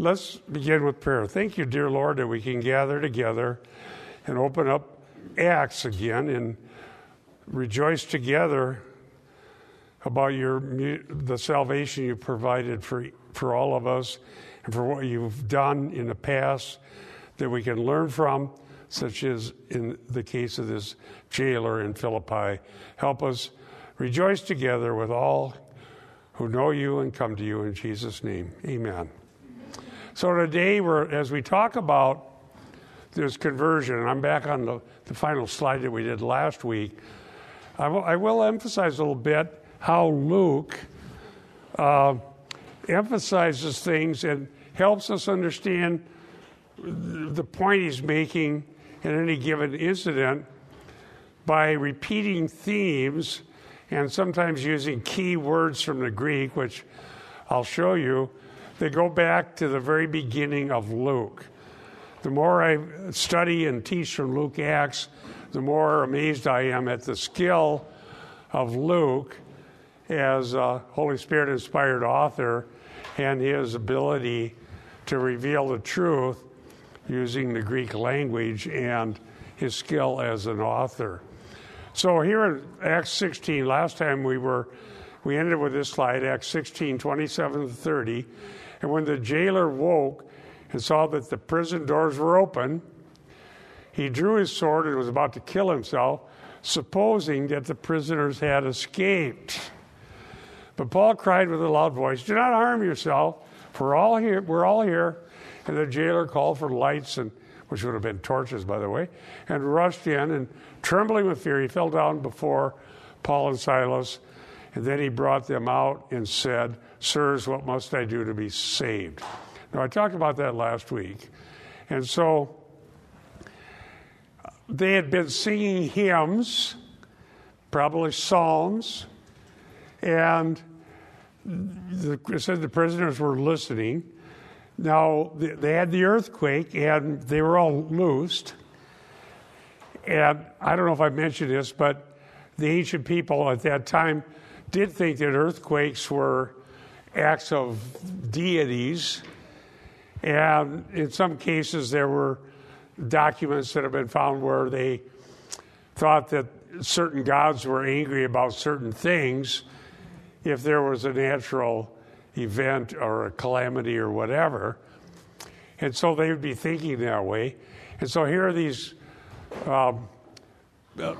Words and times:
Let's 0.00 0.36
begin 0.36 0.84
with 0.84 1.00
prayer. 1.00 1.26
Thank 1.26 1.58
you, 1.58 1.64
dear 1.64 1.90
Lord, 1.90 2.18
that 2.18 2.26
we 2.28 2.40
can 2.40 2.60
gather 2.60 3.00
together 3.00 3.58
and 4.28 4.38
open 4.38 4.68
up 4.68 5.02
Acts 5.36 5.84
again 5.84 6.28
and 6.28 6.56
rejoice 7.48 8.04
together 8.04 8.80
about 10.04 10.28
your 10.28 10.60
the 11.08 11.36
salvation 11.36 12.04
you 12.04 12.14
provided 12.14 12.84
for 12.84 13.06
for 13.32 13.56
all 13.56 13.74
of 13.74 13.88
us 13.88 14.18
and 14.64 14.72
for 14.72 14.84
what 14.84 15.04
you've 15.04 15.48
done 15.48 15.90
in 15.90 16.06
the 16.06 16.14
past 16.14 16.78
that 17.38 17.50
we 17.50 17.60
can 17.60 17.84
learn 17.84 18.08
from, 18.08 18.50
such 18.88 19.24
as 19.24 19.52
in 19.70 19.98
the 20.08 20.22
case 20.22 20.58
of 20.58 20.68
this 20.68 20.94
jailer 21.28 21.82
in 21.82 21.92
Philippi. 21.92 22.60
Help 22.96 23.24
us 23.24 23.50
rejoice 23.98 24.42
together 24.42 24.94
with 24.94 25.10
all 25.10 25.54
who 26.34 26.48
know 26.48 26.70
you 26.70 27.00
and 27.00 27.12
come 27.12 27.34
to 27.34 27.44
you 27.44 27.62
in 27.62 27.74
Jesus' 27.74 28.22
name. 28.22 28.52
Amen. 28.64 29.10
So 30.18 30.34
today, 30.34 30.80
we're, 30.80 31.08
as 31.12 31.30
we 31.30 31.42
talk 31.42 31.76
about 31.76 32.26
this 33.12 33.36
conversion, 33.36 34.00
and 34.00 34.10
I'm 34.10 34.20
back 34.20 34.48
on 34.48 34.64
the, 34.64 34.80
the 35.04 35.14
final 35.14 35.46
slide 35.46 35.80
that 35.82 35.92
we 35.92 36.02
did 36.02 36.22
last 36.22 36.64
week, 36.64 36.98
I, 37.78 37.84
w- 37.84 38.02
I 38.02 38.16
will 38.16 38.42
emphasize 38.42 38.98
a 38.98 39.02
little 39.02 39.14
bit 39.14 39.64
how 39.78 40.08
Luke 40.08 40.76
uh, 41.78 42.16
emphasizes 42.88 43.78
things 43.78 44.24
and 44.24 44.48
helps 44.72 45.08
us 45.08 45.28
understand 45.28 46.04
the 46.78 47.44
point 47.44 47.82
he's 47.82 48.02
making 48.02 48.64
in 49.04 49.16
any 49.16 49.36
given 49.36 49.72
incident 49.72 50.44
by 51.46 51.70
repeating 51.70 52.48
themes 52.48 53.42
and 53.92 54.10
sometimes 54.10 54.64
using 54.64 55.00
key 55.00 55.36
words 55.36 55.80
from 55.80 56.00
the 56.00 56.10
Greek, 56.10 56.56
which 56.56 56.82
I'll 57.48 57.62
show 57.62 57.94
you. 57.94 58.28
They 58.78 58.90
go 58.90 59.08
back 59.08 59.56
to 59.56 59.68
the 59.68 59.80
very 59.80 60.06
beginning 60.06 60.70
of 60.70 60.92
Luke. 60.92 61.44
The 62.22 62.30
more 62.30 62.62
I 62.62 62.78
study 63.10 63.66
and 63.66 63.84
teach 63.84 64.14
from 64.14 64.34
Luke 64.34 64.58
Acts, 64.58 65.08
the 65.52 65.60
more 65.60 66.04
amazed 66.04 66.46
I 66.46 66.62
am 66.62 66.88
at 66.88 67.02
the 67.02 67.16
skill 67.16 67.86
of 68.52 68.76
Luke 68.76 69.36
as 70.08 70.54
a 70.54 70.78
Holy 70.90 71.16
Spirit 71.16 71.48
inspired 71.48 72.04
author 72.04 72.66
and 73.16 73.40
his 73.40 73.74
ability 73.74 74.54
to 75.06 75.18
reveal 75.18 75.68
the 75.68 75.78
truth 75.78 76.44
using 77.08 77.52
the 77.52 77.62
Greek 77.62 77.94
language 77.94 78.68
and 78.68 79.18
his 79.56 79.74
skill 79.74 80.20
as 80.20 80.46
an 80.46 80.60
author. 80.60 81.22
So 81.94 82.20
here 82.20 82.44
in 82.44 82.62
Acts 82.82 83.10
16, 83.10 83.66
last 83.66 83.96
time 83.96 84.22
we 84.22 84.38
were, 84.38 84.68
we 85.24 85.36
ended 85.36 85.58
with 85.58 85.72
this 85.72 85.88
slide, 85.88 86.22
Acts 86.22 86.46
16, 86.46 86.98
27 86.98 87.62
to 87.62 87.68
30. 87.68 88.26
And 88.80 88.90
when 88.90 89.04
the 89.04 89.18
jailer 89.18 89.68
woke 89.68 90.28
and 90.70 90.82
saw 90.82 91.06
that 91.08 91.30
the 91.30 91.38
prison 91.38 91.86
doors 91.86 92.18
were 92.18 92.36
open, 92.36 92.82
he 93.92 94.08
drew 94.08 94.34
his 94.34 94.52
sword 94.52 94.86
and 94.86 94.96
was 94.96 95.08
about 95.08 95.32
to 95.32 95.40
kill 95.40 95.70
himself, 95.70 96.20
supposing 96.62 97.48
that 97.48 97.64
the 97.64 97.74
prisoners 97.74 98.38
had 98.38 98.64
escaped. 98.64 99.72
But 100.76 100.90
Paul 100.90 101.16
cried 101.16 101.48
with 101.48 101.60
a 101.60 101.68
loud 101.68 101.94
voice, 101.94 102.22
Do 102.22 102.34
not 102.34 102.52
harm 102.52 102.82
yourself, 102.82 103.44
for 103.72 103.96
all 103.96 104.16
here, 104.16 104.40
we're 104.40 104.64
all 104.64 104.82
here. 104.82 105.18
And 105.66 105.76
the 105.76 105.86
jailer 105.86 106.26
called 106.26 106.58
for 106.58 106.70
lights, 106.70 107.18
and 107.18 107.32
which 107.68 107.82
would 107.82 107.94
have 107.94 108.02
been 108.02 108.20
torches, 108.20 108.64
by 108.64 108.78
the 108.78 108.88
way, 108.88 109.08
and 109.48 109.74
rushed 109.74 110.06
in, 110.06 110.30
and 110.30 110.48
trembling 110.82 111.26
with 111.26 111.42
fear, 111.42 111.60
he 111.60 111.68
fell 111.68 111.90
down 111.90 112.20
before 112.20 112.74
Paul 113.22 113.48
and 113.48 113.58
Silas. 113.58 114.20
And 114.78 114.86
then 114.86 115.00
he 115.00 115.08
brought 115.08 115.48
them 115.48 115.68
out 115.68 116.06
and 116.12 116.28
said, 116.28 116.76
Sirs, 117.00 117.48
what 117.48 117.66
must 117.66 117.92
I 117.94 118.04
do 118.04 118.22
to 118.22 118.32
be 118.32 118.48
saved? 118.48 119.20
Now, 119.74 119.82
I 119.82 119.88
talked 119.88 120.14
about 120.14 120.36
that 120.36 120.54
last 120.54 120.92
week. 120.92 121.30
And 121.90 122.08
so 122.08 122.54
they 124.68 124.92
had 124.92 125.10
been 125.10 125.30
singing 125.30 125.88
hymns, 125.88 126.76
probably 127.72 128.12
psalms, 128.12 129.06
and 130.00 130.62
the, 131.44 132.20
it 132.28 132.38
said 132.38 132.62
the 132.62 132.68
prisoners 132.68 133.18
were 133.18 133.36
listening. 133.36 134.04
Now, 134.78 135.32
they 135.34 135.72
had 135.72 135.90
the 135.90 136.04
earthquake 136.04 136.76
and 136.76 137.20
they 137.22 137.42
were 137.42 137.58
all 137.58 137.82
loosed. 137.82 138.54
And 140.06 140.46
I 140.60 140.76
don't 140.76 140.86
know 140.86 140.92
if 140.92 141.00
I 141.00 141.08
mentioned 141.08 141.50
this, 141.50 141.72
but 141.72 142.16
the 142.58 142.68
ancient 142.68 143.04
people 143.04 143.50
at 143.50 143.62
that 143.62 143.84
time 143.84 144.22
did 144.70 144.92
think 144.92 145.18
that 145.18 145.28
earthquakes 145.28 146.10
were 146.10 146.54
acts 147.14 147.52
of 147.52 147.78
deities. 148.30 149.22
And 150.22 150.84
in 150.92 151.10
some 151.10 151.38
cases, 151.38 151.90
there 151.90 152.08
were 152.08 152.38
documents 153.08 153.72
that 153.72 153.84
have 153.84 153.92
been 153.92 154.08
found 154.08 154.42
where 154.42 154.68
they 154.68 155.02
thought 155.94 156.28
that 156.30 156.46
certain 156.80 157.24
gods 157.24 157.64
were 157.64 157.84
angry 157.84 158.24
about 158.24 158.52
certain 158.52 158.92
things 158.92 159.62
if 160.44 160.62
there 160.62 160.82
was 160.82 161.04
a 161.04 161.12
natural 161.12 161.94
event 162.36 162.94
or 162.94 163.26
a 163.26 163.30
calamity 163.32 163.96
or 163.96 164.10
whatever. 164.10 164.78
And 165.80 165.94
so 165.94 166.14
they 166.14 166.30
would 166.30 166.40
be 166.40 166.54
thinking 166.54 166.98
that 167.00 167.24
way. 167.24 167.56
And 168.00 168.10
so 168.10 168.24
here 168.24 168.48
are 168.48 168.52
these 168.52 168.94
um, 169.66 170.08
uh, 171.00 171.14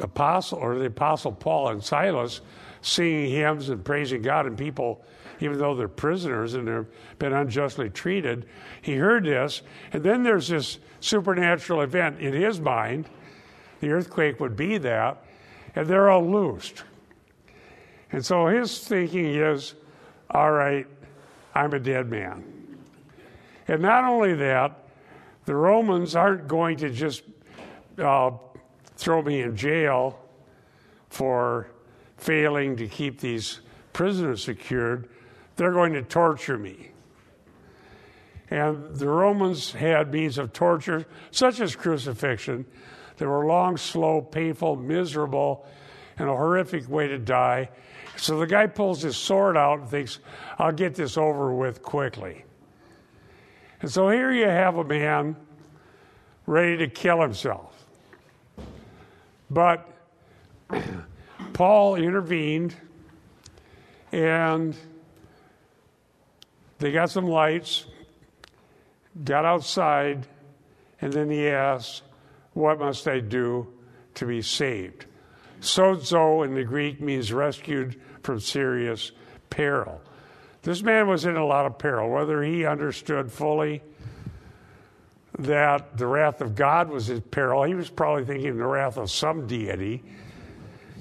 apostle 0.00 0.58
or 0.58 0.78
the 0.78 0.86
apostle 0.86 1.32
Paul 1.32 1.68
and 1.68 1.82
Silas 1.82 2.40
singing 2.84 3.30
hymns 3.30 3.70
and 3.70 3.82
praising 3.82 4.20
God, 4.20 4.44
and 4.46 4.58
people, 4.58 5.02
even 5.40 5.58
though 5.58 5.74
they're 5.74 5.88
prisoners 5.88 6.52
and 6.52 6.68
they've 6.68 6.86
been 7.18 7.32
unjustly 7.32 7.88
treated, 7.88 8.46
he 8.82 8.94
heard 8.94 9.24
this. 9.24 9.62
And 9.92 10.02
then 10.02 10.22
there's 10.22 10.48
this 10.48 10.78
supernatural 11.00 11.80
event 11.80 12.20
in 12.20 12.34
his 12.34 12.60
mind. 12.60 13.08
The 13.80 13.88
earthquake 13.88 14.38
would 14.38 14.54
be 14.54 14.76
that, 14.78 15.24
and 15.74 15.88
they're 15.88 16.10
all 16.10 16.30
loosed. 16.30 16.84
And 18.12 18.24
so 18.24 18.46
his 18.48 18.78
thinking 18.86 19.34
is, 19.34 19.74
all 20.30 20.52
right, 20.52 20.86
I'm 21.54 21.72
a 21.72 21.80
dead 21.80 22.10
man. 22.10 22.44
And 23.66 23.80
not 23.80 24.04
only 24.04 24.34
that, 24.34 24.78
the 25.46 25.56
Romans 25.56 26.14
aren't 26.14 26.46
going 26.48 26.76
to 26.78 26.90
just 26.90 27.22
uh, 27.98 28.32
throw 28.96 29.22
me 29.22 29.40
in 29.40 29.56
jail 29.56 30.18
for 31.08 31.68
failing 32.16 32.76
to 32.76 32.88
keep 32.88 33.20
these 33.20 33.60
prisoners 33.92 34.44
secured, 34.44 35.08
they're 35.56 35.72
going 35.72 35.92
to 35.94 36.02
torture 36.02 36.58
me. 36.58 36.90
And 38.50 38.94
the 38.96 39.08
Romans 39.08 39.72
had 39.72 40.12
means 40.12 40.38
of 40.38 40.52
torture, 40.52 41.06
such 41.30 41.60
as 41.60 41.74
crucifixion, 41.74 42.66
that 43.16 43.26
were 43.26 43.46
long, 43.46 43.76
slow, 43.76 44.20
painful, 44.20 44.76
miserable, 44.76 45.66
and 46.18 46.28
a 46.28 46.36
horrific 46.36 46.88
way 46.88 47.08
to 47.08 47.18
die. 47.18 47.70
So 48.16 48.38
the 48.38 48.46
guy 48.46 48.66
pulls 48.66 49.02
his 49.02 49.16
sword 49.16 49.56
out 49.56 49.80
and 49.80 49.88
thinks, 49.88 50.20
I'll 50.58 50.72
get 50.72 50.94
this 50.94 51.16
over 51.16 51.52
with 51.52 51.82
quickly. 51.82 52.44
And 53.80 53.90
so 53.90 54.08
here 54.08 54.32
you 54.32 54.46
have 54.46 54.76
a 54.76 54.84
man 54.84 55.36
ready 56.46 56.76
to 56.78 56.88
kill 56.88 57.20
himself. 57.20 57.84
But 59.50 59.88
Paul 61.54 61.94
intervened 61.94 62.76
and 64.12 64.76
they 66.78 66.92
got 66.92 67.10
some 67.10 67.26
lights, 67.26 67.86
got 69.24 69.46
outside, 69.46 70.26
and 71.00 71.12
then 71.12 71.30
he 71.30 71.48
asked, 71.48 72.02
What 72.52 72.78
must 72.78 73.08
I 73.08 73.20
do 73.20 73.68
to 74.16 74.26
be 74.26 74.42
saved? 74.42 75.06
Sozo 75.60 76.44
in 76.44 76.54
the 76.54 76.64
Greek 76.64 77.00
means 77.00 77.32
rescued 77.32 78.00
from 78.22 78.40
serious 78.40 79.12
peril. 79.48 80.00
This 80.62 80.82
man 80.82 81.08
was 81.08 81.24
in 81.24 81.36
a 81.36 81.46
lot 81.46 81.66
of 81.66 81.78
peril, 81.78 82.10
whether 82.10 82.42
he 82.42 82.66
understood 82.66 83.30
fully 83.30 83.82
that 85.38 85.96
the 85.96 86.06
wrath 86.06 86.40
of 86.40 86.54
God 86.54 86.88
was 86.88 87.06
his 87.06 87.20
peril. 87.20 87.62
He 87.64 87.74
was 87.74 87.90
probably 87.90 88.24
thinking 88.24 88.56
the 88.56 88.66
wrath 88.66 88.96
of 88.96 89.10
some 89.10 89.46
deity, 89.46 90.02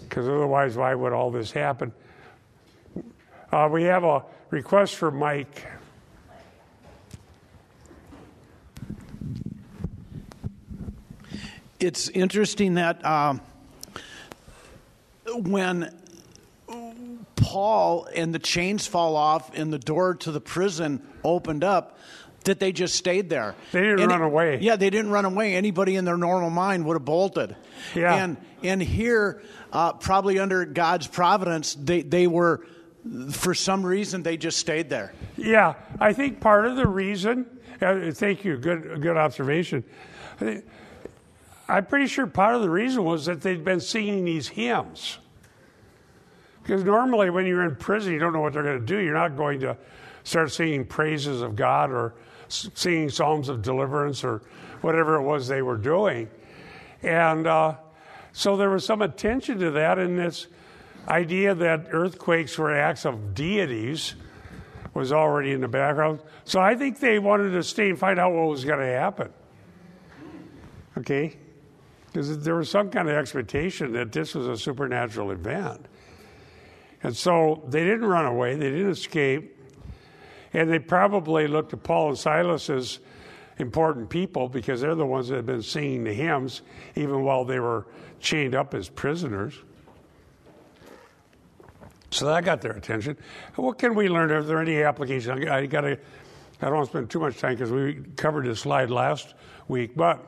because 0.08 0.28
otherwise, 0.28 0.76
why 0.76 0.94
would 0.94 1.14
all 1.14 1.32
this 1.32 1.52
happen? 1.52 1.92
Uh, 3.52 3.70
we 3.72 3.84
have 3.84 4.04
a 4.04 4.24
request 4.50 4.96
for 4.96 5.12
Mike. 5.12 5.68
It's 11.80 12.08
interesting 12.10 12.76
that 12.76 13.04
uh, 13.06 13.36
when 15.36 15.94
Paul 17.36 18.08
and 18.16 18.34
the 18.34 18.40
chains 18.40 18.88
fall 18.88 19.16
off 19.16 19.52
and 19.54 19.72
the 19.72 19.80
door 19.80 20.16
to 20.16 20.32
the 20.32 20.42
prison 20.42 21.06
opened 21.24 21.64
up, 21.64 22.00
that 22.46 22.60
they 22.60 22.72
just 22.72 22.96
stayed 22.96 23.30
there. 23.30 23.56
They 23.72 23.82
didn't 23.82 24.02
Any, 24.02 24.14
run 24.14 24.22
away. 24.22 24.60
Yeah, 24.62 24.76
they 24.76 24.90
didn't 24.90 25.12
run 25.12 25.26
away. 25.26 25.56
Anybody 25.56 25.96
in 25.96 26.06
their 26.06 26.18
normal 26.18 26.50
mind 26.50 26.86
would 26.86 26.96
have 26.96 27.06
bolted. 27.06 27.56
Yeah. 27.96 28.16
And 28.16 28.38
and 28.64 28.82
here, 28.82 29.42
uh, 29.72 29.94
probably 29.94 30.40
under 30.40 30.66
God's 30.66 31.08
providence, 31.08 31.76
they 31.76 32.02
they 32.02 32.28
were 32.28 32.66
for 33.32 33.54
some 33.54 33.86
reason 33.86 34.24
they 34.24 34.38
just 34.38 34.58
stayed 34.58 34.90
there. 34.90 35.14
Yeah, 35.38 35.74
I 36.00 36.14
think 36.14 36.40
part 36.40 36.66
of 36.66 36.76
the 36.76 36.88
reason. 36.88 37.46
Uh, 37.82 38.12
thank 38.12 38.46
you. 38.46 38.58
Good, 38.58 39.02
good 39.02 39.18
observation. 39.18 39.84
I'm 41.68 41.86
pretty 41.86 42.08
sure 42.08 42.28
part 42.28 42.56
of 42.56 42.62
the 42.62 42.70
reason 42.70 43.04
was 43.04 43.26
that 43.26 43.42
they'd 43.42 43.64
been 43.64 43.80
singing 43.80 44.26
these 44.26 44.48
hymns. 44.48 45.18
Because 46.62 46.84
normally, 46.84 47.30
when 47.30 47.46
you're 47.46 47.66
in 47.66 47.76
prison, 47.76 48.14
you 48.14 48.20
don't 48.20 48.32
know 48.32 48.40
what 48.40 48.54
they're 48.54 48.64
going 48.64 48.80
to 48.80 48.86
do. 48.86 48.98
You're 48.98 49.14
not 49.14 49.36
going 49.36 49.60
to 49.62 49.76
start 50.24 50.52
singing 50.52 50.86
praises 50.86 51.42
of 51.42 51.58
God 51.58 51.92
or 51.92 52.14
singing 52.54 53.10
psalms 53.10 53.50
of 53.50 53.62
deliverance 53.62 54.24
or 54.24 54.42
whatever 54.82 55.16
it 55.16 55.24
was 55.24 55.48
they 55.48 55.62
were 55.62 55.78
doing. 55.78 56.30
And 57.02 57.48
uh, 57.48 57.76
so 58.32 58.58
there 58.58 58.70
was 58.70 58.86
some 58.86 59.02
attention 59.02 59.60
to 59.60 59.72
that 59.72 60.00
and 60.00 60.18
this 60.18 60.48
idea 61.08 61.54
that 61.54 61.88
earthquakes 61.92 62.58
were 62.58 62.74
acts 62.74 63.06
of 63.06 63.36
deities 63.36 64.16
was 64.94 65.12
already 65.12 65.52
in 65.52 65.62
the 65.62 65.68
background. 65.68 66.20
So 66.46 66.60
I 66.60 66.76
think 66.76 67.00
they 67.00 67.20
wanted 67.20 67.52
to 67.52 67.64
stay 67.64 67.90
and 67.90 68.00
find 68.00 68.20
out 68.20 68.34
what 68.34 68.48
was 68.48 68.64
going 68.64 68.80
to 68.80 68.86
happen. 68.86 69.32
Okay? 70.98 71.36
Because 72.08 72.44
there 72.44 72.56
was 72.56 72.70
some 72.70 72.90
kind 72.92 73.10
of 73.10 73.16
expectation 73.16 73.92
that 73.94 74.12
this 74.12 74.36
was 74.36 74.48
a 74.48 74.58
supernatural 74.58 75.32
event. 75.32 75.86
And 77.02 77.16
so 77.16 77.64
they 77.68 77.84
didn't 77.84 78.06
run 78.06 78.26
away, 78.26 78.56
they 78.56 78.70
didn't 78.70 78.92
escape. 78.92 79.58
And 80.54 80.70
they 80.70 80.80
probably 80.80 81.48
looked 81.48 81.74
at 81.74 81.84
Paul 81.84 82.10
and 82.10 82.18
Silas 82.18 82.70
as 82.70 83.00
important 83.58 84.10
people 84.10 84.50
because 84.50 84.82
they're 84.82 84.96
the 84.96 85.06
ones 85.06 85.30
that 85.30 85.36
had 85.38 85.46
been 85.46 85.62
singing 85.62 86.04
the 86.04 86.14
hymns 86.14 86.62
even 86.96 87.24
while 87.24 87.46
they 87.46 87.60
were 87.60 87.86
chained 88.20 88.56
up 88.56 88.74
as 88.74 88.90
prisoners. 88.90 89.56
So 92.10 92.28
that 92.28 92.46
got 92.46 92.62
their 92.62 92.74
attention. 92.74 93.18
What 93.56 93.80
can 93.80 93.96
we 93.96 94.08
learn? 94.08 94.32
Are 94.32 94.44
there 94.44 94.62
any 94.62 94.84
applications? 94.84 95.48
I, 95.48 95.66
got 95.66 95.82
to. 95.82 95.98
I 96.62 96.66
don't 96.66 96.76
want 96.76 96.88
to 96.88 96.92
spend 96.92 97.10
too 97.10 97.20
much 97.20 97.40
time 97.40 97.56
because 97.56 97.72
we 97.72 97.96
covered 98.16 98.46
this 98.46 98.62
slide 98.62 98.92
last 98.92 99.34
week, 99.68 99.96
but 99.96 100.26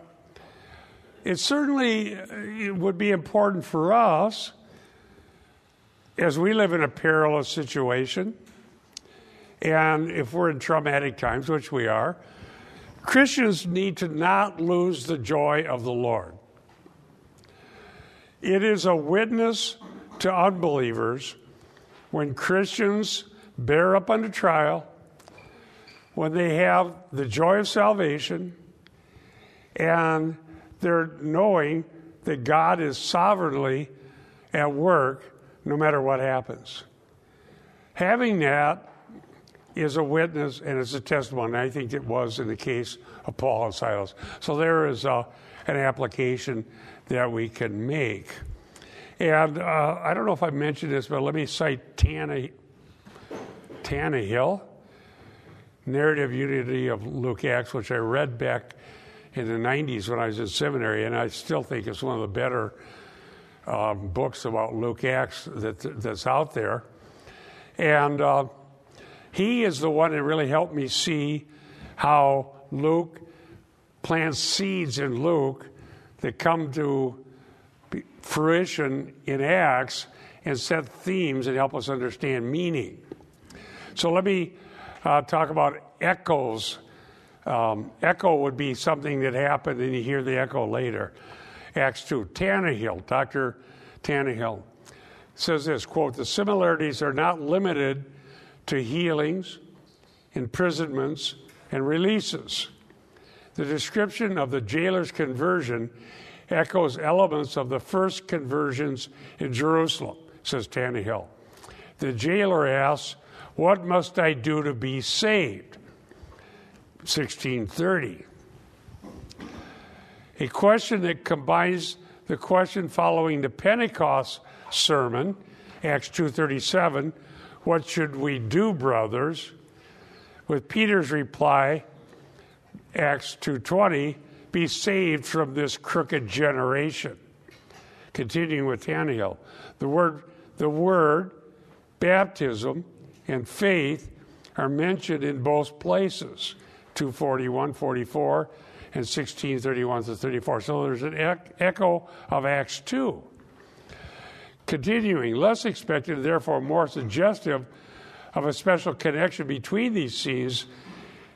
it 1.23 1.37
certainly 1.37 2.15
uh, 2.15 2.25
it 2.31 2.75
would 2.75 2.97
be 2.97 3.11
important 3.11 3.63
for 3.63 3.93
us 3.93 4.51
as 6.17 6.39
we 6.39 6.53
live 6.53 6.73
in 6.73 6.81
a 6.81 6.87
perilous 6.87 7.49
situation, 7.49 8.33
and 9.61 10.11
if 10.11 10.33
we're 10.33 10.49
in 10.49 10.59
traumatic 10.59 11.17
times, 11.17 11.49
which 11.49 11.71
we 11.71 11.87
are, 11.87 12.17
Christians 13.01 13.67
need 13.67 13.97
to 13.97 14.07
not 14.07 14.59
lose 14.59 15.05
the 15.05 15.17
joy 15.17 15.63
of 15.63 15.83
the 15.83 15.91
Lord. 15.91 16.33
It 18.41 18.63
is 18.63 18.85
a 18.85 18.95
witness 18.95 19.77
to 20.19 20.33
unbelievers 20.33 21.35
when 22.11 22.33
Christians 22.33 23.25
bear 23.57 23.95
up 23.95 24.09
under 24.09 24.29
trial, 24.29 24.85
when 26.13 26.33
they 26.33 26.55
have 26.55 26.93
the 27.11 27.25
joy 27.25 27.59
of 27.59 27.67
salvation, 27.67 28.55
and 29.75 30.37
they're 30.79 31.11
knowing 31.21 31.83
that 32.23 32.43
God 32.43 32.79
is 32.79 32.97
sovereignly 32.97 33.89
at 34.53 34.71
work 34.71 35.33
no 35.65 35.75
matter 35.75 36.01
what 36.01 36.19
happens. 36.19 36.83
Having 37.93 38.39
that 38.39 38.89
is 39.75 39.97
a 39.97 40.03
witness 40.03 40.61
and 40.61 40.79
it's 40.79 40.93
a 40.93 41.01
testimony. 41.01 41.57
I 41.57 41.69
think 41.69 41.93
it 41.93 42.03
was 42.03 42.39
in 42.39 42.47
the 42.47 42.55
case 42.55 42.97
of 43.25 43.37
Paul 43.37 43.65
and 43.65 43.73
Silas. 43.73 44.13
So 44.39 44.55
there 44.55 44.87
is 44.87 45.05
a, 45.05 45.27
an 45.67 45.75
application 45.75 46.65
that 47.07 47.31
we 47.31 47.49
can 47.49 47.85
make. 47.85 48.29
And 49.19 49.57
uh, 49.57 49.99
I 50.01 50.13
don't 50.13 50.25
know 50.25 50.33
if 50.33 50.43
I 50.43 50.49
mentioned 50.49 50.91
this, 50.91 51.07
but 51.07 51.21
let 51.21 51.35
me 51.35 51.45
cite 51.45 51.97
Tana, 51.97 52.49
Tannehill, 53.83 54.61
Narrative 55.85 56.33
Unity 56.33 56.87
of 56.87 57.05
Luke 57.05 57.45
Acts, 57.45 57.73
which 57.73 57.91
I 57.91 57.97
read 57.97 58.37
back 58.37 58.75
in 59.35 59.47
the 59.47 59.53
90s 59.53 60.09
when 60.09 60.19
I 60.19 60.27
was 60.27 60.39
in 60.39 60.47
seminary, 60.47 61.05
and 61.05 61.15
I 61.15 61.27
still 61.27 61.63
think 61.63 61.87
it's 61.87 62.01
one 62.01 62.15
of 62.15 62.21
the 62.21 62.27
better 62.27 62.73
um, 63.67 64.07
books 64.07 64.45
about 64.45 64.73
Luke 64.73 65.03
Acts 65.03 65.47
that, 65.51 65.79
that's 66.01 66.25
out 66.25 66.53
there. 66.53 66.83
And 67.77 68.21
uh, 68.21 68.45
he 69.35 69.65
is 69.65 69.79
the 69.79 69.89
one 69.89 70.11
that 70.11 70.23
really 70.23 70.47
helped 70.47 70.73
me 70.73 70.87
see 70.87 71.45
how 71.97 72.53
Luke 72.71 73.19
plants 74.01 74.39
seeds 74.39 74.97
in 74.97 75.21
Luke 75.21 75.67
that 76.21 76.39
come 76.39 76.71
to 76.71 77.21
fruition 78.21 79.13
in 79.25 79.41
Acts 79.41 80.07
and 80.45 80.57
set 80.57 80.87
themes 80.87 81.47
and 81.47 81.57
help 81.57 81.75
us 81.75 81.89
understand 81.89 82.49
meaning. 82.49 82.97
So 83.93 84.09
let 84.09 84.23
me 84.23 84.53
uh, 85.03 85.23
talk 85.23 85.49
about 85.49 85.81
echoes. 85.99 86.77
Um, 87.45 87.91
echo 88.01 88.37
would 88.37 88.55
be 88.55 88.73
something 88.73 89.19
that 89.19 89.33
happened 89.33 89.81
and 89.81 89.93
you 89.93 90.01
hear 90.01 90.23
the 90.23 90.39
echo 90.39 90.65
later. 90.65 91.11
Acts 91.75 92.05
2. 92.05 92.29
Tannehill, 92.33 93.05
Dr. 93.05 93.57
Tannehill, 94.01 94.63
says 95.35 95.65
this 95.65 95.85
quote, 95.85 96.15
the 96.15 96.23
similarities 96.23 97.01
are 97.01 97.11
not 97.11 97.41
limited 97.41 98.05
to 98.67 98.81
healings, 98.81 99.59
imprisonments, 100.33 101.35
and 101.71 101.87
releases. 101.87 102.69
The 103.55 103.65
description 103.65 104.37
of 104.37 104.51
the 104.51 104.61
jailer's 104.61 105.11
conversion 105.11 105.89
echoes 106.49 106.97
elements 106.97 107.57
of 107.57 107.69
the 107.69 107.79
first 107.79 108.27
conversions 108.27 109.09
in 109.39 109.53
Jerusalem, 109.53 110.17
says 110.43 110.67
Tannehill. 110.67 111.25
The 111.99 112.11
jailer 112.11 112.67
asks, 112.67 113.15
What 113.55 113.85
must 113.85 114.19
I 114.19 114.33
do 114.33 114.61
to 114.63 114.73
be 114.73 115.01
saved? 115.01 115.77
1630 116.99 118.25
a 120.39 120.47
question 120.47 121.01
that 121.01 121.23
combines 121.23 121.97
the 122.27 122.37
question 122.37 122.89
following 122.89 123.41
the 123.41 123.49
Pentecost 123.49 124.41
sermon, 124.69 125.35
Acts 125.83 126.09
2:37, 126.09 127.13
what 127.65 127.85
should 127.85 128.15
we 128.15 128.39
do, 128.39 128.73
brothers? 128.73 129.51
With 130.47 130.67
Peter's 130.67 131.11
reply, 131.11 131.83
Acts 132.95 133.35
2:20, 133.41 134.15
be 134.51 134.67
saved 134.67 135.25
from 135.25 135.53
this 135.53 135.75
crooked 135.75 136.27
generation. 136.27 137.17
Continuing 138.13 138.65
with 138.65 138.85
Tannehill, 138.85 139.37
the 139.79 139.87
word 139.89 140.23
the 140.57 140.69
word 140.69 141.31
baptism 141.99 142.85
and 143.27 143.47
faith 143.47 144.11
are 144.57 144.69
mentioned 144.69 145.23
in 145.23 145.43
both 145.43 145.79
places, 145.79 146.55
241, 146.93 147.73
44, 147.73 148.49
and 148.93 149.05
1631 149.05 150.03
to 150.03 150.15
34. 150.15 150.61
So 150.61 150.83
there's 150.83 151.03
an 151.03 151.15
echo 151.59 152.07
of 152.29 152.45
Acts 152.45 152.79
2. 152.81 153.21
Continuing, 154.65 155.35
less 155.35 155.65
expected, 155.65 156.23
therefore 156.23 156.59
more 156.59 156.87
suggestive 156.87 157.65
of 158.33 158.45
a 158.45 158.53
special 158.53 158.93
connection 158.93 159.47
between 159.47 159.93
these 159.93 160.17
scenes 160.17 160.65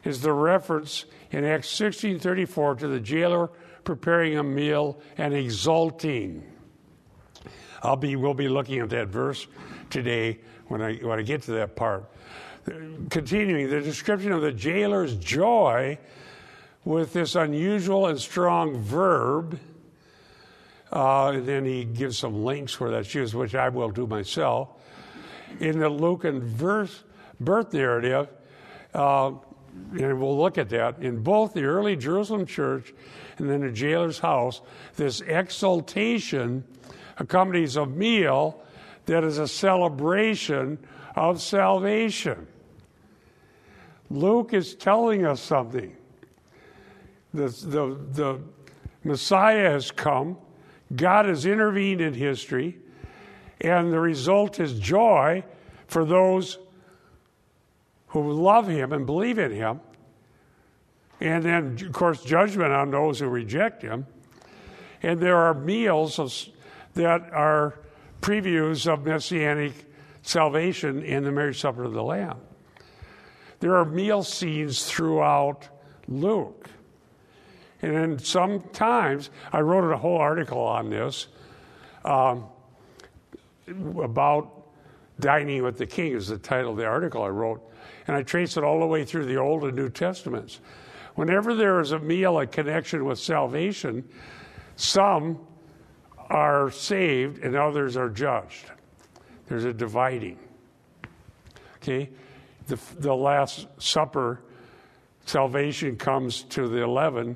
is 0.03 0.21
the 0.21 0.33
reference 0.33 1.05
in 1.31 1.45
Acts 1.45 1.69
16:34 1.69 2.79
to 2.79 2.87
the 2.87 2.99
jailer 2.99 3.49
preparing 3.83 4.37
a 4.37 4.43
meal 4.43 4.99
and 5.17 5.33
exulting. 5.33 6.43
I'll 7.83 7.95
be 7.95 8.15
we'll 8.15 8.33
be 8.33 8.49
looking 8.49 8.79
at 8.79 8.89
that 8.89 9.07
verse 9.07 9.47
today 9.89 10.39
when 10.67 10.81
I 10.81 10.95
when 10.95 11.19
I 11.19 11.21
get 11.21 11.43
to 11.43 11.51
that 11.51 11.75
part. 11.75 12.09
Continuing, 13.09 13.69
the 13.69 13.81
description 13.81 14.31
of 14.31 14.41
the 14.41 14.51
jailer's 14.51 15.15
joy 15.15 15.97
with 16.83 17.13
this 17.13 17.35
unusual 17.35 18.07
and 18.07 18.19
strong 18.19 18.77
verb. 18.77 19.59
Uh, 20.91 21.39
then 21.39 21.65
he 21.65 21.85
gives 21.85 22.17
some 22.17 22.43
links 22.43 22.79
where 22.79 22.91
that's 22.91 23.13
used, 23.13 23.33
which 23.33 23.55
I 23.55 23.69
will 23.69 23.89
do 23.89 24.07
myself. 24.07 24.69
In 25.59 25.79
the 25.79 25.89
Lucan 25.89 26.41
verse, 26.41 27.03
birth 27.39 27.73
narrative, 27.73 28.27
uh, 28.93 29.31
and 29.91 30.19
we'll 30.19 30.37
look 30.37 30.57
at 30.57 30.69
that, 30.69 30.99
in 30.99 31.21
both 31.21 31.53
the 31.53 31.63
early 31.63 31.95
Jerusalem 31.95 32.45
church 32.45 32.93
and 33.37 33.49
then 33.49 33.61
the 33.61 33.71
jailer's 33.71 34.19
house, 34.19 34.61
this 34.95 35.21
exaltation 35.21 36.63
accompanies 37.17 37.75
a 37.75 37.85
meal 37.85 38.61
that 39.05 39.23
is 39.23 39.37
a 39.37 39.47
celebration 39.47 40.77
of 41.15 41.41
salvation. 41.41 42.47
Luke 44.09 44.53
is 44.53 44.75
telling 44.75 45.25
us 45.25 45.39
something 45.39 45.95
the, 47.33 47.47
the, 47.47 47.99
the 48.11 48.41
Messiah 49.03 49.71
has 49.71 49.91
come, 49.91 50.37
God 50.95 51.25
has 51.25 51.45
intervened 51.45 52.01
in 52.01 52.13
history, 52.13 52.77
and 53.61 53.91
the 53.91 53.99
result 53.99 54.59
is 54.59 54.79
joy 54.79 55.43
for 55.87 56.05
those 56.05 56.57
who 58.07 58.31
love 58.31 58.67
Him 58.67 58.91
and 58.91 59.05
believe 59.05 59.37
in 59.37 59.51
Him. 59.51 59.81
And 61.19 61.43
then, 61.43 61.77
of 61.85 61.91
course, 61.91 62.23
judgment 62.23 62.71
on 62.71 62.91
those 62.91 63.19
who 63.19 63.27
reject 63.27 63.81
Him. 63.81 64.07
And 65.03 65.19
there 65.19 65.37
are 65.37 65.53
meals 65.53 66.17
of, 66.17 66.33
that 66.95 67.31
are 67.31 67.79
previews 68.21 68.91
of 68.91 69.05
messianic 69.05 69.73
salvation 70.21 71.03
in 71.03 71.23
the 71.23 71.31
marriage 71.31 71.59
supper 71.59 71.83
of 71.83 71.93
the 71.93 72.03
Lamb. 72.03 72.37
There 73.59 73.75
are 73.75 73.85
meal 73.85 74.23
scenes 74.23 74.85
throughout 74.85 75.67
Luke. 76.07 76.69
And 77.81 77.95
then 77.95 78.19
sometimes, 78.19 79.29
I 79.53 79.61
wrote 79.61 79.91
a 79.91 79.97
whole 79.97 80.17
article 80.17 80.59
on 80.59 80.89
this 80.89 81.27
um, 82.03 82.45
about 83.67 84.65
dining 85.19 85.63
with 85.63 85.77
the 85.77 85.85
king, 85.85 86.13
is 86.13 86.27
the 86.27 86.37
title 86.37 86.71
of 86.71 86.77
the 86.77 86.85
article 86.85 87.23
I 87.23 87.29
wrote. 87.29 87.61
And 88.07 88.15
I 88.15 88.23
trace 88.23 88.57
it 88.57 88.63
all 88.63 88.79
the 88.79 88.87
way 88.87 89.05
through 89.05 89.25
the 89.25 89.37
Old 89.37 89.63
and 89.63 89.75
New 89.75 89.89
Testaments. 89.89 90.59
Whenever 91.15 91.53
there 91.53 91.79
is 91.79 91.91
a 91.91 91.99
meal, 91.99 92.39
a 92.39 92.47
connection 92.47 93.05
with 93.05 93.19
salvation, 93.19 94.07
some 94.75 95.39
are 96.29 96.71
saved 96.71 97.43
and 97.43 97.55
others 97.55 97.97
are 97.97 98.09
judged. 98.09 98.71
There's 99.47 99.65
a 99.65 99.73
dividing. 99.73 100.37
Okay? 101.77 102.09
The, 102.67 102.79
the 102.99 103.13
Last 103.13 103.67
Supper, 103.79 104.41
salvation 105.25 105.95
comes 105.97 106.43
to 106.43 106.67
the 106.67 106.83
11. 106.83 107.35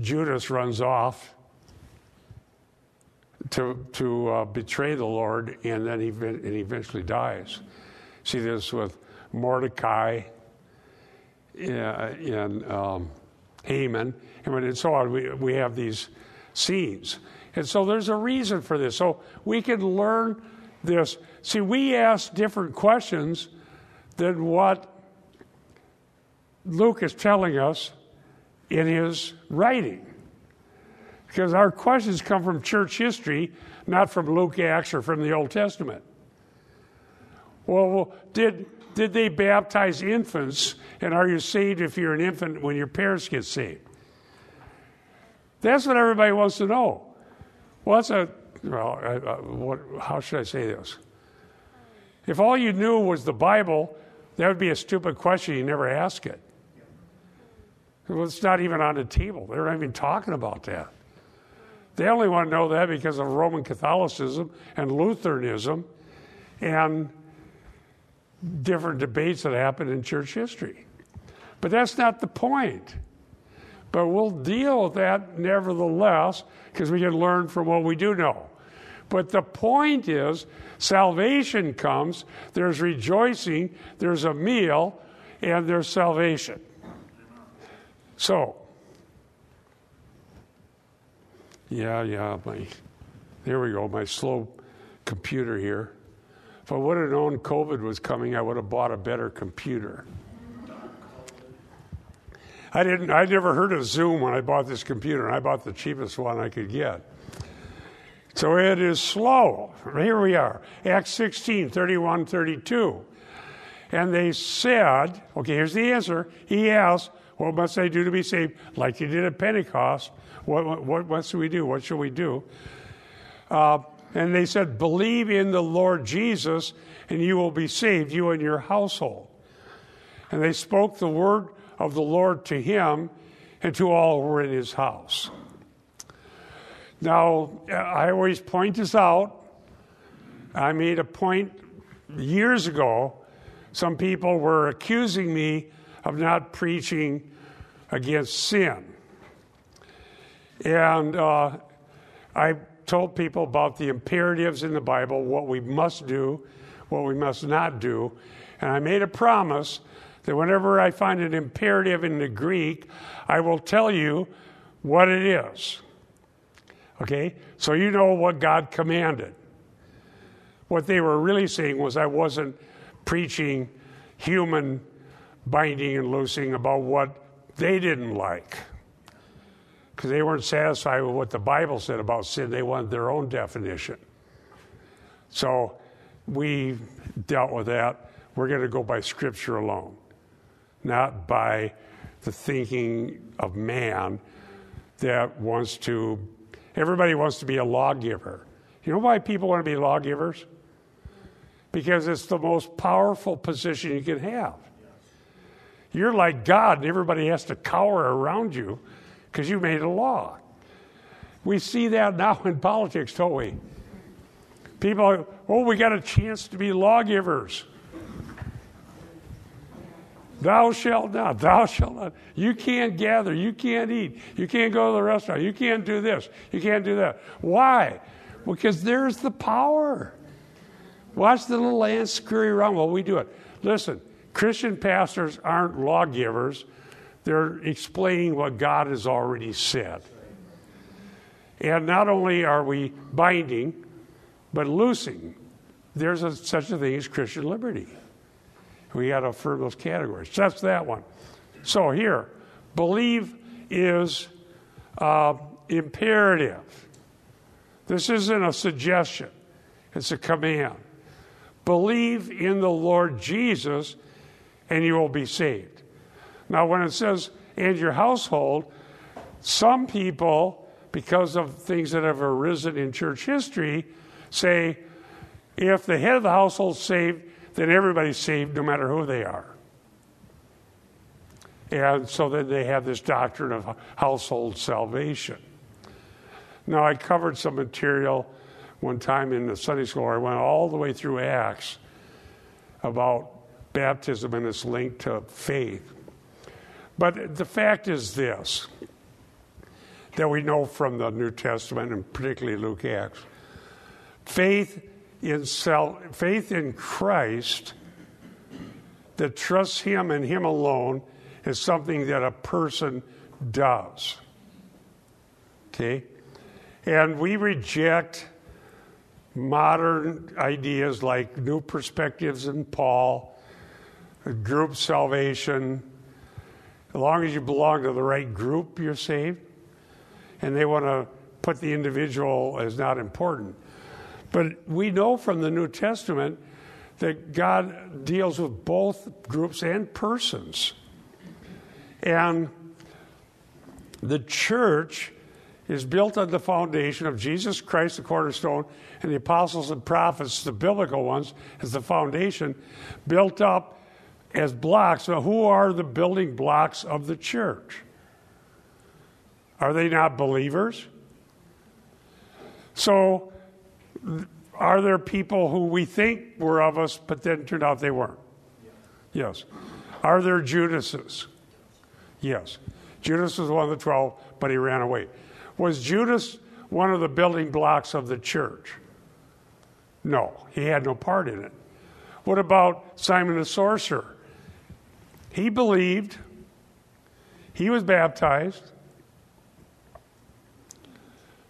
Judas 0.00 0.50
runs 0.50 0.80
off 0.80 1.34
to, 3.50 3.86
to 3.92 4.28
uh, 4.28 4.44
betray 4.44 4.94
the 4.94 5.04
Lord, 5.04 5.58
and 5.64 5.86
then 5.86 6.00
he, 6.00 6.08
and 6.08 6.44
he 6.44 6.60
eventually 6.60 7.02
dies. 7.02 7.60
See 8.24 8.38
this 8.38 8.72
with 8.72 8.98
Mordecai 9.32 10.22
and 11.58 12.64
um, 12.70 13.10
Haman, 13.64 14.14
and 14.44 14.78
so 14.78 14.94
on. 14.94 15.12
We, 15.12 15.32
we 15.34 15.54
have 15.54 15.76
these 15.76 16.08
scenes. 16.54 17.18
And 17.54 17.68
so 17.68 17.84
there's 17.84 18.08
a 18.08 18.16
reason 18.16 18.62
for 18.62 18.78
this. 18.78 18.96
So 18.96 19.20
we 19.44 19.60
can 19.60 19.84
learn 19.84 20.42
this. 20.82 21.18
See, 21.42 21.60
we 21.60 21.94
ask 21.94 22.32
different 22.34 22.74
questions 22.74 23.48
than 24.16 24.44
what 24.44 24.88
Luke 26.64 27.02
is 27.02 27.12
telling 27.12 27.58
us 27.58 27.90
in 28.70 28.86
his 28.86 29.34
writing. 29.48 30.06
Because 31.26 31.54
our 31.54 31.70
questions 31.70 32.20
come 32.20 32.44
from 32.44 32.62
church 32.62 32.98
history, 32.98 33.52
not 33.86 34.10
from 34.10 34.34
Luke 34.34 34.58
Acts 34.58 34.92
or 34.92 35.00
from 35.02 35.22
the 35.22 35.32
Old 35.32 35.50
Testament. 35.50 36.02
Well, 37.66 38.14
did, 38.32 38.66
did 38.94 39.12
they 39.12 39.28
baptize 39.28 40.02
infants? 40.02 40.74
And 41.00 41.14
are 41.14 41.26
you 41.26 41.38
saved 41.38 41.80
if 41.80 41.96
you're 41.96 42.12
an 42.12 42.20
infant 42.20 42.62
when 42.62 42.76
your 42.76 42.86
parents 42.86 43.28
get 43.28 43.44
saved? 43.44 43.80
That's 45.62 45.86
what 45.86 45.96
everybody 45.96 46.32
wants 46.32 46.58
to 46.58 46.66
know. 46.66 47.06
Well, 47.84 47.96
that's 47.96 48.10
a, 48.10 48.28
well, 48.62 48.96
what, 49.42 49.80
how 50.00 50.20
should 50.20 50.40
I 50.40 50.42
say 50.42 50.66
this? 50.66 50.98
If 52.26 52.40
all 52.40 52.56
you 52.56 52.72
knew 52.72 52.98
was 52.98 53.24
the 53.24 53.32
Bible, 53.32 53.96
that 54.36 54.48
would 54.48 54.58
be 54.58 54.70
a 54.70 54.76
stupid 54.76 55.16
question. 55.16 55.56
You 55.56 55.64
never 55.64 55.88
ask 55.88 56.26
it. 56.26 56.40
It's 58.20 58.42
not 58.42 58.60
even 58.60 58.80
on 58.80 58.96
the 58.96 59.04
table. 59.04 59.46
They're 59.46 59.64
not 59.64 59.74
even 59.74 59.92
talking 59.92 60.34
about 60.34 60.62
that. 60.64 60.88
They 61.96 62.08
only 62.08 62.28
want 62.28 62.48
to 62.48 62.50
know 62.50 62.68
that 62.68 62.88
because 62.88 63.18
of 63.18 63.26
Roman 63.26 63.64
Catholicism 63.64 64.50
and 64.76 64.90
Lutheranism 64.90 65.84
and 66.60 67.10
different 68.62 68.98
debates 68.98 69.42
that 69.42 69.52
happened 69.52 69.90
in 69.90 70.02
church 70.02 70.34
history. 70.34 70.86
But 71.60 71.70
that's 71.70 71.98
not 71.98 72.20
the 72.20 72.26
point. 72.26 72.96
But 73.92 74.08
we'll 74.08 74.30
deal 74.30 74.84
with 74.84 74.94
that 74.94 75.38
nevertheless 75.38 76.44
because 76.72 76.90
we 76.90 77.00
can 77.00 77.12
learn 77.12 77.46
from 77.46 77.66
what 77.66 77.84
we 77.84 77.94
do 77.94 78.14
know. 78.14 78.48
But 79.10 79.28
the 79.28 79.42
point 79.42 80.08
is, 80.08 80.46
salvation 80.78 81.74
comes, 81.74 82.24
there's 82.54 82.80
rejoicing, 82.80 83.74
there's 83.98 84.24
a 84.24 84.32
meal, 84.32 84.98
and 85.42 85.68
there's 85.68 85.86
salvation. 85.86 86.58
So, 88.22 88.54
yeah, 91.70 92.04
yeah, 92.04 92.38
my, 92.44 92.64
there 93.42 93.58
we 93.58 93.72
go, 93.72 93.88
my 93.88 94.04
slow 94.04 94.46
computer 95.04 95.58
here. 95.58 95.94
If 96.62 96.70
I 96.70 96.76
would 96.76 96.98
have 96.98 97.10
known 97.10 97.40
COVID 97.40 97.80
was 97.80 97.98
coming, 97.98 98.36
I 98.36 98.40
would 98.40 98.54
have 98.54 98.70
bought 98.70 98.92
a 98.92 98.96
better 98.96 99.28
computer. 99.28 100.04
I 102.72 102.84
didn't. 102.84 103.10
I 103.10 103.24
never 103.24 103.54
heard 103.54 103.72
of 103.72 103.84
Zoom 103.84 104.20
when 104.20 104.34
I 104.34 104.40
bought 104.40 104.68
this 104.68 104.84
computer, 104.84 105.26
and 105.26 105.34
I 105.34 105.40
bought 105.40 105.64
the 105.64 105.72
cheapest 105.72 106.16
one 106.16 106.38
I 106.38 106.48
could 106.48 106.70
get. 106.70 107.04
So 108.36 108.56
it 108.56 108.80
is 108.80 109.00
slow. 109.00 109.74
Here 109.96 110.20
we 110.20 110.36
are, 110.36 110.62
Acts 110.84 111.10
16, 111.10 111.70
31, 111.70 112.26
32. 112.26 113.04
And 113.90 114.14
they 114.14 114.30
said, 114.30 115.20
okay, 115.36 115.54
here's 115.54 115.74
the 115.74 115.90
answer. 115.90 116.30
He 116.46 116.70
asked, 116.70 117.10
What 117.42 117.56
must 117.56 117.76
I 117.76 117.88
do 117.88 118.04
to 118.04 118.10
be 118.12 118.22
saved? 118.22 118.54
Like 118.76 119.00
you 119.00 119.08
did 119.08 119.24
at 119.24 119.36
Pentecost. 119.36 120.12
What, 120.44 120.64
what, 120.64 120.84
what 120.84 121.08
must 121.08 121.34
we 121.34 121.48
do? 121.48 121.66
What 121.66 121.82
shall 121.82 121.96
we 121.96 122.08
do? 122.08 122.44
Uh, 123.50 123.80
and 124.14 124.32
they 124.32 124.46
said, 124.46 124.78
Believe 124.78 125.28
in 125.28 125.50
the 125.50 125.60
Lord 125.60 126.04
Jesus, 126.04 126.72
and 127.10 127.20
you 127.20 127.36
will 127.36 127.50
be 127.50 127.66
saved, 127.66 128.12
you 128.12 128.30
and 128.30 128.40
your 128.40 128.58
household. 128.58 129.26
And 130.30 130.40
they 130.40 130.52
spoke 130.52 130.98
the 131.00 131.08
word 131.08 131.48
of 131.80 131.94
the 131.94 132.00
Lord 132.00 132.44
to 132.44 132.62
him 132.62 133.10
and 133.60 133.74
to 133.74 133.90
all 133.90 134.22
who 134.22 134.28
were 134.28 134.42
in 134.42 134.52
his 134.52 134.72
house. 134.72 135.28
Now, 137.00 137.50
I 137.68 138.12
always 138.12 138.40
point 138.40 138.76
this 138.76 138.94
out. 138.94 139.44
I 140.54 140.70
made 140.70 141.00
a 141.00 141.04
point 141.04 141.50
years 142.16 142.68
ago. 142.68 143.14
Some 143.72 143.96
people 143.96 144.38
were 144.38 144.68
accusing 144.68 145.34
me 145.34 145.70
of 146.04 146.18
not 146.18 146.52
preaching 146.52 147.30
against 147.92 148.34
sin. 148.34 148.84
And 150.64 151.14
uh, 151.14 151.56
I 152.34 152.54
told 152.86 153.14
people 153.14 153.44
about 153.44 153.76
the 153.76 153.88
imperatives 153.88 154.64
in 154.64 154.72
the 154.72 154.80
Bible, 154.80 155.24
what 155.24 155.46
we 155.46 155.60
must 155.60 156.06
do, 156.06 156.44
what 156.88 157.04
we 157.04 157.14
must 157.14 157.44
not 157.44 157.80
do. 157.80 158.10
And 158.60 158.70
I 158.70 158.80
made 158.80 159.02
a 159.02 159.06
promise 159.06 159.80
that 160.24 160.34
whenever 160.34 160.80
I 160.80 160.90
find 160.90 161.20
an 161.20 161.34
imperative 161.34 162.04
in 162.04 162.18
the 162.18 162.28
Greek, 162.28 162.88
I 163.28 163.40
will 163.40 163.58
tell 163.58 163.90
you 163.90 164.26
what 164.82 165.08
it 165.08 165.22
is. 165.22 165.80
Okay? 167.00 167.34
So 167.56 167.72
you 167.72 167.90
know 167.90 168.14
what 168.14 168.38
God 168.38 168.70
commanded. 168.70 169.34
What 170.68 170.86
they 170.86 171.00
were 171.00 171.20
really 171.20 171.46
saying 171.46 171.76
was 171.76 171.96
I 171.96 172.06
wasn't 172.06 172.56
preaching 173.04 173.68
human 174.16 174.80
binding 175.46 175.96
and 175.98 176.10
loosing 176.10 176.54
about 176.54 176.82
what 176.82 177.16
they 177.56 177.78
didn't 177.78 178.14
like. 178.14 178.56
Because 179.94 180.10
they 180.10 180.22
weren't 180.22 180.44
satisfied 180.44 181.02
with 181.02 181.14
what 181.14 181.30
the 181.30 181.38
Bible 181.38 181.78
said 181.78 182.00
about 182.00 182.26
sin, 182.26 182.50
they 182.50 182.62
wanted 182.62 182.90
their 182.90 183.10
own 183.10 183.28
definition. 183.28 183.98
So 185.30 185.76
we 186.26 186.78
dealt 187.26 187.52
with 187.52 187.66
that. 187.66 188.10
We're 188.34 188.48
going 188.48 188.62
to 188.62 188.68
go 188.68 188.82
by 188.82 189.00
Scripture 189.00 189.56
alone 189.56 189.96
not 190.84 191.26
by 191.26 191.72
the 192.22 192.32
thinking 192.32 193.34
of 193.38 193.56
man 193.56 194.20
that 194.98 195.38
wants 195.40 195.76
to, 195.76 196.18
everybody 196.76 197.14
wants 197.14 197.38
to 197.40 197.44
be 197.44 197.56
a 197.56 197.64
lawgiver. 197.64 198.46
You 198.84 198.92
know 198.92 198.98
why 198.98 199.18
people 199.18 199.48
want 199.48 199.64
to 199.64 199.70
be 199.70 199.76
lawgivers? 199.76 200.44
Because 201.70 202.06
it's 202.06 202.26
the 202.26 202.38
most 202.38 202.76
powerful 202.76 203.36
position 203.36 203.92
you 203.92 204.02
can 204.02 204.18
have. 204.18 204.54
You're 205.92 206.12
like 206.12 206.44
God, 206.44 206.78
and 206.78 206.86
everybody 206.86 207.26
has 207.28 207.44
to 207.44 207.56
cower 207.56 208.16
around 208.16 208.54
you 208.54 208.78
because 209.30 209.48
you 209.48 209.60
made 209.60 209.82
a 209.82 209.88
law. 209.88 210.38
We 211.44 211.58
see 211.58 211.88
that 211.88 212.16
now 212.16 212.40
in 212.44 212.58
politics, 212.60 213.14
don't 213.14 213.34
we? 213.34 213.54
People, 214.80 215.04
are, 215.04 215.26
oh, 215.48 215.64
we 215.64 215.76
got 215.76 215.92
a 215.92 216.00
chance 216.00 216.48
to 216.48 216.56
be 216.56 216.72
lawgivers. 216.72 217.64
Thou 220.40 220.72
shalt 220.72 221.12
not, 221.12 221.38
thou 221.38 221.66
shalt 221.66 221.94
not. 221.94 222.14
You 222.34 222.54
can't 222.54 222.96
gather, 222.96 223.32
you 223.32 223.52
can't 223.52 223.92
eat, 223.92 224.18
you 224.36 224.48
can't 224.48 224.72
go 224.72 224.90
to 224.90 224.96
the 224.96 225.02
restaurant, 225.02 225.40
you 225.40 225.52
can't 225.52 225.84
do 225.84 226.00
this, 226.00 226.28
you 226.50 226.60
can't 226.60 226.84
do 226.84 226.96
that. 226.96 227.20
Why? 227.42 228.00
Because 228.44 228.82
there's 228.82 229.18
the 229.18 229.30
power. 229.30 230.14
Watch 231.14 231.46
the 231.46 231.56
little 231.56 231.84
ants 231.84 232.12
scurry 232.12 232.48
around 232.48 232.74
while 232.74 232.88
we 232.88 233.04
do 233.04 233.18
it. 233.18 233.28
Listen, 233.62 234.00
Christian 234.32 234.76
pastors 234.76 235.38
aren't 235.42 235.78
lawgivers, 235.78 236.64
they're 237.24 237.58
explaining 237.58 238.34
what 238.34 238.58
God 238.58 238.86
has 238.86 239.06
already 239.06 239.52
said. 239.52 240.02
And 241.60 241.86
not 241.86 242.08
only 242.08 242.44
are 242.44 242.64
we 242.64 242.92
binding, 243.12 243.84
but 244.52 244.66
loosing. 244.66 245.34
There's 245.94 246.22
a, 246.22 246.34
such 246.34 246.70
a 246.70 246.78
thing 246.78 246.94
as 246.94 247.06
Christian 247.06 247.44
liberty. 247.44 247.86
We 248.94 249.08
got 249.08 249.20
to 249.20 249.28
affirm 249.28 249.60
those 249.60 249.74
categories. 249.74 250.30
That's 250.34 250.60
that 250.62 250.84
one. 250.84 251.04
So 251.62 251.90
here, 251.90 252.28
believe 252.74 253.36
is 253.70 254.28
uh, 254.98 255.34
imperative. 255.68 256.88
This 257.86 258.10
isn't 258.10 258.42
a 258.42 258.52
suggestion, 258.52 259.30
it's 259.94 260.12
a 260.12 260.18
command. 260.18 260.76
believe 261.64 262.30
in 262.30 262.60
the 262.60 262.70
Lord 262.70 263.20
Jesus 263.20 263.96
and 264.70 264.84
you 264.84 264.94
will 264.94 265.08
be 265.08 265.26
saved. 265.26 265.82
Now, 266.48 266.66
when 266.66 266.82
it 266.82 266.92
says, 266.92 267.30
and 267.56 267.76
your 267.76 267.92
household, 267.92 268.64
some 269.40 269.86
people, 269.86 270.68
because 270.92 271.36
of 271.36 271.56
things 271.56 271.90
that 271.90 272.02
have 272.04 272.22
arisen 272.22 272.76
in 272.76 272.92
church 272.92 273.26
history, 273.26 273.86
say, 274.30 274.78
if 275.56 275.84
the 275.84 275.98
head 275.98 276.16
of 276.16 276.22
the 276.22 276.30
household 276.30 276.76
saved, 276.76 277.22
then 277.54 277.70
everybody's 277.70 278.16
saved 278.16 278.54
no 278.54 278.62
matter 278.62 278.88
who 278.88 279.04
they 279.04 279.24
are. 279.24 279.46
And 281.70 282.08
so 282.08 282.28
then 282.28 282.48
they 282.48 282.64
have 282.64 282.84
this 282.84 283.00
doctrine 283.00 283.52
of 283.52 283.76
household 283.96 284.58
salvation. 284.58 285.38
Now, 286.66 286.84
I 286.84 286.94
covered 286.94 287.36
some 287.36 287.54
material 287.54 288.26
one 288.80 288.98
time 288.98 289.32
in 289.32 289.46
the 289.46 289.56
Sunday 289.56 289.84
school. 289.84 290.06
I 290.06 290.16
went 290.16 290.36
all 290.36 290.68
the 290.68 290.76
way 290.76 290.92
through 290.92 291.20
Acts 291.20 291.78
about 292.82 293.30
baptism 293.72 294.34
and 294.34 294.46
its 294.46 294.64
link 294.64 294.98
to 294.98 295.22
faith. 295.22 295.92
But 296.98 297.36
the 297.36 297.44
fact 297.44 297.88
is 297.88 298.14
this 298.14 298.66
that 300.16 300.28
we 300.28 300.42
know 300.42 300.66
from 300.66 300.98
the 300.98 301.10
New 301.10 301.30
Testament 301.30 301.90
and 301.90 302.12
particularly 302.12 302.58
Luke 302.58 302.84
Acts 302.84 303.18
faith 304.26 304.88
in 305.22 305.46
self, 305.46 306.14
faith 306.14 306.52
in 306.52 306.72
Christ 306.72 307.74
that 309.16 309.36
trusts 309.36 309.80
him 309.80 310.10
and 310.10 310.24
him 310.24 310.44
alone 310.44 311.02
is 311.44 311.58
something 311.58 312.06
that 312.06 312.22
a 312.22 312.30
person 312.30 313.02
does. 313.50 314.16
Okay? 315.68 316.04
And 316.86 317.18
we 317.18 317.36
reject 317.36 318.28
modern 319.34 320.34
ideas 320.36 321.02
like 321.02 321.36
new 321.38 321.60
perspectives 321.60 322.48
in 322.48 322.64
Paul, 322.64 323.31
group 324.30 324.76
salvation. 324.76 325.82
As 326.94 327.00
long 327.00 327.24
as 327.24 327.34
you 327.34 327.40
belong 327.40 327.82
to 327.82 327.92
the 327.92 328.02
right 328.02 328.32
group, 328.32 328.78
you're 328.78 328.94
saved. 328.94 329.38
And 330.40 330.54
they 330.54 330.64
want 330.64 330.84
to 330.84 331.06
put 331.42 331.60
the 331.60 331.72
individual 331.72 332.58
as 332.60 332.78
not 332.78 332.98
important. 332.98 333.54
But 334.30 334.68
we 334.68 334.90
know 334.90 335.16
from 335.16 335.40
the 335.40 335.50
New 335.50 335.68
Testament 335.68 336.38
that 336.98 337.32
God 337.32 338.04
deals 338.04 338.38
with 338.38 338.64
both 338.64 339.26
groups 339.28 339.62
and 339.62 339.92
persons. 339.92 340.74
And 342.02 342.48
the 344.02 344.18
church 344.20 345.12
is 345.68 345.84
built 345.84 346.18
on 346.18 346.30
the 346.30 346.38
foundation 346.38 347.06
of 347.06 347.18
Jesus 347.18 347.60
Christ, 347.60 347.96
the 347.96 348.02
cornerstone, 348.02 348.64
and 349.02 349.10
the 349.10 349.16
apostles 349.16 349.70
and 349.70 349.84
prophets, 349.84 350.44
the 350.44 350.52
biblical 350.52 351.04
ones, 351.04 351.34
as 351.60 351.72
the 351.72 351.80
foundation, 351.80 352.54
built 353.06 353.40
up 353.40 353.78
as 354.34 354.52
blocks. 354.52 355.08
Now, 355.08 355.20
who 355.20 355.44
are 355.44 355.72
the 355.72 355.84
building 355.84 356.36
blocks 356.36 356.84
of 356.84 357.06
the 357.06 357.16
church? 357.16 357.78
Are 359.60 359.72
they 359.72 359.88
not 359.88 360.16
believers? 360.16 360.86
So, 362.74 363.32
are 364.54 364.80
there 364.80 364.98
people 364.98 365.50
who 365.50 365.66
we 365.66 365.84
think 365.84 366.38
were 366.38 366.62
of 366.62 366.78
us, 366.78 366.98
but 366.98 367.22
then 367.22 367.44
turned 367.44 367.62
out 367.62 367.78
they 367.78 367.90
weren't? 367.90 368.18
Yes. 369.12 369.44
Are 370.02 370.22
there 370.22 370.40
Judases? 370.40 371.26
Yes. 372.20 372.58
Judas 373.02 373.38
was 373.38 373.50
one 373.50 373.64
of 373.64 373.70
the 373.70 373.76
twelve, 373.76 374.14
but 374.40 374.50
he 374.50 374.56
ran 374.56 374.80
away. 374.80 375.08
Was 375.58 375.82
Judas 375.82 376.38
one 376.70 376.92
of 376.92 377.00
the 377.00 377.08
building 377.08 377.50
blocks 377.50 377.94
of 377.94 378.06
the 378.08 378.16
church? 378.16 378.72
No, 380.04 380.46
he 380.50 380.64
had 380.64 380.84
no 380.84 380.94
part 380.94 381.28
in 381.28 381.44
it. 381.44 381.52
What 382.24 382.38
about 382.38 382.92
Simon 382.96 383.36
the 383.36 383.44
sorcerer? 383.44 384.11
He 385.32 385.48
believed, 385.48 386.18
he 387.54 387.70
was 387.70 387.82
baptized. 387.82 388.70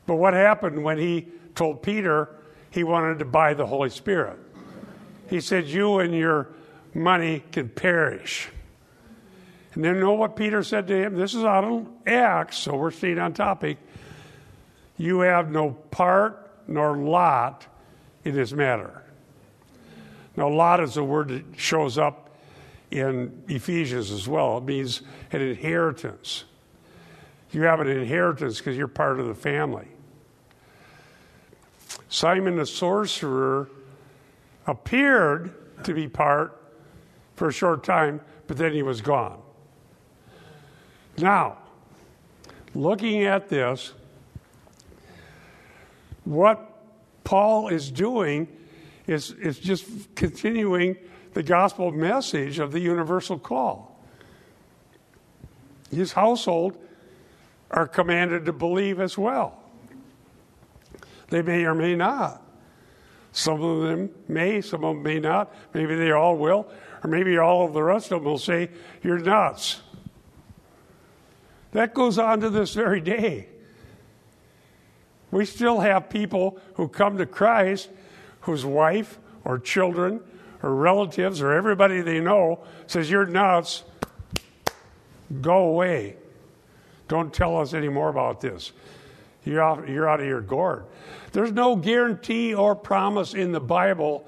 But 0.06 0.16
what 0.16 0.34
happened 0.34 0.82
when 0.82 0.98
he 0.98 1.28
told 1.54 1.82
Peter 1.82 2.28
he 2.70 2.84
wanted 2.84 3.18
to 3.18 3.24
buy 3.24 3.54
the 3.54 3.66
Holy 3.66 3.90
Spirit? 3.90 4.38
He 5.28 5.40
said, 5.40 5.66
You 5.66 5.98
and 5.98 6.14
your 6.14 6.48
money 6.94 7.42
can 7.52 7.68
perish. 7.68 8.48
And 9.74 9.84
then 9.84 9.98
know 10.00 10.12
what 10.12 10.36
Peter 10.36 10.62
said 10.62 10.86
to 10.88 10.94
him? 10.94 11.16
This 11.16 11.34
is 11.34 11.44
out 11.44 11.64
of 11.64 11.86
Acts, 12.06 12.58
so 12.58 12.76
we're 12.76 12.90
staying 12.90 13.18
on 13.18 13.32
topic. 13.32 13.78
You 14.98 15.20
have 15.20 15.50
no 15.50 15.70
part 15.90 16.50
nor 16.68 16.96
lot 16.96 17.66
in 18.24 18.34
this 18.34 18.52
matter. 18.52 19.02
Now, 20.36 20.48
lot 20.48 20.80
is 20.80 20.96
a 20.96 21.04
word 21.04 21.28
that 21.28 21.44
shows 21.56 21.98
up 21.98 22.21
in 22.92 23.42
Ephesians 23.48 24.10
as 24.10 24.28
well. 24.28 24.58
It 24.58 24.64
means 24.64 25.02
an 25.32 25.40
inheritance. 25.40 26.44
You 27.50 27.62
have 27.62 27.80
an 27.80 27.88
inheritance 27.88 28.58
because 28.58 28.76
you're 28.76 28.88
part 28.88 29.18
of 29.18 29.26
the 29.26 29.34
family. 29.34 29.88
Simon 32.08 32.56
the 32.56 32.66
sorcerer 32.66 33.70
appeared 34.66 35.84
to 35.84 35.94
be 35.94 36.08
part 36.08 36.58
for 37.36 37.48
a 37.48 37.52
short 37.52 37.82
time, 37.82 38.20
but 38.46 38.56
then 38.56 38.72
he 38.72 38.82
was 38.82 39.00
gone. 39.00 39.40
Now, 41.18 41.58
looking 42.74 43.24
at 43.24 43.48
this, 43.48 43.92
what 46.24 46.84
Paul 47.24 47.68
is 47.68 47.90
doing 47.90 48.48
is, 49.06 49.32
is 49.32 49.58
just 49.58 50.14
continuing 50.14 50.96
the 51.34 51.42
gospel 51.42 51.90
message 51.90 52.58
of 52.58 52.72
the 52.72 52.80
universal 52.80 53.38
call. 53.38 53.98
His 55.90 56.12
household 56.12 56.76
are 57.70 57.86
commanded 57.86 58.44
to 58.46 58.52
believe 58.52 59.00
as 59.00 59.16
well. 59.16 59.58
They 61.28 61.42
may 61.42 61.64
or 61.64 61.74
may 61.74 61.94
not. 61.94 62.42
Some 63.32 63.62
of 63.62 63.82
them 63.82 64.10
may, 64.28 64.60
some 64.60 64.84
of 64.84 64.94
them 64.94 65.02
may 65.02 65.18
not. 65.18 65.54
Maybe 65.72 65.94
they 65.94 66.10
all 66.10 66.36
will, 66.36 66.66
or 67.02 67.08
maybe 67.08 67.38
all 67.38 67.64
of 67.64 67.72
the 67.72 67.82
rest 67.82 68.12
of 68.12 68.22
them 68.22 68.24
will 68.24 68.38
say, 68.38 68.68
You're 69.02 69.18
nuts. 69.18 69.80
That 71.72 71.94
goes 71.94 72.18
on 72.18 72.40
to 72.40 72.50
this 72.50 72.74
very 72.74 73.00
day. 73.00 73.48
We 75.30 75.46
still 75.46 75.80
have 75.80 76.10
people 76.10 76.58
who 76.74 76.88
come 76.88 77.16
to 77.16 77.24
Christ 77.24 77.88
whose 78.42 78.66
wife 78.66 79.18
or 79.44 79.58
children 79.58 80.20
or 80.62 80.74
relatives 80.74 81.40
or 81.40 81.52
everybody 81.52 82.00
they 82.00 82.20
know 82.20 82.60
says, 82.86 83.10
You're 83.10 83.26
nuts. 83.26 83.84
Go 85.40 85.68
away. 85.68 86.16
Don't 87.08 87.32
tell 87.32 87.58
us 87.58 87.74
any 87.74 87.88
more 87.88 88.08
about 88.08 88.40
this. 88.40 88.72
You're 89.44 89.62
out, 89.62 89.88
you're 89.88 90.08
out 90.08 90.20
of 90.20 90.26
your 90.26 90.40
gourd. 90.40 90.84
There's 91.32 91.52
no 91.52 91.76
guarantee 91.76 92.54
or 92.54 92.74
promise 92.74 93.34
in 93.34 93.52
the 93.52 93.60
Bible 93.60 94.26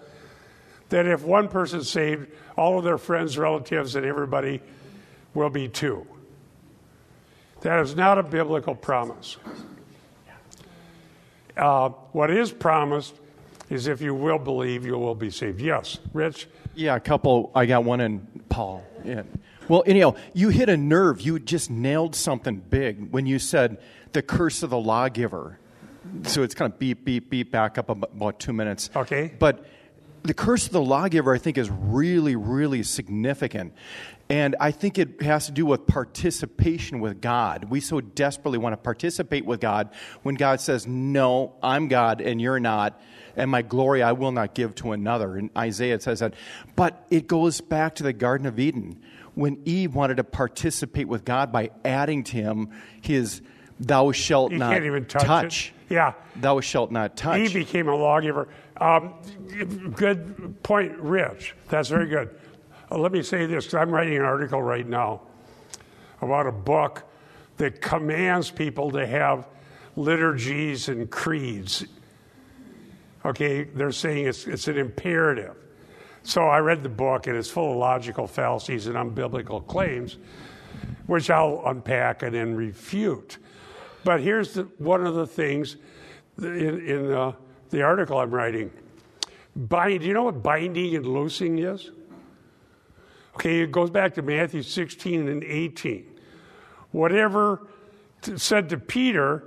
that 0.88 1.07
if 1.07 1.23
one 1.23 1.49
person's 1.49 1.88
saved, 1.88 2.29
all 2.57 2.79
of 2.79 2.85
their 2.85 2.99
friends, 2.99 3.37
relatives, 3.37 3.97
and 3.97 4.05
everybody 4.07 4.61
will 5.35 5.51
be 5.51 5.68
too. 5.68 6.07
That 7.61 7.81
is 7.81 7.97
not 7.97 8.18
a 8.18 8.23
biblical 8.23 8.75
promise. 8.75 9.37
Uh, 11.57 11.90
what 12.12 12.31
is 12.31 12.51
promised 12.51 13.14
is 13.70 13.87
if 13.87 14.00
you 14.00 14.14
will 14.14 14.38
believe, 14.38 14.85
you 14.85 14.98
will 14.98 15.14
be 15.14 15.31
saved. 15.31 15.61
Yes, 15.61 15.98
Rich? 16.12 16.48
Yeah, 16.74 16.96
a 16.96 17.00
couple. 17.00 17.50
I 17.55 17.66
got 17.66 17.85
one 17.85 18.00
in 18.00 18.27
Paul. 18.48 18.85
Yeah. 19.05 19.22
Well, 19.68 19.83
anyhow, 19.87 20.16
you 20.35 20.50
hit 20.50 20.68
a 20.68 20.77
nerve. 20.77 21.20
You 21.20 21.38
just 21.38 21.70
nailed 21.70 22.14
something 22.14 22.57
big 22.57 23.11
when 23.11 23.27
you 23.27 23.38
said 23.38 23.81
the 24.12 24.22
curse 24.22 24.62
of 24.62 24.70
the 24.70 24.79
lawgiver. 24.79 25.59
So 26.24 26.42
it's 26.42 26.55
kind 26.55 26.70
of 26.70 26.79
beep, 26.79 27.05
beep, 27.05 27.31
beep, 27.31 27.50
back 27.50 27.79
up 27.79 27.88
about 27.88 28.38
two 28.38 28.53
minutes. 28.53 28.90
Okay. 28.94 29.33
But 29.38 29.64
the 30.22 30.35
curse 30.35 30.66
of 30.66 30.72
the 30.72 30.81
lawgiver, 30.81 31.35
I 31.35 31.38
think, 31.38 31.57
is 31.57 31.70
really, 31.70 32.37
really 32.37 32.83
significant. 32.83 33.72
And 34.31 34.57
I 34.59 34.71
think 34.71 34.99
it 34.99 35.21
has 35.21 35.47
to 35.47 35.53
do 35.53 35.67
with 35.67 35.87
participation 35.87 37.01
with 37.01 37.21
God. 37.21 37.67
We 37.69 37.81
so 37.81 38.01
desperately 38.01 38.59
want 38.59 38.73
to 38.73 38.79
participate 38.79 39.45
with 39.45 39.61
God 39.61 39.91
when 40.23 40.35
God 40.35 40.61
says, 40.61 40.87
No, 40.87 41.55
I'm 41.63 41.89
God 41.89 42.21
and 42.21 42.41
you're 42.41 42.61
not, 42.61 43.01
and 43.37 43.51
my 43.51 43.63
glory 43.63 44.03
I 44.03 44.13
will 44.13 44.33
not 44.33 44.55
give 44.55 44.75
to 44.77 44.93
another. 44.93 45.37
And 45.37 45.51
Isaiah 45.57 46.01
says 46.01 46.21
that. 46.21 46.35
But 46.75 47.07
it 47.11 47.27
goes 47.27 47.61
back 47.61 47.97
to 47.97 48.03
the 48.03 48.15
Garden 48.15 48.47
of 48.47 48.59
Eden 48.59 49.03
when 49.35 49.61
Eve 49.65 49.95
wanted 49.95 50.17
to 50.17 50.25
participate 50.25 51.09
with 51.09 51.25
God 51.25 51.53
by 51.53 51.71
adding 51.85 52.25
to 52.25 52.37
him 52.37 52.71
his 53.03 53.43
thou 53.79 54.13
shalt 54.13 54.53
You 54.53 54.59
not 54.59 54.73
can't 54.73 54.85
even 54.85 55.05
touch 55.05 55.69
it. 55.69 55.93
Yeah. 55.93 56.15
Thou 56.37 56.61
shalt 56.61 56.91
not 56.91 57.17
touch. 57.17 57.41
He 57.41 57.53
became 57.53 57.89
a 57.89 57.95
lawgiver. 57.95 58.49
Um, 58.77 59.15
good 59.95 60.63
point, 60.63 60.97
Rich. 60.99 61.55
That's 61.69 61.89
very 61.89 62.09
good. 62.09 62.31
Uh, 62.90 62.99
let 62.99 63.12
me 63.12 63.23
say 63.23 63.47
this 63.47 63.73
I'm 63.75 63.90
writing 63.90 64.16
an 64.16 64.23
article 64.23 64.62
right 64.62 64.87
now 64.87 65.23
about 66.20 66.47
a 66.47 66.53
book 66.53 67.05
that 67.57 67.81
commands 67.81 68.51
people 68.51 68.90
to 68.92 69.07
have 69.07 69.47
liturgies 69.97 70.88
and 70.88 71.11
creeds. 71.11 71.85
Okay, 73.25 73.64
they're 73.64 73.92
saying 73.92 74.27
it's, 74.27 74.47
it's 74.47 74.68
an 74.68 74.77
imperative. 74.77 75.57
So 76.25 76.42
I 76.42 76.59
read 76.59 76.83
the 76.83 76.88
book, 76.88 77.27
and 77.27 77.37
it's 77.37 77.51
full 77.51 77.73
of 77.73 77.77
logical 77.79 78.27
fallacies 78.27 78.87
and 78.87 78.97
unbiblical 78.97 79.66
claims, 79.66 80.16
which 81.07 81.31
I'll 81.31 81.62
unpack 81.66 82.23
and 82.23 82.35
then 82.35 82.55
refute. 82.55 83.38
But 84.05 84.20
here's 84.20 84.55
the, 84.55 84.62
one 84.79 85.07
of 85.07 85.14
the 85.14 85.27
things 85.27 85.77
in, 86.38 86.87
in 86.87 87.12
uh, 87.12 87.33
the 87.70 87.83
article 87.83 88.18
I'm 88.18 88.31
writing. 88.31 88.70
Bind, 89.55 90.01
do 90.01 90.07
you 90.07 90.14
know 90.14 90.25
what 90.25 90.42
binding 90.42 90.97
and 90.97 91.07
loosing 91.07 91.59
is? 91.59 91.90
Okay, 93.35 93.61
it 93.61 93.73
goes 93.73 93.90
back 93.90 94.14
to 94.14 94.23
Matthew 94.23 94.62
16 94.62 95.29
and 95.29 95.42
18. 95.42 96.07
Whatever 96.92 97.66
t- 98.23 98.38
said 98.38 98.68
to 98.68 98.79
Peter, 98.79 99.44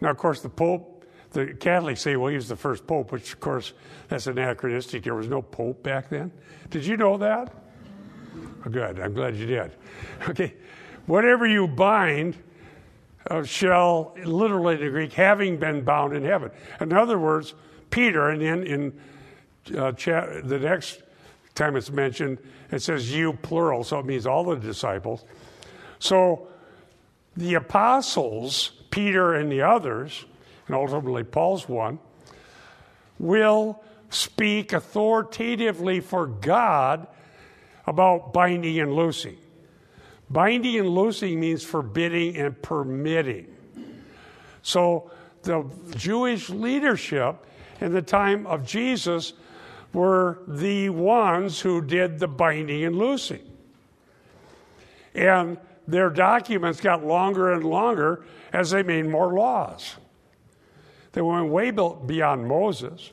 now, 0.00 0.10
of 0.10 0.16
course, 0.16 0.40
the 0.40 0.48
Pope, 0.48 1.04
the 1.32 1.54
Catholics 1.54 2.00
say, 2.00 2.16
well, 2.16 2.30
he 2.30 2.36
was 2.36 2.48
the 2.48 2.56
first 2.56 2.86
Pope, 2.86 3.12
which, 3.12 3.32
of 3.32 3.40
course, 3.40 3.72
that's 4.08 4.26
anachronistic. 4.26 5.04
There 5.04 5.14
was 5.14 5.28
no 5.28 5.42
Pope 5.42 5.82
back 5.82 6.08
then. 6.08 6.32
Did 6.70 6.84
you 6.84 6.96
know 6.96 7.16
that? 7.18 7.52
Oh, 8.64 8.70
good. 8.70 8.98
I'm 9.00 9.14
glad 9.14 9.36
you 9.36 9.46
did. 9.46 9.72
Okay. 10.28 10.54
Whatever 11.06 11.46
you 11.46 11.66
bind 11.66 12.36
uh, 13.30 13.42
shall, 13.42 14.14
literally 14.24 14.74
in 14.74 14.80
the 14.80 14.90
Greek, 14.90 15.12
having 15.12 15.56
been 15.58 15.82
bound 15.82 16.14
in 16.14 16.22
heaven. 16.24 16.50
In 16.80 16.92
other 16.92 17.18
words, 17.18 17.54
Peter, 17.90 18.30
and 18.30 18.42
then 18.42 18.62
in 18.64 19.00
uh, 19.76 19.92
cha- 19.92 20.40
the 20.44 20.58
next 20.58 21.02
time 21.54 21.76
it's 21.76 21.90
mentioned, 21.90 22.38
it 22.70 22.82
says 22.82 23.14
you 23.14 23.32
plural, 23.32 23.84
so 23.84 23.98
it 23.98 24.06
means 24.06 24.26
all 24.26 24.44
the 24.44 24.56
disciples. 24.56 25.24
So 25.98 26.48
the 27.36 27.54
apostles, 27.54 28.72
Peter 28.90 29.34
and 29.34 29.50
the 29.50 29.62
others, 29.62 30.24
and 30.66 30.76
ultimately 30.76 31.24
Paul's 31.24 31.68
one, 31.68 31.98
will 33.18 33.82
speak 34.10 34.72
authoritatively 34.72 36.00
for 36.00 36.26
God 36.26 37.06
about 37.86 38.32
binding 38.32 38.78
and 38.80 38.92
loosing. 38.92 39.36
Binding 40.30 40.76
and 40.76 40.88
loosing 40.88 41.40
means 41.40 41.64
forbidding 41.64 42.36
and 42.36 42.60
permitting. 42.60 43.46
So 44.62 45.10
the 45.42 45.64
Jewish 45.96 46.50
leadership 46.50 47.46
in 47.80 47.92
the 47.92 48.02
time 48.02 48.46
of 48.46 48.66
Jesus 48.66 49.32
were 49.92 50.38
the 50.46 50.90
ones 50.90 51.60
who 51.60 51.80
did 51.80 52.18
the 52.18 52.28
binding 52.28 52.84
and 52.84 52.96
loosing. 52.96 53.42
And 55.14 55.58
their 55.86 56.10
documents 56.10 56.80
got 56.80 57.04
longer 57.04 57.52
and 57.52 57.64
longer 57.64 58.24
as 58.52 58.70
they 58.70 58.82
made 58.82 59.06
more 59.06 59.32
laws. 59.32 59.96
They 61.12 61.22
went 61.22 61.48
way 61.48 61.70
beyond 61.70 62.46
Moses. 62.46 63.10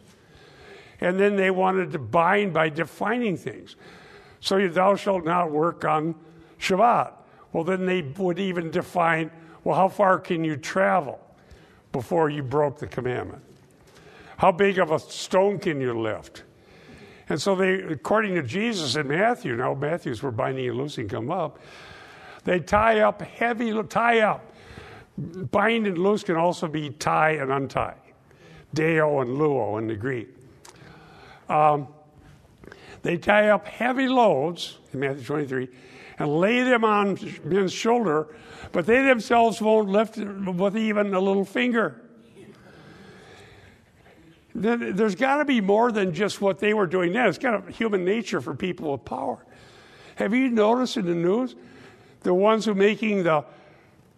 And 1.02 1.20
then 1.20 1.36
they 1.36 1.52
wanted 1.52 1.92
to 1.94 2.00
bind 2.00 2.54
by 2.54 2.70
defining 2.70 3.38
things. 3.38 3.76
So 4.40 4.68
thou 4.68 4.96
shalt 4.96 5.26
not 5.26 5.52
work 5.52 5.86
on 5.86 6.16
Shabbat. 6.60 7.14
Well, 7.52 7.64
then 7.64 7.86
they 7.86 8.02
would 8.02 8.40
even 8.40 8.70
define 8.70 9.32
well, 9.66 9.76
how 9.76 9.90
far 9.90 10.20
can 10.20 10.44
you 10.44 10.56
travel 10.56 11.20
before 11.92 12.30
you 12.30 12.44
broke 12.44 12.78
the 12.78 12.88
commandment? 12.88 13.42
How 14.38 14.52
big 14.52 14.78
of 14.78 14.92
a 14.92 15.00
stone 15.00 15.58
can 15.58 15.82
you 15.82 16.00
lift? 16.00 16.44
And 17.30 17.42
so 17.42 17.56
they, 17.56 17.82
according 17.82 18.36
to 18.36 18.44
Jesus 18.44 18.96
in 18.96 19.08
Matthew, 19.08 19.56
now 19.56 19.74
Matthew's 19.74 20.22
where 20.22 20.32
binding 20.32 20.68
and 20.68 20.78
loosing 20.78 21.08
come 21.08 21.32
up, 21.32 21.60
they 22.44 22.60
tie 22.60 23.00
up 23.00 23.22
heavy, 23.22 23.74
tie 23.90 24.20
up. 24.20 24.52
Bind 25.18 25.88
and 25.88 25.98
loose 25.98 26.24
can 26.24 26.36
also 26.36 26.68
be 26.68 26.90
tie 26.92 27.32
and 27.32 27.52
untie. 27.52 27.96
Deo 28.74 29.22
and 29.22 29.32
luo 29.38 29.80
in 29.80 29.88
the 29.88 29.96
Greek. 29.96 30.28
Um, 31.50 31.88
they 33.02 33.18
tie 33.18 33.50
up 33.50 33.68
heavy 33.68 34.08
loads 34.08 34.78
in 34.94 35.00
Matthew 35.00 35.24
23 35.24 35.70
and 36.20 36.40
lay 36.40 36.64
them 36.64 36.84
on 36.84 37.18
men's 37.44 37.74
shoulder, 37.74 38.36
but 38.72 38.86
they 38.86 39.04
themselves 39.04 39.62
won't 39.62 39.90
lift 39.90 40.18
with 40.18 40.78
even 40.78 41.14
a 41.14 41.20
little 41.20 41.46
finger. 41.46 42.02
There's 44.56 45.16
got 45.16 45.38
to 45.38 45.46
be 45.46 45.60
more 45.60 45.92
than 45.92 46.14
just 46.14 46.40
what 46.40 46.60
they 46.60 46.74
were 46.74 46.88
doing 46.88 47.12
then. 47.12 47.28
It's 47.28 47.38
kind 47.38 47.56
of 47.56 47.68
human 47.68 48.06
nature 48.06 48.40
for 48.40 48.56
people 48.56 48.94
with 48.94 49.04
power. 49.04 49.46
Have 50.16 50.34
you 50.34 50.50
noticed 50.50 50.96
in 50.96 51.06
the 51.06 51.14
news 51.14 51.56
the 52.22 52.34
ones 52.34 52.64
who 52.64 52.72
are 52.72 52.76
making 52.76 53.24
the 53.24 53.44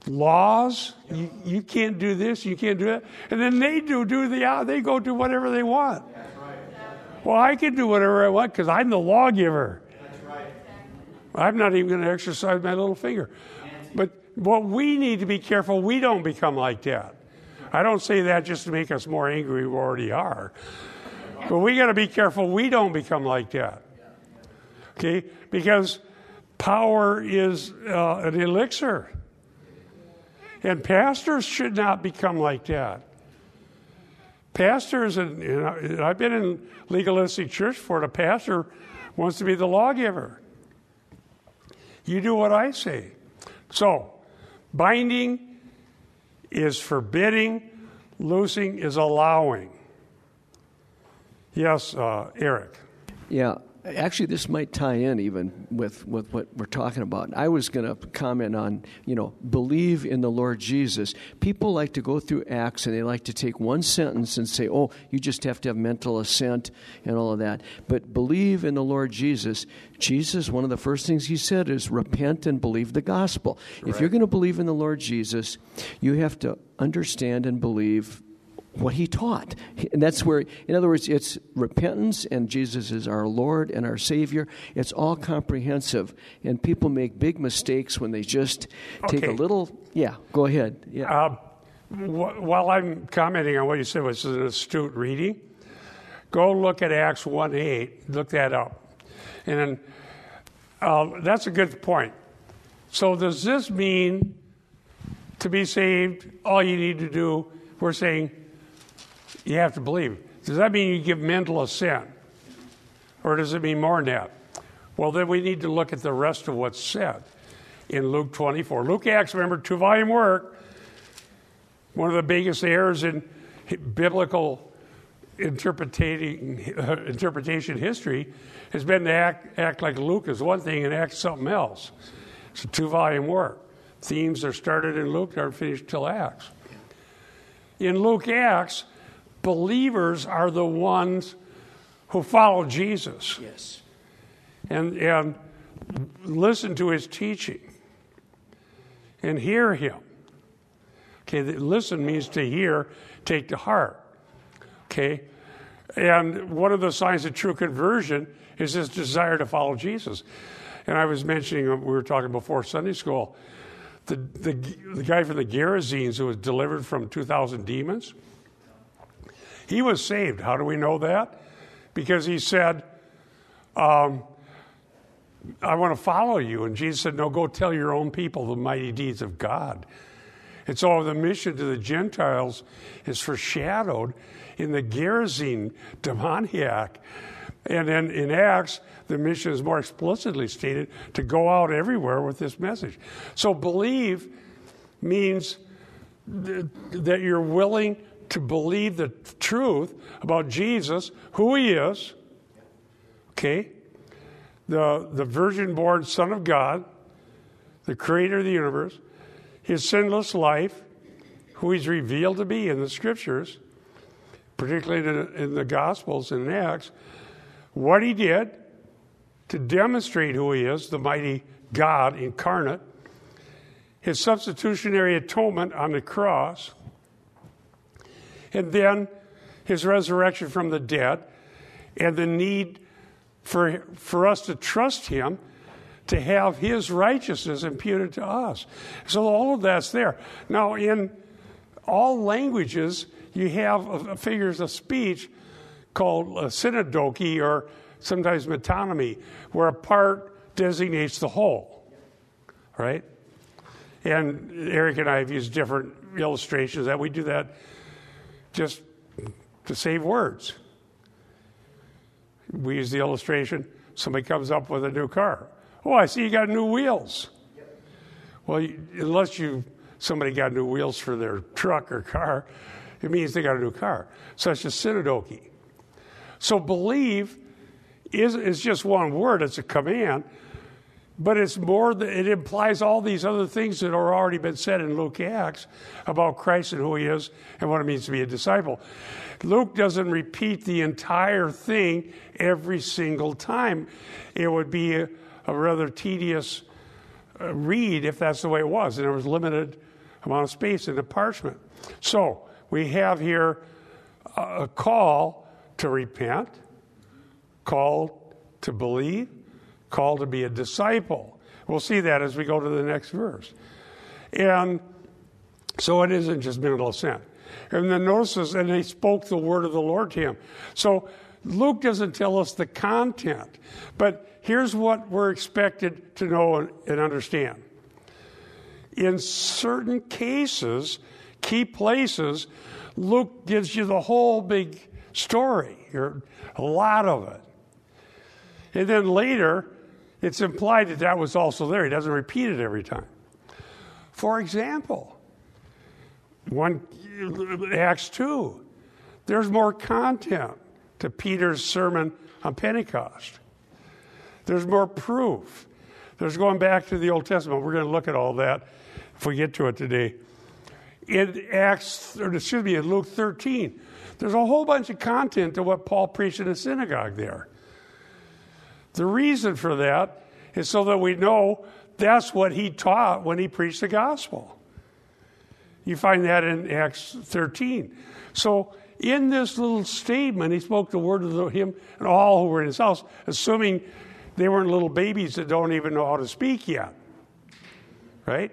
laws? 0.05 0.93
You, 1.11 1.31
you 1.43 1.61
can't 1.63 1.97
do 1.97 2.13
this, 2.13 2.45
you 2.45 2.55
can't 2.55 2.77
do 2.77 2.85
that, 2.85 3.03
and 3.31 3.41
then 3.41 3.57
they 3.57 3.81
do 3.81 4.05
do 4.05 4.29
the 4.29 4.45
uh, 4.45 4.63
they 4.63 4.81
go 4.81 4.99
do 4.99 5.15
whatever 5.15 5.49
they 5.49 5.63
want. 5.63 6.03
Well, 7.23 7.37
I 7.37 7.55
can 7.55 7.73
do 7.73 7.87
whatever 7.87 8.23
I 8.23 8.29
want 8.29 8.53
because 8.53 8.67
I'm 8.67 8.91
the 8.91 8.99
lawgiver. 8.99 9.81
I'm 11.33 11.57
not 11.57 11.75
even 11.75 11.87
going 11.89 12.01
to 12.01 12.09
exercise 12.09 12.61
my 12.63 12.73
little 12.73 12.95
finger. 12.95 13.29
But 13.93 14.11
what 14.35 14.63
we 14.63 14.97
need 14.97 15.19
to 15.19 15.25
be 15.25 15.39
careful 15.39 15.81
we 15.81 15.99
don't 15.99 16.23
become 16.23 16.55
like 16.55 16.83
that. 16.83 17.16
I 17.71 17.83
don't 17.83 18.01
say 18.01 18.21
that 18.23 18.45
just 18.45 18.65
to 18.65 18.71
make 18.71 18.91
us 18.91 19.07
more 19.07 19.29
angry, 19.29 19.67
we 19.67 19.73
already 19.73 20.11
are. 20.11 20.53
But 21.49 21.59
we 21.59 21.75
got 21.75 21.87
to 21.87 21.93
be 21.93 22.07
careful 22.07 22.49
we 22.49 22.69
don't 22.69 22.93
become 22.93 23.23
like 23.23 23.51
that. 23.51 23.83
Okay? 24.97 25.25
Because 25.51 25.99
power 26.57 27.21
is 27.21 27.73
uh, 27.87 28.21
an 28.23 28.39
elixir. 28.39 29.11
And 30.63 30.83
pastors 30.83 31.45
should 31.45 31.75
not 31.75 32.01
become 32.01 32.37
like 32.37 32.65
that. 32.65 33.01
Pastors, 34.53 35.17
and, 35.17 35.37
know, 35.39 36.03
I've 36.03 36.17
been 36.17 36.33
in 36.33 36.67
legalistic 36.89 37.51
church 37.51 37.77
for 37.77 38.01
it, 38.01 38.03
a 38.03 38.09
pastor 38.09 38.65
wants 39.15 39.37
to 39.37 39.43
be 39.43 39.53
the 39.53 39.67
lawgiver. 39.67 40.41
You 42.05 42.21
do 42.21 42.33
what 42.33 42.51
I 42.51 42.71
say. 42.71 43.11
So, 43.69 44.13
binding 44.73 45.56
is 46.51 46.79
forbidding, 46.79 47.69
loosing 48.19 48.79
is 48.79 48.97
allowing. 48.97 49.71
Yes, 51.53 51.95
uh, 51.95 52.31
Eric. 52.35 52.77
Yeah, 53.29 53.55
actually, 53.95 54.27
this 54.27 54.49
might 54.49 54.73
tie 54.73 54.95
in 54.95 55.19
even 55.19 55.67
with, 55.71 56.07
with 56.07 56.33
what 56.33 56.47
we're 56.55 56.65
talking 56.65 57.03
about. 57.03 57.33
I 57.35 57.47
was 57.47 57.69
going 57.69 57.85
to 57.85 57.95
comment 58.07 58.55
on, 58.55 58.83
you 59.05 59.15
know, 59.15 59.33
believe 59.49 60.05
in 60.05 60.21
the 60.21 60.31
Lord 60.31 60.59
Jesus. 60.59 61.13
People 61.39 61.73
like 61.73 61.93
to 61.93 62.01
go 62.01 62.19
through 62.19 62.43
Acts 62.49 62.85
and 62.85 62.95
they 62.95 63.03
like 63.03 63.23
to 63.25 63.33
take 63.33 63.59
one 63.59 63.81
sentence 63.81 64.37
and 64.37 64.47
say, 64.47 64.67
oh, 64.67 64.91
you 65.09 65.19
just 65.19 65.43
have 65.43 65.61
to 65.61 65.69
have 65.69 65.77
mental 65.77 66.19
assent 66.19 66.71
and 67.05 67.15
all 67.15 67.31
of 67.31 67.39
that. 67.39 67.61
But 67.87 68.13
believe 68.13 68.63
in 68.63 68.73
the 68.73 68.83
Lord 68.83 69.11
Jesus. 69.11 69.65
Jesus, 69.99 70.49
one 70.49 70.63
of 70.63 70.69
the 70.69 70.77
first 70.77 71.07
things 71.07 71.27
he 71.27 71.37
said 71.37 71.69
is 71.69 71.89
repent 71.89 72.45
and 72.45 72.59
believe 72.59 72.93
the 72.93 73.01
gospel. 73.01 73.57
Right. 73.81 73.93
If 73.93 73.99
you're 73.99 74.09
going 74.09 74.21
to 74.21 74.27
believe 74.27 74.59
in 74.59 74.65
the 74.65 74.73
Lord 74.73 74.99
Jesus, 74.99 75.57
you 76.01 76.13
have 76.15 76.37
to 76.39 76.57
understand 76.79 77.45
and 77.45 77.59
believe 77.59 78.21
what 78.79 78.93
he 78.93 79.07
taught. 79.07 79.55
And 79.91 80.01
that's 80.01 80.23
where, 80.23 80.43
in 80.67 80.75
other 80.75 80.87
words, 80.87 81.09
it's 81.09 81.37
repentance 81.55 82.25
and 82.25 82.49
Jesus 82.49 82.91
is 82.91 83.07
our 83.07 83.27
Lord 83.27 83.71
and 83.71 83.85
our 83.85 83.97
Savior. 83.97 84.47
It's 84.75 84.91
all 84.91 85.15
comprehensive. 85.15 86.13
And 86.43 86.61
people 86.61 86.89
make 86.89 87.19
big 87.19 87.39
mistakes 87.39 87.99
when 87.99 88.11
they 88.11 88.21
just 88.21 88.67
take 89.07 89.25
a 89.25 89.31
little. 89.31 89.69
Yeah, 89.93 90.15
go 90.31 90.45
ahead. 90.45 90.85
Yeah. 90.91 91.11
Uh, 91.11 91.29
wh- 91.89 92.41
while 92.41 92.69
I'm 92.69 93.07
commenting 93.07 93.57
on 93.57 93.67
what 93.67 93.77
you 93.77 93.83
said, 93.83 94.03
which 94.03 94.19
is 94.19 94.25
an 94.25 94.45
astute 94.45 94.93
reading, 94.93 95.39
go 96.31 96.51
look 96.51 96.81
at 96.81 96.91
Acts 96.91 97.25
1 97.25 97.55
8. 97.55 98.09
Look 98.09 98.29
that 98.29 98.53
up. 98.53 98.95
And 99.45 99.59
then, 99.59 99.79
uh, 100.81 101.21
that's 101.21 101.47
a 101.47 101.51
good 101.51 101.81
point. 101.81 102.13
So, 102.91 103.15
does 103.15 103.43
this 103.43 103.69
mean 103.69 104.35
to 105.39 105.49
be 105.49 105.65
saved, 105.65 106.29
all 106.43 106.63
you 106.63 106.77
need 106.77 106.99
to 106.99 107.09
do, 107.09 107.51
we're 107.79 107.93
saying, 107.93 108.31
you 109.47 109.57
have 109.57 109.73
to 109.75 109.81
believe. 109.81 110.17
Does 110.43 110.57
that 110.57 110.71
mean 110.71 110.93
you 110.93 111.01
give 111.01 111.19
mental 111.19 111.61
assent? 111.61 112.07
Or 113.23 113.35
does 113.35 113.53
it 113.53 113.61
mean 113.61 113.79
more 113.79 113.97
than 113.97 114.05
that? 114.13 114.31
Well, 114.95 115.11
then 115.11 115.27
we 115.27 115.41
need 115.41 115.61
to 115.61 115.69
look 115.69 115.93
at 115.93 116.01
the 116.01 116.13
rest 116.13 116.47
of 116.47 116.55
what's 116.55 116.81
said 116.81 117.23
in 117.89 118.11
Luke 118.11 118.33
24. 118.33 118.83
Luke 118.83 119.07
Acts, 119.07 119.33
remember, 119.33 119.57
two 119.57 119.77
volume 119.77 120.09
work. 120.09 120.55
One 121.93 122.09
of 122.09 122.15
the 122.15 122.23
biggest 122.23 122.63
errors 122.63 123.03
in 123.03 123.23
biblical 123.95 124.73
interpreting, 125.39 126.73
uh, 126.77 126.93
interpretation 127.07 127.77
history 127.77 128.33
has 128.71 128.83
been 128.83 129.03
to 129.05 129.11
act, 129.11 129.57
act 129.59 129.81
like 129.81 129.97
Luke 129.97 130.27
is 130.27 130.41
one 130.41 130.59
thing 130.59 130.83
and 130.83 130.93
act 130.93 131.13
something 131.13 131.47
else. 131.47 131.91
It's 132.51 132.63
a 132.63 132.67
two 132.67 132.89
volume 132.89 133.27
work. 133.27 133.61
Themes 134.01 134.43
are 134.43 134.53
started 134.53 134.97
in 134.97 135.11
Luke, 135.11 135.37
aren't 135.37 135.55
finished 135.55 135.87
till 135.87 136.07
Acts. 136.07 136.49
In 137.79 137.99
Luke 137.99 138.27
Acts, 138.27 138.85
believers 139.41 140.25
are 140.25 140.51
the 140.51 140.65
ones 140.65 141.35
who 142.09 142.23
follow 142.23 142.65
Jesus. 142.65 143.39
Yes. 143.41 143.81
And, 144.69 144.97
and 144.97 145.35
listen 146.23 146.75
to 146.75 146.89
his 146.89 147.07
teaching 147.07 147.59
and 149.23 149.39
hear 149.39 149.75
him. 149.75 149.95
Okay, 151.21 151.41
listen 151.41 152.05
means 152.05 152.29
to 152.29 152.49
hear, 152.49 152.87
take 153.25 153.49
to 153.49 153.57
heart. 153.57 154.01
Okay? 154.85 155.23
And 155.95 156.51
one 156.51 156.71
of 156.71 156.79
the 156.79 156.91
signs 156.91 157.25
of 157.25 157.33
true 157.33 157.53
conversion 157.53 158.27
is 158.57 158.73
this 158.73 158.87
desire 158.89 159.37
to 159.37 159.45
follow 159.45 159.75
Jesus. 159.75 160.23
And 160.85 160.97
I 160.97 161.05
was 161.05 161.25
mentioning, 161.25 161.69
uh, 161.69 161.75
we 161.75 161.91
were 161.91 162.03
talking 162.03 162.31
before 162.31 162.63
Sunday 162.63 162.93
school, 162.93 163.35
the, 164.05 164.15
the, 164.15 164.53
the 164.53 165.03
guy 165.03 165.23
from 165.23 165.35
the 165.35 165.45
Gerasenes 165.45 166.17
who 166.17 166.27
was 166.27 166.37
delivered 166.37 166.85
from 166.85 167.09
2,000 167.09 167.65
demons, 167.65 168.13
he 169.67 169.81
was 169.81 170.03
saved. 170.03 170.39
How 170.39 170.57
do 170.57 170.63
we 170.63 170.75
know 170.75 170.97
that? 170.99 171.41
Because 171.93 172.25
he 172.25 172.39
said, 172.39 172.83
um, 173.75 174.23
I 175.61 175.75
want 175.75 175.95
to 175.95 176.01
follow 176.01 176.37
you. 176.37 176.63
And 176.63 176.75
Jesus 176.75 177.01
said, 177.01 177.15
No, 177.15 177.29
go 177.29 177.47
tell 177.47 177.73
your 177.73 177.93
own 177.93 178.11
people 178.11 178.47
the 178.47 178.55
mighty 178.55 178.91
deeds 178.91 179.21
of 179.21 179.37
God. 179.37 179.85
And 180.67 180.77
so 180.77 181.03
the 181.03 181.13
mission 181.13 181.55
to 181.57 181.63
the 181.63 181.77
Gentiles 181.77 182.63
is 183.05 183.19
foreshadowed 183.19 184.13
in 184.57 184.71
the 184.71 184.83
Gerasene 184.83 185.71
demoniac. 186.01 186.99
And 187.65 187.87
then 187.87 188.11
in 188.11 188.31
Acts, 188.31 188.81
the 189.07 189.17
mission 189.17 189.53
is 189.53 189.63
more 189.63 189.79
explicitly 189.79 190.47
stated 190.47 190.89
to 191.13 191.23
go 191.23 191.49
out 191.49 191.71
everywhere 191.71 192.21
with 192.21 192.37
this 192.37 192.59
message. 192.59 192.99
So 193.35 193.53
believe 193.53 194.27
means 195.01 195.57
th- 196.45 196.65
that 196.91 197.21
you're 197.21 197.41
willing 197.41 197.97
to 198.29 198.39
believe 198.39 198.97
the 198.97 199.09
truth 199.39 199.93
about 200.21 200.49
Jesus, 200.49 201.11
who 201.33 201.55
he 201.55 201.71
is, 201.71 202.13
okay, 203.31 203.69
the, 204.67 205.07
the 205.11 205.25
virgin 205.25 205.75
born 205.75 206.03
Son 206.03 206.31
of 206.31 206.43
God, 206.43 206.83
the 207.85 207.95
creator 207.95 208.39
of 208.39 208.45
the 208.45 208.51
universe, 208.51 208.99
his 209.61 209.87
sinless 209.87 210.35
life, 210.35 210.81
who 211.55 211.71
he's 211.71 211.87
revealed 211.87 212.37
to 212.37 212.45
be 212.45 212.69
in 212.69 212.79
the 212.79 212.89
scriptures, 212.89 213.57
particularly 214.57 215.07
in 215.07 215.15
the, 215.15 215.43
in 215.43 215.55
the 215.55 215.65
Gospels 215.65 216.31
and 216.31 216.47
in 216.47 216.53
Acts, 216.53 216.91
what 217.73 218.03
he 218.03 218.13
did 218.13 218.51
to 219.49 219.59
demonstrate 219.59 220.35
who 220.35 220.51
he 220.51 220.65
is, 220.65 220.89
the 220.89 220.99
mighty 220.99 221.43
God 221.73 222.19
incarnate, 222.19 222.81
his 224.01 224.19
substitutionary 224.19 225.15
atonement 225.15 225.73
on 225.73 225.91
the 225.91 226.01
cross, 226.01 226.73
and 228.53 228.71
then 228.71 229.07
his 229.63 229.85
resurrection 229.85 230.49
from 230.49 230.69
the 230.69 230.79
dead, 230.79 231.23
and 231.97 232.15
the 232.15 232.25
need 232.25 232.79
for, 233.43 233.83
for 233.95 234.27
us 234.27 234.41
to 234.41 234.55
trust 234.55 235.07
him 235.07 235.39
to 236.07 236.21
have 236.21 236.57
his 236.57 236.89
righteousness 236.89 237.63
imputed 237.63 238.13
to 238.13 238.25
us. 238.25 238.65
So 239.07 239.25
all 239.25 239.55
of 239.55 239.61
that's 239.61 239.91
there. 239.91 240.17
Now, 240.47 240.75
in 240.75 241.11
all 241.85 242.21
languages, 242.21 243.07
you 243.33 243.49
have 243.49 244.19
figures 244.19 244.59
of 244.59 244.71
speech 244.71 245.29
called 245.93 246.37
uh, 246.37 246.49
synecdoche 246.49 247.39
or 247.39 247.67
sometimes 247.99 248.47
metonymy, 248.47 249.21
where 249.51 249.67
a 249.67 249.73
part 249.73 250.55
designates 250.55 251.19
the 251.19 251.27
whole, 251.27 251.83
right? 252.77 253.03
And 254.03 254.69
Eric 254.69 254.97
and 254.99 255.09
I 255.09 255.17
have 255.17 255.31
used 255.31 255.53
different 255.53 255.93
illustrations 256.17 256.85
that 256.85 256.99
we 256.99 257.09
do 257.09 257.23
that 257.23 257.55
just 258.53 258.81
to 259.65 259.75
save 259.75 260.03
words. 260.03 260.53
We 262.51 262.75
use 262.75 262.91
the 262.91 262.99
illustration 262.99 263.67
somebody 263.95 264.23
comes 264.23 264.51
up 264.51 264.69
with 264.69 264.85
a 264.85 264.91
new 264.91 265.07
car. 265.07 265.47
Oh, 265.83 265.93
I 265.93 266.05
see 266.05 266.23
you 266.23 266.29
got 266.29 266.49
new 266.49 266.65
wheels. 266.65 267.29
Well, 268.45 268.65
unless 268.93 269.39
you 269.39 269.63
somebody 269.99 270.31
got 270.31 270.53
new 270.53 270.65
wheels 270.65 270.97
for 270.97 271.15
their 271.15 271.39
truck 271.55 271.91
or 271.91 272.01
car, 272.01 272.45
it 273.01 273.11
means 273.11 273.33
they 273.33 273.41
got 273.41 273.57
a 273.57 273.59
new 273.59 273.71
car. 273.71 274.07
Such 274.35 274.65
as 274.65 274.75
synecdoche. 274.75 275.39
So 276.39 276.59
believe 276.59 277.37
is, 278.11 278.35
is 278.35 278.61
just 278.61 278.85
one 278.85 279.13
word, 279.13 279.41
it's 279.41 279.57
a 279.57 279.63
command, 279.63 280.23
but 281.19 281.37
it's 281.37 281.57
more, 281.57 281.91
it 281.91 282.27
implies 282.27 282.81
all 282.81 283.01
these 283.01 283.25
other 283.25 283.47
things 283.47 283.79
that 283.79 283.93
are 283.93 284.13
already 284.13 284.37
been 284.37 284.55
said 284.55 284.81
in 284.81 284.95
Luke 284.95 285.19
Acts 285.19 285.67
about 286.05 286.37
Christ 286.37 286.73
and 286.73 286.81
who 286.81 286.95
he 286.95 287.05
is 287.05 287.31
and 287.59 287.69
what 287.69 287.81
it 287.81 287.85
means 287.85 288.05
to 288.05 288.11
be 288.11 288.21
a 288.21 288.25
disciple. 288.25 288.79
Luke 289.43 289.75
doesn't 289.75 290.09
repeat 290.09 290.65
the 290.65 290.81
entire 290.81 291.49
thing 291.49 292.13
every 292.39 292.79
single 292.79 293.33
time. 293.33 293.87
It 294.35 294.47
would 294.47 294.69
be 294.69 294.95
a, 294.95 295.09
a 295.45 295.53
rather 295.53 295.89
tedious 295.89 296.61
uh, 297.39 297.53
read 297.53 298.05
if 298.05 298.19
that's 298.19 298.41
the 298.41 298.49
way 298.49 298.59
it 298.59 298.67
was, 298.67 298.97
and 298.97 299.05
there 299.05 299.11
was 299.11 299.25
limited 299.25 299.79
amount 300.23 300.43
of 300.43 300.51
space 300.51 300.87
in 300.87 300.95
the 300.95 301.03
parchment. 301.03 301.57
So 302.01 302.47
we 302.69 302.87
have 302.89 303.19
here 303.19 303.63
a 304.35 304.67
call 304.67 305.47
to 305.77 305.89
repent 305.89 306.49
call 307.67 308.33
to 308.61 308.71
believe, 308.71 309.27
called 309.89 310.19
to 310.19 310.25
be 310.25 310.43
a 310.43 310.49
disciple. 310.49 311.39
We'll 311.67 311.79
see 311.79 311.99
that 312.01 312.21
as 312.21 312.35
we 312.35 312.45
go 312.45 312.59
to 312.59 312.69
the 312.69 312.83
next 312.83 313.09
verse. 313.09 313.53
And 314.33 314.79
so 315.79 316.03
it 316.03 316.11
isn't 316.11 316.41
just 316.41 316.59
mental 316.59 316.89
assent. 316.89 317.21
And 317.71 317.89
then 317.89 318.05
notices, 318.05 318.55
and 318.55 318.69
they 318.69 318.83
spoke 318.83 319.25
the 319.27 319.37
word 319.37 319.65
of 319.65 319.71
the 319.71 319.81
Lord 319.81 320.11
to 320.11 320.19
him. 320.19 320.37
So 320.73 321.09
Luke 321.45 321.81
doesn't 321.81 322.13
tell 322.13 322.37
us 322.37 322.53
the 322.53 322.65
content, 322.65 323.57
but 323.97 324.39
here's 324.41 324.75
what 324.75 325.09
we're 325.09 325.31
expected 325.31 326.15
to 326.17 326.25
know 326.25 326.69
and 326.87 326.99
understand. 326.99 327.63
In 328.95 329.19
certain 329.19 330.01
cases, 330.01 330.99
key 331.41 331.63
places, 331.65 332.47
Luke 332.95 333.45
gives 333.45 333.75
you 333.75 333.85
the 333.85 334.01
whole 334.01 334.41
big 334.41 334.79
story, 335.13 335.77
or 335.93 336.21
a 336.55 336.61
lot 336.61 337.07
of 337.07 337.27
it. 337.27 337.41
And 338.73 338.87
then 338.87 339.07
later, 339.07 339.71
it's 340.21 340.41
implied 340.41 340.89
that 340.89 340.99
that 340.99 341.17
was 341.17 341.35
also 341.35 341.67
there. 341.67 341.83
He 341.83 341.89
doesn't 341.89 342.11
repeat 342.11 342.49
it 342.49 342.59
every 342.59 342.83
time. 342.83 343.05
For 344.11 344.39
example, 344.39 345.17
one 346.49 346.81
Acts 347.73 348.09
2, 348.09 348.59
there's 349.25 349.49
more 349.49 349.73
content 349.73 350.53
to 350.99 351.09
Peter's 351.09 351.63
sermon 351.63 352.13
on 352.43 352.55
Pentecost. 352.55 353.39
There's 354.45 354.65
more 354.65 354.87
proof. 354.87 355.67
There's 356.17 356.37
going 356.37 356.57
back 356.57 356.87
to 356.87 356.97
the 356.97 357.09
Old 357.09 357.25
Testament. 357.25 357.61
We're 357.61 357.73
going 357.73 357.85
to 357.85 357.91
look 357.91 358.07
at 358.07 358.15
all 358.15 358.33
that 358.35 358.67
if 359.17 359.25
we 359.25 359.35
get 359.35 359.53
to 359.55 359.67
it 359.67 359.77
today. 359.77 360.15
In 361.07 361.45
Acts, 361.51 362.17
or 362.17 362.33
excuse 362.33 362.63
me, 362.63 362.75
in 362.75 362.89
Luke 362.89 363.07
13, 363.07 363.79
there's 364.17 364.33
a 364.33 364.45
whole 364.45 364.65
bunch 364.65 364.89
of 364.89 364.99
content 364.99 365.53
to 365.55 365.63
what 365.63 365.85
Paul 365.85 366.07
preached 366.07 366.39
in 366.39 366.47
the 366.47 366.55
synagogue 366.55 367.15
there. 367.15 367.49
The 368.97 369.05
reason 369.05 369.55
for 369.55 369.75
that 369.75 370.23
is 370.55 370.67
so 370.67 370.83
that 370.85 370.97
we 370.97 371.15
know 371.15 371.63
that's 371.97 372.33
what 372.33 372.51
he 372.51 372.71
taught 372.71 373.23
when 373.23 373.37
he 373.37 373.47
preached 373.47 373.81
the 373.81 373.87
gospel. 373.87 374.57
You 375.85 375.95
find 375.95 376.25
that 376.25 376.43
in 376.43 376.71
Acts 376.71 377.15
13. 377.23 377.95
So, 378.33 378.73
in 378.99 379.29
this 379.29 379.59
little 379.59 379.83
statement, 379.83 380.51
he 380.51 380.59
spoke 380.59 380.89
the 380.89 380.97
word 380.97 381.23
of 381.23 381.51
him 381.51 381.75
and 381.99 382.07
all 382.07 382.41
who 382.41 382.49
were 382.49 382.61
in 382.61 382.67
his 382.67 382.79
house, 382.79 383.03
assuming 383.27 383.81
they 384.35 384.49
weren't 384.49 384.69
little 384.71 384.89
babies 384.89 385.35
that 385.35 385.47
don't 385.47 385.73
even 385.73 385.93
know 385.93 386.07
how 386.07 386.17
to 386.17 386.27
speak 386.27 386.67
yet. 386.67 386.91
Right? 388.25 388.51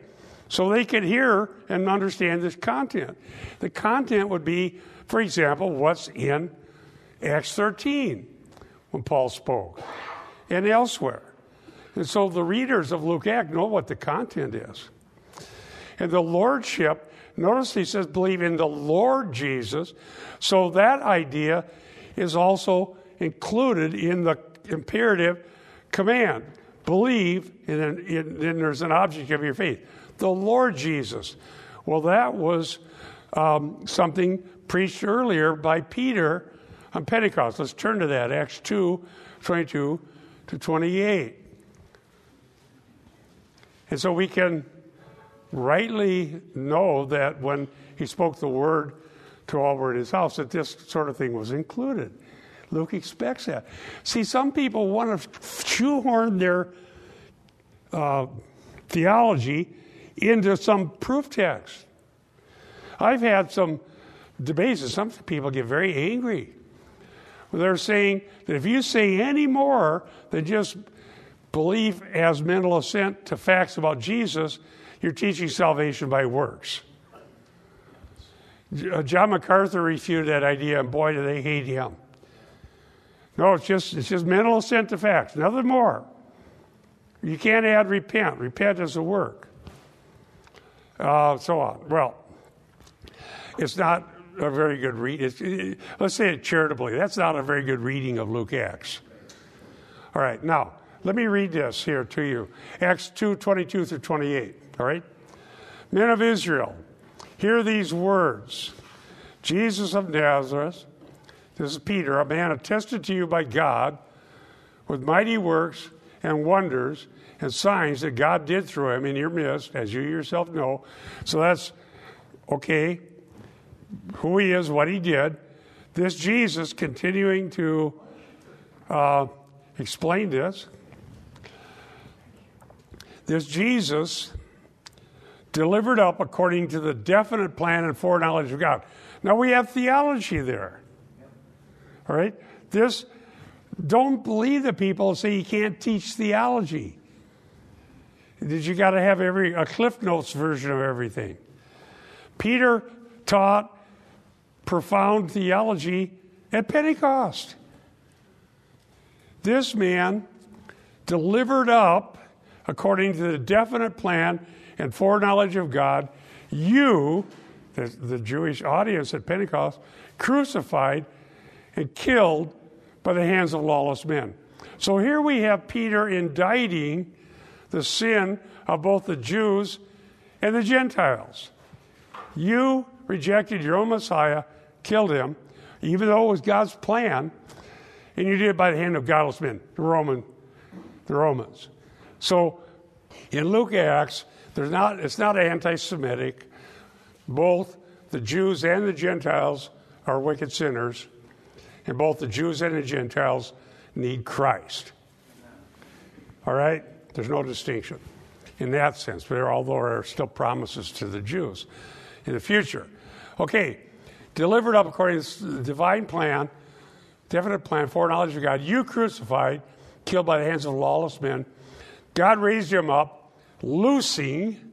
So 0.48 0.68
they 0.68 0.84
could 0.84 1.04
hear 1.04 1.48
and 1.70 1.88
understand 1.88 2.42
this 2.42 2.54
content. 2.54 3.16
The 3.60 3.70
content 3.70 4.28
would 4.28 4.44
be, 4.44 4.78
for 5.06 5.22
example, 5.22 5.70
what's 5.70 6.08
in 6.08 6.50
Acts 7.22 7.54
13 7.54 8.28
when 8.90 9.02
Paul 9.02 9.30
spoke 9.30 9.80
and 10.50 10.66
elsewhere. 10.66 11.22
And 11.94 12.08
so 12.08 12.28
the 12.28 12.42
readers 12.42 12.92
of 12.92 13.04
Luke 13.04 13.26
Act 13.26 13.52
know 13.52 13.66
what 13.66 13.86
the 13.86 13.96
content 13.96 14.54
is. 14.54 14.88
And 15.98 16.10
the 16.10 16.20
Lordship, 16.20 17.12
notice 17.36 17.74
he 17.74 17.84
says, 17.84 18.06
believe 18.06 18.42
in 18.42 18.56
the 18.56 18.66
Lord 18.66 19.32
Jesus. 19.32 19.94
So 20.40 20.70
that 20.70 21.02
idea 21.02 21.64
is 22.16 22.34
also 22.34 22.96
included 23.18 23.94
in 23.94 24.24
the 24.24 24.38
imperative 24.68 25.44
command. 25.92 26.44
Believe, 26.84 27.52
and 27.66 27.80
then, 28.06 28.58
there's 28.58 28.82
an 28.82 28.92
object 28.92 29.30
of 29.30 29.42
your 29.42 29.54
faith. 29.54 29.80
The 30.18 30.28
Lord 30.28 30.76
Jesus. 30.76 31.36
Well, 31.86 32.02
that 32.02 32.34
was 32.34 32.78
um, 33.32 33.86
something 33.86 34.42
preached 34.68 35.04
earlier 35.04 35.54
by 35.54 35.80
Peter 35.80 36.52
on 36.92 37.04
Pentecost. 37.04 37.58
Let's 37.58 37.72
turn 37.72 37.98
to 38.00 38.06
that, 38.08 38.32
Acts 38.32 38.60
2 38.60 39.04
22 39.42 40.00
to 40.48 40.58
28. 40.58 41.36
And 43.90 44.00
so 44.00 44.12
we 44.12 44.26
can 44.26 44.64
rightly 45.52 46.40
know 46.54 47.04
that 47.06 47.40
when 47.40 47.68
he 47.96 48.06
spoke 48.06 48.38
the 48.38 48.48
word 48.48 48.94
to 49.46 49.58
all 49.58 49.76
were 49.76 49.92
in 49.92 49.98
his 49.98 50.10
house, 50.10 50.36
that 50.36 50.50
this 50.50 50.76
sort 50.88 51.08
of 51.08 51.16
thing 51.16 51.32
was 51.32 51.52
included. 51.52 52.12
Luke 52.70 52.94
expects 52.94 53.46
that. 53.46 53.66
See, 54.02 54.24
some 54.24 54.50
people 54.50 54.88
want 54.88 55.20
to 55.20 55.66
shoehorn 55.66 56.38
their 56.38 56.68
uh, 57.92 58.26
theology 58.88 59.68
into 60.16 60.56
some 60.56 60.90
proof 60.90 61.30
text. 61.30 61.86
I've 62.98 63.20
had 63.20 63.50
some 63.50 63.80
debates, 64.42 64.82
and 64.82 64.90
some 64.90 65.10
people 65.10 65.50
get 65.50 65.66
very 65.66 65.94
angry 66.12 66.53
They're 67.58 67.76
saying 67.76 68.22
that 68.46 68.56
if 68.56 68.66
you 68.66 68.82
say 68.82 69.20
any 69.20 69.46
more 69.46 70.04
than 70.30 70.44
just 70.44 70.76
belief 71.52 72.02
as 72.12 72.42
mental 72.42 72.76
assent 72.76 73.26
to 73.26 73.36
facts 73.36 73.76
about 73.76 74.00
Jesus, 74.00 74.58
you're 75.00 75.12
teaching 75.12 75.48
salvation 75.48 76.08
by 76.08 76.26
works. 76.26 76.80
Uh, 78.92 79.02
John 79.02 79.30
MacArthur 79.30 79.82
refuted 79.82 80.28
that 80.28 80.42
idea, 80.42 80.80
and 80.80 80.90
boy, 80.90 81.12
do 81.12 81.24
they 81.24 81.42
hate 81.42 81.64
him. 81.64 81.94
No, 83.36 83.54
it's 83.54 83.66
just 83.66 83.94
it's 83.94 84.08
just 84.08 84.24
mental 84.24 84.58
assent 84.58 84.88
to 84.90 84.98
facts, 84.98 85.36
nothing 85.36 85.66
more. 85.66 86.04
You 87.22 87.38
can't 87.38 87.64
add 87.64 87.88
repent. 87.88 88.38
Repent 88.38 88.80
is 88.80 88.96
a 88.96 89.02
work. 89.02 89.48
Uh, 90.98 91.38
so 91.38 91.60
on. 91.60 91.80
Well, 91.88 92.16
it's 93.58 93.76
not 93.76 94.08
a 94.38 94.50
very 94.50 94.78
good 94.78 94.94
read. 94.94 95.22
It, 95.22 95.78
uh, 95.78 95.82
let's 95.98 96.14
say 96.14 96.34
it 96.34 96.42
charitably. 96.42 96.96
That's 96.96 97.16
not 97.16 97.36
a 97.36 97.42
very 97.42 97.62
good 97.62 97.80
reading 97.80 98.18
of 98.18 98.30
Luke 98.30 98.52
Acts. 98.52 99.00
All 100.14 100.22
right, 100.22 100.42
now 100.42 100.72
let 101.02 101.16
me 101.16 101.26
read 101.26 101.52
this 101.52 101.84
here 101.84 102.04
to 102.04 102.22
you. 102.22 102.48
Acts 102.80 103.10
2 103.10 103.36
22 103.36 103.84
through 103.84 103.98
28. 103.98 104.54
All 104.78 104.86
right? 104.86 105.02
Men 105.92 106.10
of 106.10 106.22
Israel, 106.22 106.74
hear 107.36 107.62
these 107.62 107.92
words 107.92 108.72
Jesus 109.42 109.94
of 109.94 110.08
Nazareth, 110.08 110.84
this 111.56 111.72
is 111.72 111.78
Peter, 111.78 112.18
a 112.18 112.24
man 112.24 112.50
attested 112.50 113.04
to 113.04 113.14
you 113.14 113.26
by 113.26 113.44
God 113.44 113.98
with 114.88 115.02
mighty 115.02 115.38
works 115.38 115.90
and 116.22 116.44
wonders 116.44 117.06
and 117.40 117.52
signs 117.52 118.00
that 118.00 118.12
God 118.12 118.46
did 118.46 118.64
through 118.64 118.90
him 118.92 119.04
in 119.04 119.16
your 119.16 119.30
midst, 119.30 119.74
as 119.74 119.92
you 119.92 120.00
yourself 120.00 120.48
know. 120.48 120.84
So 121.24 121.40
that's 121.40 121.72
okay, 122.50 123.00
who 124.16 124.38
he 124.38 124.52
is, 124.52 124.70
what 124.70 124.88
he 124.88 124.98
did. 124.98 125.36
This 125.94 126.14
Jesus 126.14 126.72
continuing 126.72 127.50
to 127.50 127.94
uh, 128.90 129.26
explain 129.78 130.30
this. 130.30 130.66
This 133.26 133.46
Jesus 133.46 134.32
delivered 135.52 135.98
up 135.98 136.20
according 136.20 136.68
to 136.68 136.80
the 136.80 136.92
definite 136.92 137.56
plan 137.56 137.84
and 137.84 137.96
foreknowledge 137.96 138.52
of 138.52 138.60
God. 138.60 138.82
Now 139.22 139.36
we 139.36 139.50
have 139.50 139.70
theology 139.70 140.40
there. 140.40 140.80
All 142.08 142.16
right? 142.16 142.34
This 142.70 143.06
don't 143.86 144.22
believe 144.22 144.62
the 144.62 144.72
people 144.72 145.14
say 145.14 145.36
you 145.36 145.44
can't 145.44 145.80
teach 145.80 146.12
theology. 146.12 146.98
That 148.40 148.62
you 148.62 148.74
got 148.74 148.90
to 148.90 149.00
have 149.00 149.20
every 149.20 149.54
a 149.54 149.64
Cliff 149.64 150.02
Notes 150.02 150.32
version 150.32 150.70
of 150.70 150.80
everything. 150.80 151.38
Peter 152.36 152.82
taught 153.26 153.76
profound 154.64 155.30
theology 155.30 156.12
at 156.52 156.68
Pentecost. 156.68 157.54
This 159.42 159.74
man 159.74 160.26
delivered 161.06 161.68
up, 161.68 162.18
according 162.66 163.12
to 163.14 163.32
the 163.32 163.38
definite 163.38 163.96
plan 163.96 164.44
and 164.78 164.94
foreknowledge 164.94 165.56
of 165.56 165.70
God, 165.70 166.08
you, 166.50 167.26
the, 167.74 167.86
the 167.86 168.18
Jewish 168.18 168.62
audience 168.62 169.12
at 169.12 169.26
Pentecost, 169.26 169.78
crucified 170.18 171.04
and 171.76 171.94
killed 171.94 172.54
by 173.02 173.12
the 173.12 173.24
hands 173.24 173.52
of 173.52 173.62
lawless 173.62 174.04
men. 174.04 174.34
So 174.78 174.98
here 174.98 175.20
we 175.20 175.42
have 175.42 175.68
Peter 175.68 176.08
indicting 176.08 177.12
the 177.70 177.82
sin 177.82 178.38
of 178.66 178.82
both 178.82 179.06
the 179.06 179.16
Jews 179.16 179.78
and 180.40 180.54
the 180.54 180.62
Gentiles. 180.62 181.50
You 182.36 182.86
rejected 183.06 183.62
your 183.62 183.76
own 183.76 183.90
Messiah, 183.90 184.44
killed 184.84 185.10
him, 185.10 185.34
even 185.82 186.08
though 186.08 186.28
it 186.28 186.30
was 186.30 186.40
God's 186.40 186.74
plan, 186.74 187.32
and 188.16 188.26
you 188.26 188.36
did 188.36 188.50
it 188.50 188.56
by 188.56 188.70
the 188.70 188.76
hand 188.76 188.96
of 188.96 189.06
godless 189.06 189.40
men, 189.40 189.60
the 189.74 189.82
Roman, 189.82 190.22
the 191.06 191.14
Romans. 191.14 191.68
So 192.20 192.60
in 193.32 193.48
Luke 193.48 193.74
Acts, 193.74 194.24
there's 194.54 194.70
not, 194.70 195.00
it's 195.00 195.18
not 195.18 195.36
anti 195.36 195.74
Semitic. 195.74 196.48
Both 197.26 197.76
the 198.10 198.20
Jews 198.20 198.64
and 198.64 198.86
the 198.86 198.92
Gentiles 198.92 199.70
are 200.06 200.20
wicked 200.20 200.52
sinners, 200.52 201.06
and 201.86 201.98
both 201.98 202.18
the 202.18 202.28
Jews 202.28 202.62
and 202.62 202.76
the 202.76 202.82
Gentiles 202.82 203.52
need 203.94 204.24
Christ. 204.24 204.92
All 206.46 206.54
right? 206.54 206.84
There's 207.14 207.28
no 207.28 207.42
distinction 207.42 207.98
in 208.58 208.70
that 208.72 208.96
sense, 208.96 209.24
but 209.24 209.40
although 209.40 209.72
there 209.72 209.98
are 209.98 210.04
still 210.04 210.26
promises 210.26 210.92
to 210.92 211.06
the 211.06 211.20
Jews 211.20 211.66
in 212.26 212.34
the 212.34 212.40
future. 212.40 212.86
Okay, 213.40 213.80
delivered 214.34 214.74
up 214.74 214.86
according 214.86 215.22
to 215.22 215.44
the 215.44 215.62
divine 215.62 216.06
plan, 216.06 216.48
definite 217.28 217.60
plan, 217.60 217.88
foreknowledge 217.88 218.36
of 218.36 218.42
God, 218.42 218.60
you 218.60 218.84
crucified, 218.84 219.62
killed 220.04 220.26
by 220.26 220.38
the 220.38 220.44
hands 220.44 220.64
of 220.64 220.74
lawless 220.74 221.20
men. 221.20 221.46
God 222.14 222.38
raised 222.38 222.72
him 222.72 222.90
up 222.90 223.32
loosing 223.62 224.72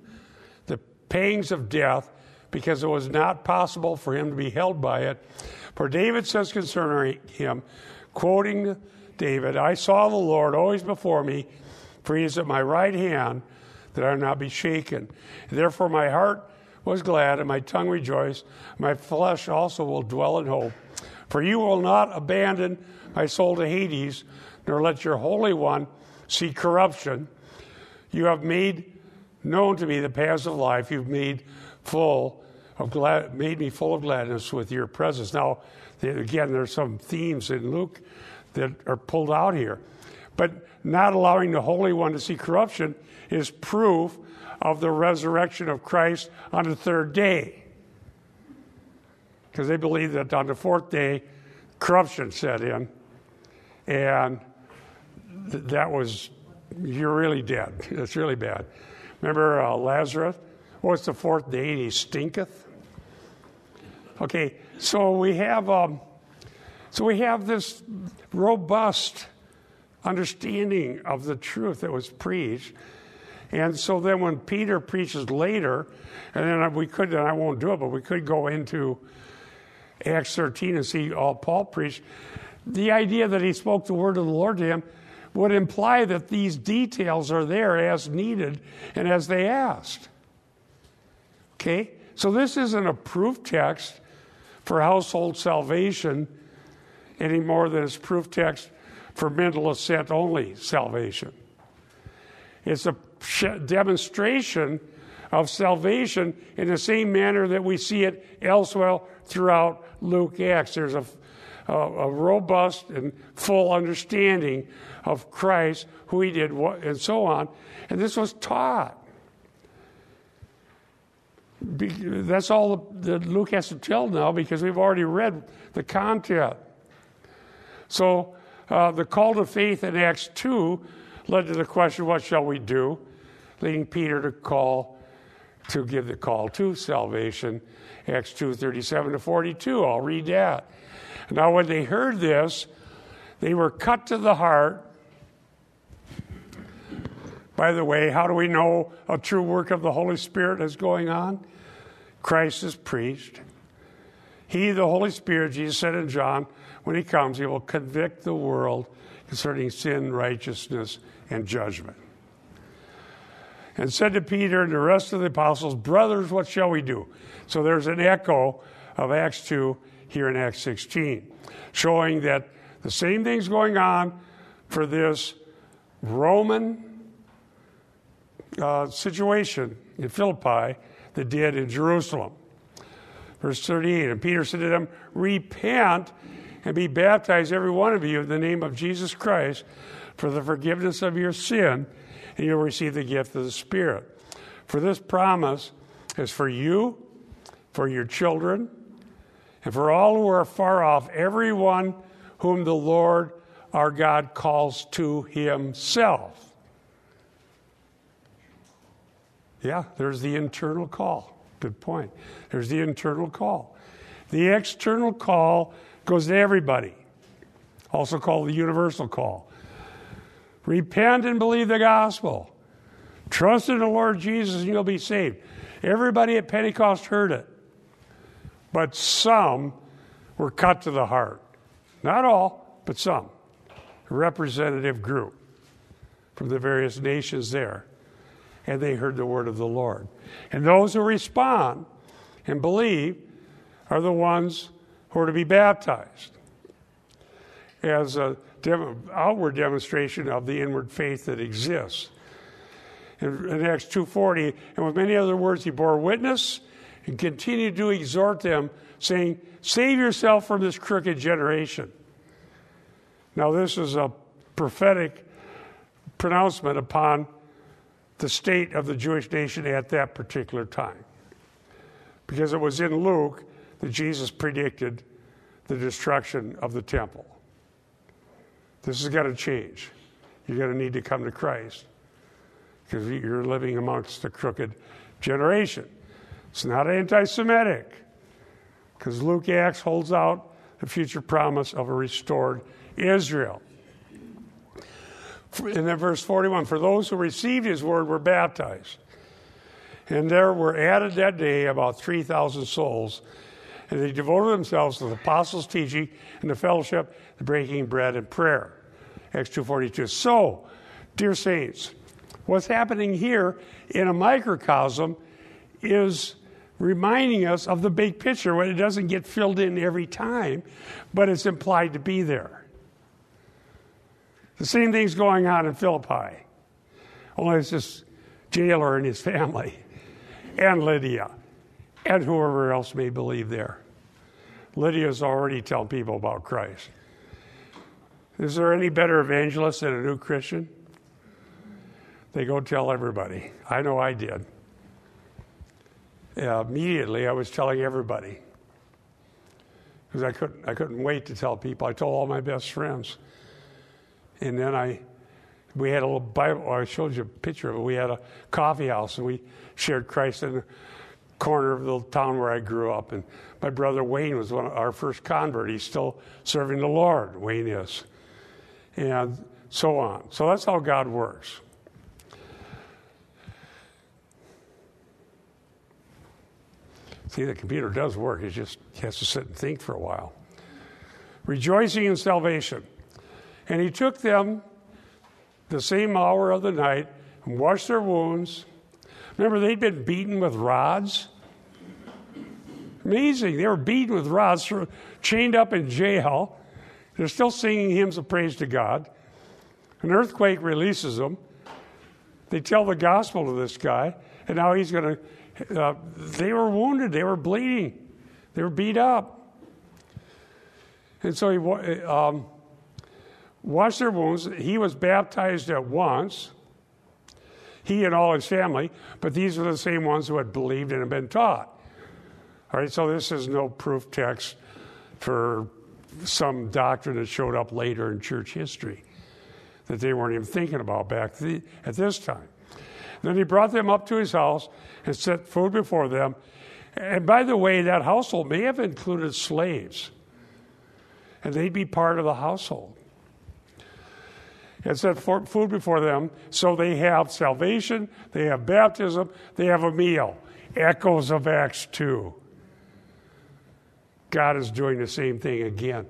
the 0.68 0.78
pangs 1.10 1.52
of 1.52 1.70
death 1.70 2.12
because 2.52 2.84
it 2.84 2.88
was 2.88 3.08
not 3.08 3.44
possible 3.44 3.96
for 3.96 4.16
him 4.16 4.30
to 4.30 4.36
be 4.36 4.50
held 4.50 4.82
by 4.82 5.02
it. 5.02 5.26
For 5.76 5.88
David 5.88 6.28
says 6.28 6.52
concerning 6.52 7.20
him, 7.28 7.64
quoting 8.14 8.76
David, 9.18 9.56
I 9.56 9.74
saw 9.76 10.10
the 10.10 10.16
Lord 10.16 10.54
always 10.54 10.84
before 10.84 11.24
me, 11.24 11.48
for 12.04 12.18
he 12.18 12.24
is 12.24 12.38
at 12.38 12.46
my 12.46 12.62
right 12.62 12.94
hand, 12.94 13.42
that 13.94 14.04
I 14.04 14.12
will 14.12 14.22
not 14.22 14.40
be 14.40 14.50
shaken. 14.50 15.10
Therefore, 15.50 15.90
my 15.90 16.10
heart 16.10 16.51
was 16.86 17.02
glad, 17.02 17.40
and 17.40 17.48
my 17.48 17.60
tongue 17.60 17.90
rejoiced. 17.90 18.46
My 18.78 18.96
flesh 18.96 19.50
also 19.50 19.84
will 19.84 20.02
dwell 20.02 20.40
in 20.40 20.48
hope. 20.48 20.74
For 21.30 21.42
you 21.42 21.60
will 21.60 21.82
not 21.82 22.10
abandon 22.12 22.84
my 23.16 23.26
soul 23.26 23.56
to 23.56 23.68
Hades, 23.68 24.24
nor 24.68 24.82
let 24.82 25.06
your 25.06 25.18
Holy 25.18 25.54
One 25.54 25.88
see 26.28 26.52
corruption. 26.52 27.28
You 28.12 28.26
have 28.26 28.44
made 28.44 29.00
known 29.44 29.78
to 29.78 29.86
me 29.86 30.00
the 30.00 30.10
paths 30.10 30.46
of 30.46 30.56
life. 30.56 30.92
You've 30.92 31.08
made 31.08 31.44
full 31.84 32.44
of 32.78 32.90
glad, 32.90 33.36
made 33.36 33.60
me 33.60 33.70
full 33.70 33.94
of 33.94 34.02
gladness 34.02 34.52
with 34.52 34.72
your 34.72 34.88
presence. 34.88 35.34
Now, 35.34 35.60
again, 36.02 36.52
there's 36.52 36.74
some 36.74 36.98
themes 36.98 37.52
in 37.52 37.72
Luke 37.72 38.02
that 38.54 38.72
are 38.88 38.98
pulled 38.98 39.32
out 39.32 39.56
here, 39.56 39.80
but 40.36 40.68
not 40.84 41.14
allowing 41.14 41.52
the 41.52 41.62
Holy 41.62 41.94
One 41.94 42.12
to 42.14 42.20
see 42.20 42.36
corruption 42.36 42.96
is 43.30 43.50
proof 43.50 44.18
of 44.62 44.80
the 44.80 44.92
resurrection 44.92 45.70
of 45.70 45.84
Christ 45.84 46.30
on 46.54 46.66
the 46.66 46.76
third 46.76 47.14
day, 47.14 47.64
because 49.52 49.68
they 49.68 49.78
believe 49.78 50.14
that 50.14 50.34
on 50.34 50.48
the 50.48 50.56
fourth 50.56 50.90
day, 50.90 51.24
corruption 51.80 52.32
set 52.32 52.62
in, 52.62 52.88
and 53.88 54.40
th- 55.52 55.64
that 55.66 55.92
was 55.92 56.30
you're 56.82 57.16
really 57.16 57.42
dead. 57.42 57.74
It's 57.92 58.16
really 58.16 58.36
bad. 58.36 58.66
Remember 59.22 59.62
uh, 59.62 59.76
Lazarus? 59.76 60.36
What's 60.82 61.06
the 61.06 61.14
fourth 61.14 61.52
day? 61.52 61.72
And 61.72 61.80
he 61.80 61.90
stinketh. 61.90 62.68
Okay, 64.20 64.56
so 64.78 65.18
we 65.18 65.36
have 65.38 65.70
um, 65.70 66.00
so 66.92 67.06
we 67.06 67.20
have 67.20 67.48
this 67.48 67.82
robust 68.34 69.28
understanding 70.04 71.02
of 71.06 71.26
the 71.26 71.36
truth 71.36 71.82
that 71.82 71.92
was 71.92 72.10
preached. 72.10 72.74
And 73.52 73.78
so 73.78 74.00
then 74.00 74.20
when 74.20 74.40
Peter 74.40 74.80
preaches 74.80 75.30
later, 75.30 75.88
and 76.34 76.46
then 76.46 76.74
we 76.74 76.88
could, 76.88 77.14
and 77.14 77.28
I 77.28 77.34
won't 77.34 77.60
do 77.60 77.74
it, 77.74 77.78
but 77.78 77.90
we 77.90 78.02
could 78.02 78.26
go 78.26 78.48
into 78.48 78.98
Acts 80.06 80.36
13 80.36 80.78
and 80.78 80.86
see 80.86 81.14
all 81.14 81.36
Paul 81.36 81.66
preached. 81.66 82.02
The 82.66 82.92
idea 82.92 83.28
that 83.28 83.42
he 83.42 83.54
spoke 83.54 83.86
the 83.86 83.94
word 83.94 84.18
of 84.18 84.26
the 84.26 84.32
Lord 84.32 84.58
to 84.58 84.66
him 84.66 84.84
would 85.34 85.52
imply 85.52 86.06
that 86.06 86.28
these 86.28 86.58
details 86.58 87.32
are 87.32 87.46
there 87.46 87.78
as 87.78 88.10
needed 88.10 88.60
and 88.96 89.08
as 89.08 89.28
they 89.28 89.48
asked. 89.48 90.10
Okay? 91.56 91.92
So 92.16 92.32
this 92.32 92.58
isn't 92.58 92.88
a 92.88 92.94
proof 92.94 93.44
text 93.44 94.00
for 94.64 94.82
household 94.82 95.38
salvation 95.38 96.28
any 97.20 97.40
more 97.40 97.70
than 97.70 97.84
it's 97.84 97.98
proof 97.98 98.30
text 98.30 98.70
for 99.14 99.30
mental 99.30 99.70
assent 99.70 100.12
only 100.12 100.56
salvation. 100.56 101.34
It's 102.66 102.86
a 102.86 102.96
demonstration 103.66 104.80
of 105.32 105.50
salvation 105.50 106.36
in 106.58 106.68
the 106.68 106.78
same 106.78 107.12
manner 107.12 107.48
that 107.48 107.64
we 107.64 107.78
see 107.78 108.04
it 108.04 108.26
elsewhere 108.42 109.00
throughout 109.26 109.86
Luke 110.02 110.40
Acts. 110.40 110.76
There's 110.76 110.96
a, 110.96 111.06
a, 111.68 111.74
a 111.74 112.12
robust 112.12 112.90
and 112.90 113.14
full 113.36 113.72
understanding 113.72 114.68
of 115.06 115.32
Christ, 115.32 115.88
who 116.08 116.22
he 116.22 116.32
did, 116.32 116.52
what, 116.52 116.84
and 116.84 117.00
so 117.00 117.26
on. 117.26 117.48
And 117.90 118.00
this 118.00 118.18
was 118.18 118.34
taught. 118.34 118.98
That's 121.62 122.50
all 122.50 122.92
that 123.02 123.26
Luke 123.26 123.52
has 123.52 123.70
to 123.70 123.76
tell 123.76 124.08
now 124.08 124.32
because 124.32 124.64
we've 124.64 124.78
already 124.78 125.04
read 125.04 125.44
the 125.74 125.84
content. 125.84 126.58
So 127.88 128.36
uh, 128.70 128.92
the 128.92 129.06
call 129.06 129.36
to 129.36 129.46
faith 129.46 129.84
in 129.84 129.96
Acts 129.96 130.30
2 130.34 130.80
led 131.28 131.48
to 131.48 131.54
the 131.54 131.66
question, 131.66 132.06
What 132.06 132.24
shall 132.24 132.44
we 132.44 132.58
do? 132.58 132.98
Leading 133.62 133.86
Peter 133.86 134.22
to 134.22 134.32
call 134.32 134.98
to 135.70 135.86
give 135.86 136.08
the 136.08 136.16
call 136.16 136.50
to 136.50 136.76
salvation. 136.76 137.62
Acts 138.08 138.34
2 138.34 138.54
37 138.54 139.14
to 139.14 139.20
42. 139.20 139.86
I'll 139.86 140.02
read 140.02 140.26
that. 140.26 140.70
Now, 141.30 141.52
when 141.54 141.68
they 141.68 141.84
heard 141.84 142.20
this, 142.20 142.68
they 143.40 143.54
were 143.54 143.70
cut 143.70 144.08
to 144.08 144.18
the 144.18 144.36
heart. 144.36 144.86
By 147.56 147.72
the 147.74 147.86
way, 147.86 148.10
how 148.10 148.28
do 148.28 148.34
we 148.34 148.48
know 148.48 148.92
a 149.08 149.18
true 149.18 149.42
work 149.42 149.72
of 149.72 149.82
the 149.82 149.92
Holy 149.92 150.18
Spirit 150.18 150.62
is 150.62 150.76
going 150.76 151.10
on? 151.10 151.46
Christ 152.22 152.64
is 152.64 152.76
preached. 152.76 153.42
He, 154.48 154.72
the 154.72 154.86
Holy 154.86 155.12
Spirit, 155.12 155.54
Jesus 155.54 155.78
said 155.78 155.96
in 155.96 156.10
John, 156.10 156.48
when 156.84 156.96
he 156.96 157.04
comes, 157.04 157.38
he 157.38 157.46
will 157.46 157.60
convict 157.60 158.24
the 158.24 158.34
world 158.34 158.88
concerning 159.28 159.70
sin, 159.70 160.12
righteousness, 160.12 161.00
and 161.30 161.46
judgment. 161.46 161.96
And 163.78 163.92
said 163.92 164.14
to 164.14 164.22
Peter 164.22 164.64
and 164.64 164.72
the 164.72 164.78
rest 164.78 165.14
of 165.14 165.22
the 165.22 165.28
apostles, 165.28 165.76
Brothers, 165.76 166.32
what 166.32 166.48
shall 166.48 166.70
we 166.70 166.82
do? 166.82 167.08
So 167.48 167.64
there's 167.64 167.88
an 167.88 168.00
echo 168.00 168.62
of 168.98 169.12
Acts 169.12 169.46
2 169.48 169.78
here 170.08 170.28
in 170.28 170.36
Acts 170.36 170.62
16, 170.62 171.32
showing 171.72 172.22
that 172.22 172.50
the 172.82 172.92
same 172.92 173.24
thing's 173.24 173.48
going 173.48 173.78
on 173.78 174.20
for 174.68 174.86
this 174.86 175.34
Roman 176.02 176.84
uh, 178.60 178.90
situation 178.90 179.78
in 179.98 180.10
Philippi 180.10 180.78
that 181.14 181.30
did 181.30 181.56
in 181.56 181.70
Jerusalem. 181.70 182.34
Verse 183.42 183.66
38 183.66 184.10
And 184.10 184.22
Peter 184.22 184.44
said 184.44 184.60
to 184.60 184.70
them, 184.70 184.88
Repent 185.14 186.12
and 186.64 186.76
be 186.76 186.88
baptized, 186.88 187.52
every 187.52 187.72
one 187.72 187.94
of 187.94 188.04
you, 188.04 188.22
in 188.22 188.30
the 188.30 188.38
name 188.38 188.64
of 188.64 188.76
Jesus 188.76 189.16
Christ 189.16 189.64
for 190.16 190.30
the 190.30 190.42
forgiveness 190.42 191.02
of 191.02 191.18
your 191.18 191.34
sin, 191.34 191.88
and 192.42 192.48
you'll 192.48 192.60
receive 192.60 192.96
the 192.96 193.04
gift 193.04 193.36
of 193.36 193.44
the 193.44 193.52
Spirit. 193.52 194.20
For 194.66 194.80
this 194.80 194.98
promise 194.98 195.70
is 196.18 196.32
for 196.32 196.50
you, 196.50 196.98
for 197.72 197.88
your 197.88 198.04
children, 198.04 198.68
and 199.64 199.72
for 199.72 199.92
all 199.92 200.16
who 200.16 200.28
are 200.28 200.44
far 200.44 200.84
off, 200.84 201.08
everyone 201.10 201.94
whom 202.40 202.64
the 202.64 202.74
Lord 202.74 203.34
our 203.74 203.92
God 203.92 204.34
calls 204.34 204.86
to 204.86 205.22
himself. 205.24 206.52
Yeah, 209.62 209.84
there's 209.98 210.20
the 210.22 210.36
internal 210.36 210.88
call. 210.88 211.38
Good 211.60 211.80
point. 211.80 212.10
There's 212.50 212.70
the 212.70 212.80
internal 212.80 213.30
call. 213.30 213.78
The 214.32 214.48
external 214.48 215.14
call 215.14 215.76
goes 216.06 216.26
to 216.26 216.36
everybody, 216.36 216.96
also 217.92 218.18
called 218.18 218.48
the 218.48 218.54
universal 218.54 219.08
call. 219.08 219.51
Repent 220.66 221.26
and 221.26 221.40
believe 221.40 221.68
the 221.68 221.80
gospel. 221.80 222.54
Trust 223.30 223.70
in 223.70 223.80
the 223.80 223.88
Lord 223.88 224.20
Jesus 224.20 224.62
and 224.62 224.66
you'll 224.68 224.84
be 224.84 224.98
saved. 224.98 225.38
Everybody 225.84 226.38
at 226.38 226.48
Pentecost 226.48 227.06
heard 227.06 227.32
it, 227.32 227.48
but 228.72 228.94
some 228.96 229.74
were 230.38 230.52
cut 230.52 230.84
to 230.84 230.92
the 230.92 231.06
heart. 231.06 231.42
Not 232.04 232.26
all, 232.26 232.82
but 232.86 232.98
some. 232.98 233.30
A 234.10 234.14
representative 234.14 235.02
group 235.02 235.34
from 236.36 236.50
the 236.50 236.60
various 236.60 237.00
nations 237.00 237.52
there. 237.52 237.86
And 238.68 238.80
they 238.80 238.96
heard 238.96 239.16
the 239.16 239.26
word 239.26 239.48
of 239.48 239.58
the 239.58 239.66
Lord. 239.66 240.08
And 240.52 240.66
those 240.66 240.94
who 240.94 241.02
respond 241.02 241.86
and 242.46 242.62
believe 242.62 243.18
are 243.90 244.02
the 244.02 244.14
ones 244.14 244.70
who 245.10 245.20
are 245.20 245.26
to 245.26 245.32
be 245.32 245.44
baptized 245.44 246.32
as 247.84 248.18
a 248.18 248.38
outward 249.14 249.56
demonstration 249.56 250.30
of 250.30 250.46
the 250.46 250.62
inward 250.62 250.92
faith 250.92 251.26
that 251.26 251.40
exists. 251.40 252.10
In, 253.20 253.50
in 253.50 253.66
Acts 253.66 253.86
2.40, 253.86 254.54
and 254.76 254.86
with 254.86 254.96
many 254.96 255.16
other 255.16 255.38
words 255.38 255.64
he 255.64 255.70
bore 255.70 255.98
witness 255.98 256.62
and 257.06 257.18
continued 257.18 257.76
to 257.78 257.90
exhort 257.90 258.42
them, 258.42 258.70
saying, 259.00 259.40
Save 259.62 260.00
yourself 260.00 260.48
from 260.48 260.62
this 260.62 260.78
crooked 260.78 261.18
generation. 261.20 261.92
Now, 263.36 263.52
this 263.52 263.78
is 263.78 263.96
a 263.96 264.12
prophetic 264.56 265.26
pronouncement 266.18 266.78
upon 266.78 267.28
the 268.18 268.30
state 268.30 268.74
of 268.74 268.86
the 268.86 268.96
Jewish 268.96 269.32
nation 269.32 269.66
at 269.66 269.90
that 269.90 270.14
particular 270.14 270.66
time. 270.66 271.04
Because 272.28 272.54
it 272.54 272.60
was 272.60 272.80
in 272.80 272.96
Luke 272.96 273.44
that 273.80 273.92
Jesus 273.92 274.30
predicted 274.30 275.04
the 275.68 275.78
destruction 275.78 276.56
of 276.62 276.74
the 276.74 276.82
temple. 276.82 277.26
This 278.84 279.02
has 279.04 279.10
got 279.10 279.24
to 279.24 279.36
change. 279.36 279.90
You're 280.48 280.58
going 280.58 280.72
to 280.72 280.78
need 280.78 280.94
to 280.94 281.02
come 281.02 281.24
to 281.24 281.32
Christ 281.32 281.86
because 282.86 283.08
you're 283.10 283.46
living 283.46 283.78
amongst 283.78 284.26
a 284.26 284.30
crooked 284.30 284.74
generation. 285.22 285.88
It's 286.50 286.66
not 286.66 286.90
anti 286.90 287.24
Semitic 287.24 287.94
because 288.98 289.22
Luke 289.22 289.50
Acts 289.50 289.80
holds 289.80 290.12
out 290.12 290.54
the 290.80 290.88
future 290.88 291.22
promise 291.22 291.74
of 291.74 291.90
a 291.90 291.94
restored 291.94 292.62
Israel. 292.98 293.62
And 295.60 295.88
then 295.88 295.98
verse 295.98 296.22
41 296.22 296.66
For 296.66 296.80
those 296.80 297.10
who 297.10 297.16
received 297.16 297.66
his 297.66 297.84
word 297.84 298.08
were 298.08 298.20
baptized. 298.20 298.98
And 300.10 300.30
there 300.30 300.54
were 300.54 300.76
added 300.76 301.14
that 301.14 301.38
day 301.38 301.68
about 301.68 302.00
3,000 302.00 302.66
souls. 302.66 303.22
And 303.92 304.02
they 304.02 304.12
devoted 304.12 304.54
themselves 304.54 304.98
to 304.98 305.06
the 305.06 305.14
apostles' 305.14 305.68
teaching 305.68 306.10
and 306.42 306.50
the 306.50 306.56
fellowship, 306.56 307.16
the 307.38 307.44
breaking 307.44 307.82
of 307.82 307.90
bread, 307.90 308.16
and 308.16 308.28
prayer. 308.30 308.74
Acts 309.34 309.50
2.42. 309.50 310.10
So, 310.10 310.66
dear 311.18 311.36
saints, 311.36 311.92
what's 312.46 312.68
happening 312.68 313.14
here 313.14 313.60
in 313.90 314.08
a 314.08 314.14
microcosm 314.14 315.18
is 315.82 316.36
reminding 316.80 317.46
us 317.46 317.68
of 317.68 317.82
the 317.82 317.90
big 317.90 318.18
picture 318.18 318.56
when 318.56 318.70
it 318.70 318.74
doesn't 318.74 319.08
get 319.08 319.28
filled 319.28 319.60
in 319.60 319.78
every 319.78 320.08
time, 320.08 320.64
but 321.14 321.30
it's 321.30 321.46
implied 321.46 321.94
to 321.94 322.00
be 322.00 322.24
there. 322.24 322.66
The 324.58 324.66
same 324.66 324.92
thing's 324.92 325.16
going 325.16 325.48
on 325.48 325.66
in 325.66 325.74
Philippi, 325.74 326.38
only 327.38 327.60
it's 327.60 327.70
just 327.70 328.06
jailer 328.52 328.98
and 328.98 329.06
his 329.06 329.22
family, 329.22 329.76
and 330.58 330.84
Lydia, 330.84 331.32
and 332.06 332.24
whoever 332.24 332.74
else 332.74 332.96
may 332.96 333.10
believe 333.10 333.50
there. 333.50 333.80
Lydia's 334.76 335.22
already 335.22 335.62
telling 335.62 335.88
people 335.88 336.16
about 336.16 336.44
Christ. 336.44 336.90
Is 338.40 338.56
there 338.56 338.74
any 338.74 338.90
better 338.90 339.20
evangelist 339.20 339.82
than 339.82 339.94
a 339.94 340.02
new 340.02 340.18
Christian? 340.18 340.68
They 342.34 342.46
go 342.46 342.60
tell 342.62 342.92
everybody. 342.92 343.52
I 343.70 343.82
know 343.82 344.00
I 344.00 344.14
did. 344.14 344.46
Uh, 346.38 346.62
immediately, 346.62 347.28
I 347.28 347.34
was 347.34 347.52
telling 347.52 347.82
everybody 347.82 348.40
because 350.08 350.24
I 350.24 350.32
couldn't, 350.32 350.68
I 350.68 350.74
couldn't 350.74 351.02
wait 351.02 351.26
to 351.28 351.36
tell 351.36 351.56
people. 351.56 351.88
I 351.88 351.94
told 351.94 352.14
all 352.14 352.28
my 352.28 352.42
best 352.42 352.72
friends. 352.72 353.18
And 354.42 354.58
then 354.58 354.76
I, 354.76 355.00
we 355.76 355.90
had 355.90 356.04
a 356.04 356.06
little 356.06 356.20
Bible. 356.20 356.70
I 356.70 356.84
showed 356.84 357.16
you 357.16 357.22
a 357.22 357.26
picture 357.26 357.70
of 357.70 357.78
it. 357.78 357.80
We 357.80 357.94
had 357.94 358.10
a 358.10 358.20
coffee 358.50 358.88
house, 358.88 359.18
and 359.18 359.28
we 359.28 359.42
shared 359.76 360.08
Christ 360.08 360.42
the 360.42 360.64
corner 361.42 361.72
of 361.72 361.84
the 361.84 362.00
town 362.12 362.38
where 362.38 362.52
I 362.52 362.60
grew 362.60 362.94
up. 362.94 363.12
And 363.12 363.24
my 363.64 363.72
brother 363.72 364.04
Wayne 364.04 364.38
was 364.38 364.54
one 364.54 364.68
of 364.68 364.74
our 364.74 364.92
first 364.92 365.24
convert. 365.24 365.72
He's 365.72 365.82
still 365.82 366.20
serving 366.44 366.78
the 366.78 366.88
Lord. 366.88 367.36
Wayne 367.36 367.68
is, 367.68 368.04
and 368.96 369.44
so 369.70 369.98
on. 369.98 370.24
So 370.30 370.48
that's 370.48 370.64
how 370.64 370.80
God 370.80 371.08
works. 371.08 371.60
See, 377.30 377.44
the 377.46 377.56
computer 377.56 377.90
does 377.90 378.18
work. 378.18 378.44
It 378.44 378.52
just 378.52 378.78
has 379.02 379.18
to 379.18 379.26
sit 379.26 379.48
and 379.48 379.56
think 379.56 379.82
for 379.82 379.96
a 379.96 380.00
while. 380.00 380.34
Rejoicing 381.46 382.06
in 382.06 382.18
salvation. 382.18 382.84
And 383.68 383.82
he 383.82 383.90
took 383.90 384.20
them 384.20 384.62
the 385.70 385.82
same 385.82 386.16
hour 386.16 386.52
of 386.52 386.62
the 386.62 386.72
night 386.72 387.08
and 387.46 387.58
washed 387.58 387.88
their 387.88 388.02
wounds. 388.02 388.66
Remember, 389.38 389.60
they'd 389.60 389.80
been 389.80 390.04
beaten 390.04 390.40
with 390.40 390.56
rods. 390.56 391.28
Amazing. 393.04 393.58
They 393.58 393.68
were 393.68 393.78
beaten 393.78 394.14
with 394.14 394.28
rods, 394.28 394.72
chained 395.22 395.56
up 395.56 395.74
in 395.74 395.90
jail. 395.90 396.60
They're 397.18 397.28
still 397.28 397.52
singing 397.52 397.92
hymns 397.92 398.18
of 398.18 398.28
praise 398.28 398.56
to 398.58 398.68
God. 398.68 399.10
An 400.02 400.12
earthquake 400.12 400.62
releases 400.62 401.18
them. 401.18 401.38
They 402.50 402.60
tell 402.60 402.86
the 402.86 402.96
gospel 402.96 403.46
to 403.46 403.54
this 403.54 403.78
guy, 403.78 404.16
and 404.48 404.58
now 404.58 404.74
he's 404.74 404.92
going 404.92 405.16
to. 405.16 405.82
Uh, 405.82 405.96
they 406.18 406.54
were 406.54 406.70
wounded. 406.70 407.12
They 407.12 407.24
were 407.24 407.36
bleeding. 407.36 408.10
They 408.54 408.64
were 408.64 408.70
beat 408.70 408.98
up. 408.98 409.56
And 411.24 411.38
so 411.38 411.50
he 411.50 412.02
um, 412.04 412.46
washed 413.62 414.00
their 414.00 414.12
wounds. 414.12 414.50
He 414.58 414.78
was 414.78 414.96
baptized 414.96 415.70
at 415.70 415.86
once, 415.86 416.52
he 417.92 418.06
and 418.06 418.16
all 418.16 418.34
his 418.34 418.46
family, 418.46 418.90
but 419.20 419.34
these 419.34 419.60
are 419.60 419.64
the 419.64 419.78
same 419.78 420.04
ones 420.04 420.28
who 420.28 420.38
had 420.38 420.54
believed 420.54 420.92
and 420.92 421.02
had 421.02 421.10
been 421.10 421.28
taught. 421.28 421.80
All 422.74 422.80
right, 422.80 422.92
so 422.92 423.12
this 423.12 423.32
is 423.32 423.48
no 423.48 423.68
proof 423.68 424.10
text 424.12 424.56
for 425.20 425.68
some 426.24 426.70
doctrine 426.70 427.18
that 427.18 427.26
showed 427.26 427.56
up 427.56 427.72
later 427.72 428.12
in 428.12 428.20
church 428.20 428.54
history 428.54 429.04
that 429.88 430.00
they 430.00 430.14
weren't 430.14 430.34
even 430.34 430.46
thinking 430.46 430.80
about 430.80 431.10
back 431.10 431.36
the, 431.36 431.62
at 431.86 431.96
this 431.96 432.18
time. 432.18 432.48
Then 433.22 433.36
he 433.36 433.44
brought 433.44 433.72
them 433.72 433.90
up 433.90 434.08
to 434.08 434.16
his 434.16 434.32
house 434.32 434.70
and 435.06 435.16
set 435.16 435.46
food 435.46 435.74
before 435.74 436.08
them. 436.08 436.36
And 436.96 437.26
by 437.26 437.44
the 437.44 437.58
way, 437.58 437.82
that 437.82 438.04
household 438.04 438.50
may 438.50 438.62
have 438.62 438.80
included 438.80 439.36
slaves, 439.36 440.12
and 441.44 441.54
they'd 441.54 441.74
be 441.74 441.86
part 441.86 442.20
of 442.20 442.26
the 442.26 442.36
household. 442.36 442.98
And 444.84 444.98
set 444.98 445.20
food 445.20 445.70
before 445.70 446.00
them, 446.00 446.32
so 446.50 446.76
they 446.76 446.96
have 446.98 447.32
salvation, 447.32 448.10
they 448.32 448.46
have 448.46 448.66
baptism, 448.66 449.30
they 449.56 449.68
have 449.68 449.84
a 449.84 449.92
meal. 449.92 450.38
Echoes 450.76 451.30
of 451.30 451.48
Acts 451.48 451.88
2. 451.92 452.34
God 454.32 454.58
is 454.58 454.72
doing 454.72 454.98
the 454.98 455.08
same 455.08 455.40
thing 455.40 455.62
again. 455.64 456.08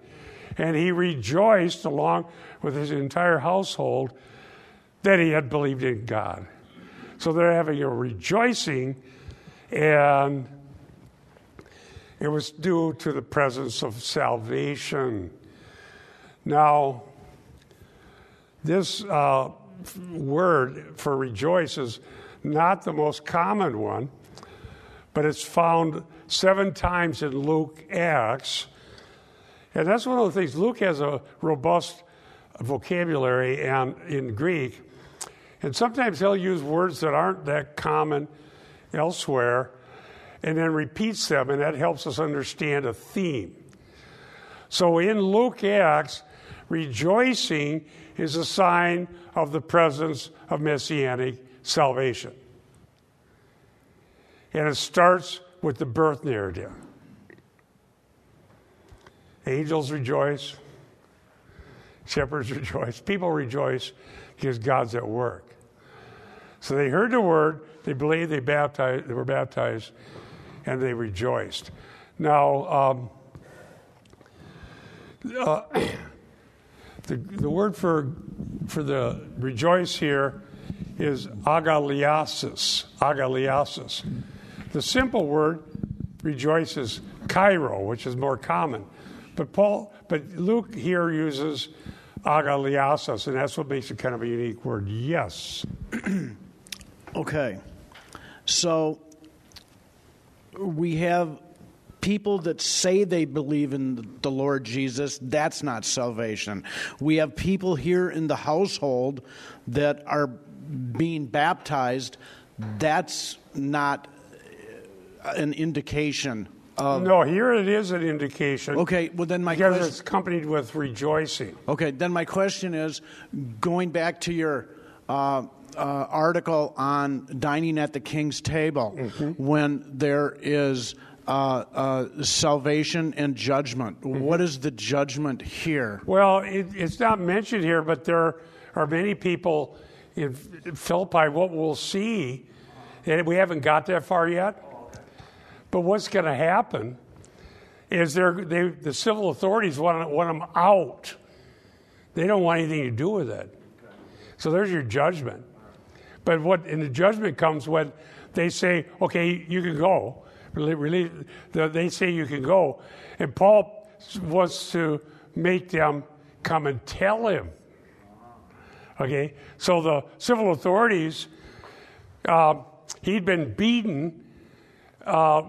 And 0.58 0.76
he 0.76 0.92
rejoiced 0.92 1.86
along 1.86 2.26
with 2.62 2.76
his 2.76 2.92
entire 2.92 3.40
household 3.40 4.14
that 5.04 5.20
he 5.20 5.30
had 5.30 5.50
believed 5.50 5.84
in 5.84 6.06
God. 6.06 6.46
So 7.18 7.34
they're 7.34 7.54
having 7.54 7.82
a 7.82 7.90
rejoicing, 7.90 8.96
and 9.72 10.48
it 12.20 12.28
was 12.28 12.52
due 12.52 12.94
to 13.00 13.12
the 13.12 13.22
presence 13.22 13.84
of 13.84 14.02
salvation. 14.02 15.32
Now, 16.46 17.04
this 18.64 19.04
uh, 19.04 19.52
word 20.12 20.94
for 20.98 21.18
rejoice 21.18 21.78
is 21.78 22.00
not 22.44 22.84
the 22.84 22.94
most 22.94 23.26
common 23.26 23.80
one, 23.80 24.10
but 25.14 25.26
it's 25.26 25.44
found 25.44 26.04
seven 26.28 26.74
times 26.74 27.22
in 27.24 27.32
Luke 27.32 27.84
Acts. 27.92 28.68
And 29.74 29.88
that's 29.88 30.06
one 30.06 30.20
of 30.20 30.34
the 30.34 30.40
things. 30.40 30.56
Luke 30.56 30.80
has 30.80 31.02
a 31.02 31.22
robust 31.42 32.04
vocabulary 32.60 33.64
and 33.66 33.96
in 34.08 34.36
Greek. 34.36 34.82
And 35.62 35.76
sometimes 35.76 36.20
he'll 36.20 36.38
use 36.38 36.62
words 36.62 37.00
that 37.02 37.14
aren't 37.14 37.46
that 37.46 37.76
common 37.76 38.28
elsewhere 38.94 39.72
and 40.44 40.58
then 40.58 40.74
repeats 40.74 41.28
them, 41.28 41.52
and 41.52 41.62
that 41.62 41.76
helps 41.76 42.08
us 42.08 42.18
understand 42.18 42.86
a 42.86 42.94
theme. 42.94 43.56
So 44.70 44.98
in 44.98 45.22
Luke 45.22 45.64
Acts, 45.64 46.24
rejoicing 46.68 47.86
is 48.22 48.36
a 48.36 48.46
sign 48.46 49.08
of 49.34 49.52
the 49.52 49.60
presence 49.60 50.30
of 50.52 50.62
messianic 50.62 51.44
salvation. 51.64 52.32
And 54.54 54.68
it 54.68 54.76
starts 54.76 55.40
with 55.64 55.80
the 55.80 55.88
birth 55.88 56.24
narrative. 56.24 56.72
Angels 59.48 59.90
rejoice, 59.90 60.56
shepherds 62.06 62.52
rejoice, 62.52 63.02
people 63.02 63.32
rejoice 63.32 63.92
because 64.36 64.60
God's 64.60 64.94
at 64.94 65.08
work. 65.08 65.46
So 66.60 66.76
they 66.76 66.90
heard 66.90 67.10
the 67.10 67.22
word, 67.22 67.62
they 67.86 67.94
believed, 67.94 68.32
they 68.32 68.40
baptized, 68.40 69.08
they 69.08 69.16
were 69.16 69.26
baptized, 69.26 69.94
and 70.68 70.80
they 70.80 70.94
rejoiced. 70.94 71.72
Now, 72.20 72.68
um, 72.72 73.10
uh, 75.40 75.64
the, 77.04 77.18
the 77.18 77.50
word 77.50 77.76
for, 77.76 78.14
for 78.68 78.84
the 78.84 79.28
rejoice 79.38 79.96
here 79.96 80.42
is 81.00 81.28
agaliasis. 81.28 82.86
Agaliasis. 83.00 84.04
The 84.72 84.82
simple 84.82 85.28
word 85.28 85.64
rejoice 86.24 86.78
is 86.78 87.02
kairo, 87.28 87.86
which 87.86 88.06
is 88.06 88.16
more 88.16 88.38
common. 88.38 88.86
But 89.36 89.52
Paul, 89.52 89.94
but 90.08 90.28
Luke 90.30 90.76
here 90.76 91.12
uses 91.12 91.70
agaliasis, 92.24 93.28
and 93.28 93.36
that's 93.36 93.58
what 93.58 93.68
makes 93.68 93.90
it 93.92 93.98
kind 93.98 94.14
of 94.14 94.22
a 94.22 94.28
unique 94.28 94.64
word. 94.64 94.88
Yes. 94.88 95.66
okay. 97.16 97.60
So 98.46 99.00
we 100.58 100.98
have 100.98 101.40
people 102.02 102.40
that 102.40 102.60
say 102.60 103.04
they 103.04 103.26
believe 103.26 103.74
in 103.74 104.18
the 104.22 104.32
Lord 104.32 104.64
Jesus, 104.64 105.20
that's 105.22 105.64
not 105.64 105.86
salvation. 105.86 106.64
We 107.00 107.18
have 107.18 107.36
people 107.36 107.76
here 107.76 108.10
in 108.10 108.28
the 108.28 108.36
household 108.36 109.22
that 109.68 110.04
are 110.06 110.28
being 110.28 111.28
baptized, 111.28 112.18
that's 112.78 113.38
not 113.54 114.08
an 115.24 115.54
indication 115.54 116.48
of. 116.78 117.04
No, 117.04 117.22
here 117.22 117.54
it 117.54 117.68
is 117.68 117.92
an 117.92 118.04
indication. 118.04 118.78
Okay, 118.78 119.10
well 119.14 119.26
then 119.26 119.44
my 119.44 119.56
because 119.56 119.78
question, 119.78 119.88
it's 119.88 120.00
accompanied 120.00 120.46
with 120.46 120.76
rejoicing. 120.76 121.56
Okay, 121.68 121.92
then 121.92 122.12
my 122.12 122.26
question 122.26 122.74
is, 122.74 123.02
going 123.60 123.92
back 123.92 124.22
to 124.22 124.34
your. 124.34 124.70
Uh, 125.08 125.44
uh, 125.78 126.06
article 126.10 126.74
on 126.76 127.26
dining 127.40 127.78
at 127.78 127.94
the 127.94 128.00
king's 128.02 128.42
table 128.42 128.94
mm-hmm. 128.98 129.32
when 129.42 129.86
there 129.88 130.38
is 130.42 130.96
uh, 131.32 131.64
uh, 131.74 132.24
salvation 132.24 133.14
and 133.16 133.38
judgment. 133.38 134.02
Mm-hmm. 134.02 134.20
What 134.20 134.42
is 134.42 134.60
the 134.60 134.72
judgment 134.72 135.42
here? 135.42 136.02
Well, 136.06 136.40
it, 136.40 136.68
it's 136.76 137.00
not 137.00 137.22
mentioned 137.22 137.64
here, 137.64 137.82
but 137.82 138.04
there 138.04 138.42
are 138.76 138.86
many 138.86 139.16
people 139.16 139.78
in 140.18 140.34
Philippi. 140.34 141.30
What 141.30 141.52
we'll 141.52 141.76
see, 141.76 142.48
and 143.06 143.26
we 143.26 143.38
haven't 143.38 143.62
got 143.62 143.86
that 143.86 144.04
far 144.04 144.28
yet, 144.28 144.62
but 145.72 145.82
what's 145.82 146.10
going 146.10 146.26
to 146.26 146.36
happen 146.36 146.98
is 147.90 148.14
they, 148.14 148.68
the 148.82 148.94
civil 148.94 149.30
authorities 149.30 149.80
want, 149.80 150.10
want 150.10 150.38
them 150.38 150.50
out. 150.54 151.16
They 152.14 152.28
don't 152.28 152.44
want 152.44 152.60
anything 152.60 152.84
to 152.84 152.92
do 152.92 153.10
with 153.10 153.30
it. 153.30 153.58
So 154.36 154.52
there's 154.52 154.70
your 154.70 154.84
judgment. 154.84 155.46
But 156.26 156.42
what 156.42 156.66
in 156.66 156.82
the 156.82 156.90
judgment 156.90 157.38
comes 157.38 157.70
when 157.70 157.94
they 158.34 158.50
say, 158.50 158.88
"Okay, 159.02 159.46
you 159.48 159.62
can 159.62 159.78
go." 159.78 160.24
They 160.54 161.90
say 161.90 162.10
you 162.12 162.26
can 162.26 162.42
go, 162.42 162.82
and 163.20 163.36
Paul 163.36 163.88
wants 164.24 164.72
to 164.72 165.02
make 165.36 165.70
them 165.70 166.04
come 166.44 166.68
and 166.68 166.86
tell 166.86 167.28
him. 167.28 167.50
Okay, 169.00 169.34
so 169.58 169.82
the 169.82 170.04
civil 170.18 170.52
authorities, 170.52 171.28
uh, 172.28 172.56
he'd 173.02 173.26
been 173.26 173.54
beaten 173.54 174.24
uh, 175.06 175.42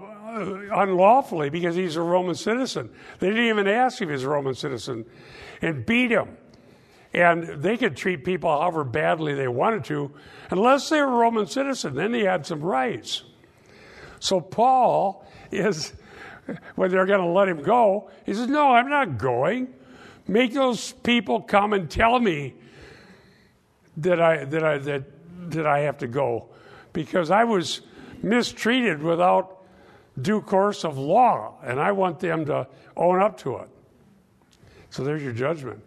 unlawfully 0.73 1.51
because 1.51 1.75
he's 1.75 1.97
a 1.97 2.03
Roman 2.03 2.35
citizen. 2.35 2.91
They 3.19 3.29
didn't 3.29 3.45
even 3.45 3.69
ask 3.69 4.01
if 4.01 4.09
he's 4.09 4.23
a 4.23 4.29
Roman 4.29 4.55
citizen 4.55 5.05
and 5.61 5.85
beat 5.85 6.11
him. 6.11 6.37
And 7.13 7.63
they 7.63 7.77
could 7.77 7.95
treat 7.95 8.25
people 8.25 8.49
however 8.49 8.85
badly 8.85 9.35
they 9.35 9.49
wanted 9.49 9.85
to, 9.85 10.13
unless 10.51 10.89
they 10.89 11.01
were 11.01 11.09
a 11.09 11.19
Roman 11.19 11.47
citizen. 11.47 11.95
Then 11.95 12.13
they 12.13 12.25
had 12.25 12.47
some 12.47 12.61
rights. 12.61 13.25
So 14.23 14.41
Paul 14.41 15.27
is, 15.51 15.93
when 16.77 16.93
they're 16.93 17.07
going 17.07 17.19
to 17.19 17.27
let 17.27 17.49
him 17.49 17.61
go, 17.61 18.09
he 18.25 18.33
says, 18.33 18.47
No, 18.47 18.71
I'm 18.71 18.89
not 18.89 19.19
going. 19.19 19.75
Make 20.29 20.55
those 20.55 20.93
people 20.93 21.41
come 21.41 21.73
and 21.73 21.91
tell 21.91 22.21
me 22.21 22.55
that 23.97 24.21
I, 24.21 24.45
that 24.45 24.63
I, 24.63 24.79
that, 24.79 25.51
that 25.51 25.67
I 25.67 25.81
have 25.81 25.99
to 25.99 26.07
go 26.07 26.47
because 26.93 27.33
I 27.33 27.43
was 27.43 27.81
mistreated 28.23 29.03
without 29.03 29.65
due 30.21 30.41
course 30.41 30.85
of 30.85 30.97
law, 30.97 31.57
and 31.65 31.81
I 31.81 31.91
want 31.91 32.21
them 32.21 32.45
to 32.45 32.69
own 32.97 33.21
up 33.21 33.39
to 33.39 33.57
it. 33.57 33.69
So 34.91 35.03
there's 35.03 35.25
your 35.25 35.33
judgment. 35.33 35.83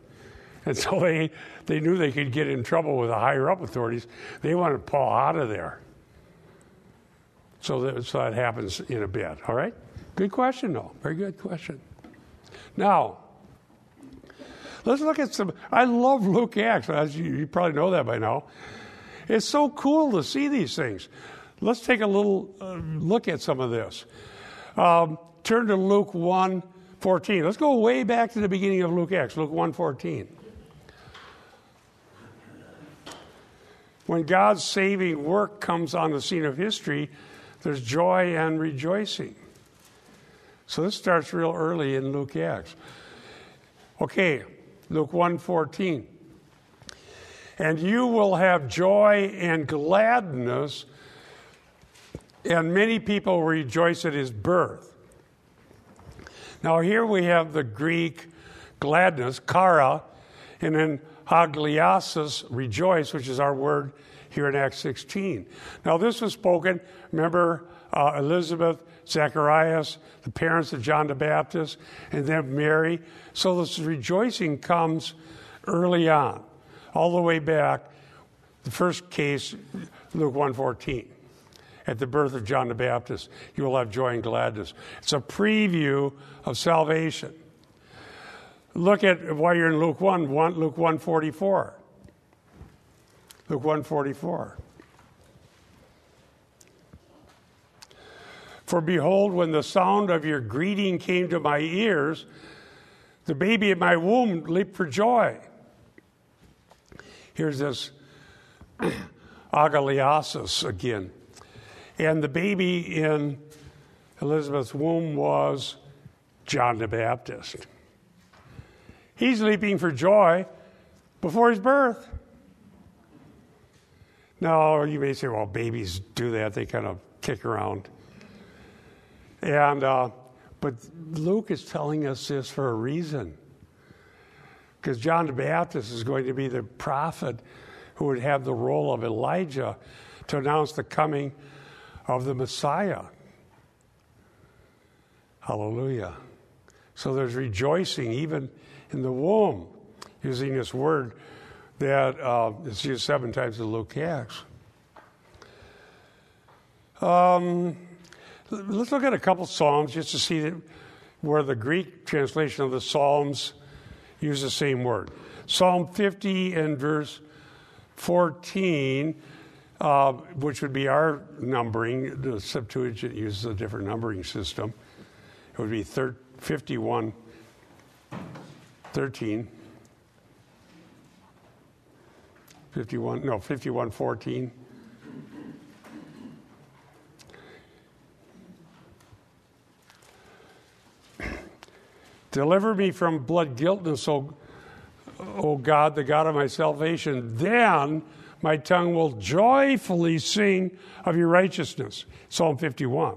And 0.65 0.77
so 0.77 0.99
they, 0.99 1.31
they 1.67 1.79
knew 1.79 1.97
they 1.97 2.11
could 2.11 2.33
get 2.33 2.49
in 2.49 2.65
trouble 2.65 2.97
with 2.97 3.11
the 3.11 3.15
higher 3.15 3.49
up 3.49 3.61
authorities. 3.61 4.07
They 4.41 4.55
wanted 4.55 4.85
Paul 4.85 5.13
out 5.13 5.37
of 5.37 5.47
there. 5.47 5.79
So 7.65 7.81
that, 7.81 8.05
so 8.05 8.19
that 8.19 8.35
happens 8.35 8.79
in 8.79 9.01
a 9.01 9.07
bit. 9.07 9.39
All 9.47 9.55
right? 9.55 9.73
Good 10.15 10.31
question, 10.31 10.73
though. 10.73 10.91
Very 11.01 11.15
good 11.15 11.35
question. 11.39 11.81
Now, 12.77 13.17
let's 14.85 15.01
look 15.01 15.17
at 15.17 15.33
some. 15.33 15.51
I 15.71 15.85
love 15.85 16.27
Luke 16.27 16.57
Acts, 16.57 16.91
as 16.91 17.17
you, 17.17 17.23
you 17.23 17.47
probably 17.47 17.73
know 17.73 17.89
that 17.89 18.05
by 18.05 18.19
now. 18.19 18.43
It's 19.27 19.47
so 19.47 19.69
cool 19.69 20.11
to 20.11 20.23
see 20.23 20.47
these 20.47 20.75
things. 20.75 21.09
Let's 21.59 21.79
take 21.79 22.01
a 22.01 22.07
little 22.07 22.53
uh, 22.61 22.75
look 22.75 23.27
at 23.27 23.41
some 23.41 23.59
of 23.59 23.71
this. 23.71 24.05
Um, 24.77 25.17
turn 25.43 25.65
to 25.67 25.75
Luke 25.75 26.13
1 26.13 26.61
14. 26.99 27.43
Let's 27.43 27.57
go 27.57 27.79
way 27.79 28.03
back 28.03 28.33
to 28.33 28.41
the 28.41 28.49
beginning 28.49 28.83
of 28.83 28.91
Luke 28.93 29.11
Acts, 29.11 29.37
Luke 29.37 29.49
1 29.49 29.73
14. 29.73 30.27
When 34.05 34.21
God's 34.21 34.63
saving 34.63 35.23
work 35.23 35.59
comes 35.59 35.95
on 35.95 36.11
the 36.11 36.21
scene 36.21 36.45
of 36.45 36.57
history, 36.57 37.09
there's 37.65 37.81
joy 37.81 38.37
and 38.37 38.59
rejoicing. 38.59 39.35
So 40.67 40.83
this 40.83 40.95
starts 40.95 41.33
real 41.33 41.51
early 41.51 41.95
in 41.95 42.11
Luke 42.11 42.35
Acts. 42.35 42.75
Okay, 43.99 44.43
Luke 44.89 45.11
1:14. 45.11 46.05
And 47.57 47.79
you 47.79 48.05
will 48.05 48.35
have 48.35 48.67
joy 48.67 49.35
and 49.39 49.65
gladness 49.65 50.85
and 52.43 52.71
many 52.71 52.99
people 52.99 53.41
rejoice 53.41 54.05
at 54.05 54.13
his 54.13 54.29
birth. 54.29 54.95
Now, 56.61 56.81
here 56.81 57.05
we 57.05 57.25
have 57.25 57.53
the 57.53 57.63
Greek 57.63 58.27
gladness, 58.79 59.39
kara, 59.39 60.03
and 60.61 60.75
then 60.75 61.01
hagliasis, 61.27 62.45
rejoice, 62.49 63.13
which 63.13 63.27
is 63.27 63.39
our 63.39 63.55
word 63.55 63.93
here 64.35 64.49
in 64.49 64.55
Acts 64.55 64.77
16. 64.79 65.45
Now, 65.85 65.97
this 65.97 66.21
was 66.21 66.33
spoken, 66.33 66.81
remember 67.11 67.65
uh, 67.93 68.15
Elizabeth, 68.17 68.83
Zacharias, 69.07 69.97
the 70.23 70.31
parents 70.31 70.73
of 70.73 70.81
John 70.81 71.07
the 71.07 71.15
Baptist, 71.15 71.77
and 72.11 72.25
then 72.25 72.53
Mary. 72.53 73.01
So 73.33 73.59
this 73.61 73.79
rejoicing 73.79 74.59
comes 74.59 75.13
early 75.67 76.09
on, 76.09 76.43
all 76.93 77.15
the 77.15 77.21
way 77.21 77.39
back. 77.39 77.85
The 78.63 78.71
first 78.71 79.09
case, 79.09 79.55
Luke 80.13 80.35
114 80.35 81.09
at 81.87 81.99
the 81.99 82.07
birth 82.07 82.33
of 82.33 82.43
John 82.43 82.67
the 82.67 82.73
Baptist, 82.73 83.29
you 83.55 83.63
will 83.63 83.77
have 83.77 83.91
joy 83.91 84.15
and 84.15 84.23
gladness. 84.23 84.73
It's 84.99 85.13
a 85.13 85.19
preview 85.19 86.11
of 86.43 86.57
salvation. 86.57 87.33
Look 88.73 89.03
at 89.03 89.35
why 89.35 89.53
you're 89.53 89.71
in 89.71 89.79
Luke 89.79 90.01
1, 90.01 90.29
1 90.29 90.55
Luke 90.55 90.77
144. 90.77 91.75
Luke 93.47 93.63
144. 93.63 94.57
For 98.65 98.81
behold, 98.81 99.33
when 99.33 99.51
the 99.51 99.61
sound 99.61 100.09
of 100.09 100.25
your 100.25 100.39
greeting 100.39 100.97
came 100.97 101.29
to 101.29 101.39
my 101.39 101.59
ears, 101.59 102.25
the 103.25 103.35
baby 103.35 103.71
in 103.71 103.79
my 103.79 103.95
womb 103.95 104.43
leaped 104.45 104.75
for 104.75 104.87
joy. 104.87 105.37
Here's 107.35 107.59
this 107.59 107.91
agaliasis 109.53 110.67
again. 110.67 111.11
And 111.99 112.23
the 112.23 112.27
baby 112.27 112.97
in 112.97 113.37
Elizabeth's 114.21 114.73
womb 114.73 115.15
was 115.15 115.75
John 116.45 116.79
the 116.79 116.87
Baptist. 116.87 117.67
He's 119.15 119.41
leaping 119.41 119.77
for 119.77 119.91
joy 119.91 120.45
before 121.21 121.51
his 121.51 121.59
birth. 121.59 122.09
Now, 124.41 124.83
you 124.83 124.99
may 124.99 125.13
say, 125.13 125.27
well, 125.27 125.45
babies 125.45 125.99
do 126.13 126.31
that. 126.31 126.53
They 126.53 126.65
kind 126.65 126.85
of 126.85 126.99
kick 127.21 127.45
around. 127.45 127.87
And, 129.41 129.83
uh, 129.83 130.09
but 130.59 130.75
Luke 131.11 131.51
is 131.51 131.65
telling 131.65 132.05
us 132.07 132.27
this 132.27 132.49
for 132.49 132.69
a 132.69 132.73
reason. 132.73 133.37
Because 134.81 134.97
John 134.99 135.25
the 135.25 135.33
Baptist 135.33 135.91
is 135.91 136.03
going 136.03 136.25
to 136.25 136.33
be 136.33 136.47
the 136.47 136.63
prophet 136.63 137.39
who 137.95 138.05
would 138.05 138.19
have 138.19 138.43
the 138.43 138.53
role 138.53 138.93
of 138.93 139.03
Elijah 139.03 139.77
to 140.27 140.37
announce 140.37 140.73
the 140.73 140.83
coming 140.83 141.31
of 142.07 142.25
the 142.25 142.35
Messiah. 142.35 143.01
Hallelujah. 145.39 146.13
So 146.95 147.13
there's 147.13 147.35
rejoicing 147.35 148.11
even 148.11 148.49
in 148.91 149.01
the 149.01 149.11
womb, 149.11 149.67
using 150.23 150.55
this 150.55 150.73
word 150.73 151.13
that 151.79 152.19
uh, 152.19 152.53
is 152.65 152.83
used 152.85 153.03
seven 153.03 153.31
times 153.31 153.59
in 153.59 153.65
Luke 153.65 153.97
Acts. 153.97 154.43
Um, 157.01 157.75
let's 158.49 158.91
look 158.91 159.03
at 159.03 159.13
a 159.13 159.19
couple 159.19 159.45
Psalms 159.45 159.93
just 159.93 160.11
to 160.11 160.19
see 160.19 160.51
where 161.21 161.43
the 161.43 161.55
Greek 161.55 162.05
translation 162.05 162.63
of 162.63 162.71
the 162.71 162.81
Psalms 162.81 163.53
use 164.21 164.41
the 164.41 164.49
same 164.49 164.83
word. 164.83 165.11
Psalm 165.47 165.87
50 165.87 166.53
and 166.53 166.77
verse 166.77 167.19
14 167.95 169.21
uh, 169.81 170.13
which 170.13 170.61
would 170.61 170.73
be 170.73 170.87
our 170.87 171.21
numbering. 171.39 172.21
The 172.21 172.39
Septuagint 172.39 173.13
uses 173.13 173.45
a 173.45 173.53
different 173.53 173.85
numbering 173.85 174.23
system. 174.23 174.73
It 175.53 175.59
would 175.59 175.71
be 175.71 175.83
thir- 175.83 176.15
51 176.37 177.13
13. 178.93 179.47
51, 182.75 183.25
no, 183.25 183.39
51 183.39 183.89
14. 183.89 184.51
Deliver 192.31 192.75
me 192.75 192.91
from 192.91 193.19
blood 193.19 193.55
guiltness, 193.55 194.09
O, 194.09 194.33
o 195.37 195.55
God, 195.55 195.95
the 195.95 196.03
God 196.03 196.27
of 196.27 196.35
my 196.35 196.47
salvation. 196.47 197.37
Then 197.37 198.01
my 198.41 198.57
tongue 198.57 198.93
will 198.93 199.11
joyfully 199.11 200.17
sing 200.19 200.77
of 201.05 201.15
your 201.15 201.29
righteousness. 201.29 202.03
Psalm 202.27 202.57
51. 202.57 203.15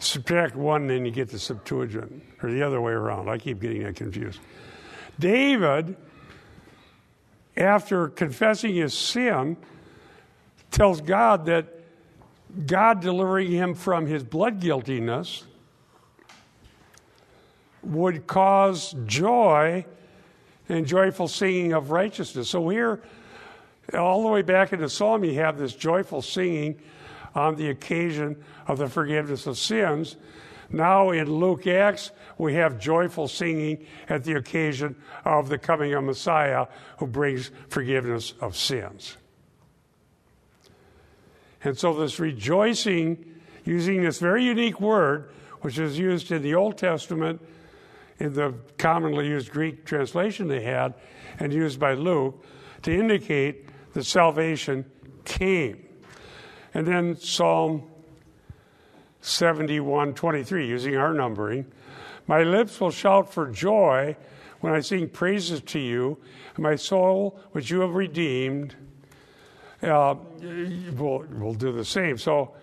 Subtract 0.00 0.54
one, 0.54 0.90
and 0.90 1.06
you 1.06 1.12
get 1.12 1.30
the 1.30 1.38
Septuagint, 1.38 2.22
or 2.42 2.50
the 2.50 2.62
other 2.62 2.82
way 2.82 2.92
around. 2.92 3.30
I 3.30 3.38
keep 3.38 3.58
getting 3.58 3.84
that 3.84 3.96
confused. 3.96 4.40
David, 5.18 5.96
after 7.56 8.08
confessing 8.08 8.74
his 8.74 8.94
sin, 8.94 9.56
tells 10.70 11.00
God 11.00 11.46
that 11.46 11.66
God 12.66 13.00
delivering 13.00 13.50
him 13.50 13.74
from 13.74 14.06
his 14.06 14.22
blood 14.22 14.60
guiltiness 14.60 15.44
would 17.82 18.26
cause 18.26 18.94
joy 19.06 19.84
and 20.68 20.86
joyful 20.86 21.28
singing 21.28 21.72
of 21.72 21.90
righteousness. 21.90 22.48
So 22.48 22.68
here, 22.68 23.00
all 23.92 24.22
the 24.22 24.28
way 24.28 24.42
back 24.42 24.72
in 24.72 24.80
the 24.80 24.88
psalm, 24.88 25.24
you 25.24 25.34
have 25.34 25.58
this 25.58 25.74
joyful 25.74 26.22
singing 26.22 26.80
on 27.34 27.56
the 27.56 27.70
occasion 27.70 28.42
of 28.66 28.78
the 28.78 28.88
forgiveness 28.88 29.46
of 29.46 29.58
sins. 29.58 30.16
Now 30.74 31.10
in 31.10 31.30
Luke 31.32 31.68
Acts, 31.68 32.10
we 32.36 32.54
have 32.54 32.80
joyful 32.80 33.28
singing 33.28 33.86
at 34.08 34.24
the 34.24 34.32
occasion 34.34 34.96
of 35.24 35.48
the 35.48 35.56
coming 35.56 35.94
of 35.94 36.02
Messiah 36.02 36.66
who 36.98 37.06
brings 37.06 37.52
forgiveness 37.68 38.34
of 38.40 38.56
sins. 38.56 39.16
And 41.62 41.78
so, 41.78 41.94
this 41.94 42.18
rejoicing, 42.18 43.24
using 43.64 44.02
this 44.02 44.18
very 44.18 44.44
unique 44.44 44.80
word, 44.80 45.30
which 45.60 45.78
is 45.78 45.96
used 45.96 46.32
in 46.32 46.42
the 46.42 46.56
Old 46.56 46.76
Testament 46.76 47.40
in 48.18 48.34
the 48.34 48.54
commonly 48.76 49.28
used 49.28 49.50
Greek 49.50 49.84
translation 49.84 50.48
they 50.48 50.62
had 50.62 50.94
and 51.38 51.52
used 51.52 51.78
by 51.78 51.94
Luke 51.94 52.44
to 52.82 52.92
indicate 52.92 53.68
that 53.92 54.04
salvation 54.04 54.84
came. 55.24 55.86
And 56.74 56.86
then 56.86 57.16
Psalm 57.16 57.84
71 59.24 60.14
23, 60.14 60.66
using 60.68 60.96
our 60.96 61.14
numbering, 61.14 61.64
my 62.26 62.42
lips 62.42 62.78
will 62.80 62.90
shout 62.90 63.32
for 63.32 63.48
joy 63.48 64.16
when 64.60 64.74
I 64.74 64.80
sing 64.80 65.08
praises 65.08 65.60
to 65.62 65.78
you, 65.78 66.18
my 66.58 66.76
soul, 66.76 67.38
which 67.52 67.70
you 67.70 67.80
have 67.80 67.94
redeemed, 67.94 68.74
uh, 69.82 70.14
will, 70.96 71.24
will 71.30 71.54
do 71.54 71.72
the 71.72 71.84
same. 71.84 72.18
So, 72.18 72.54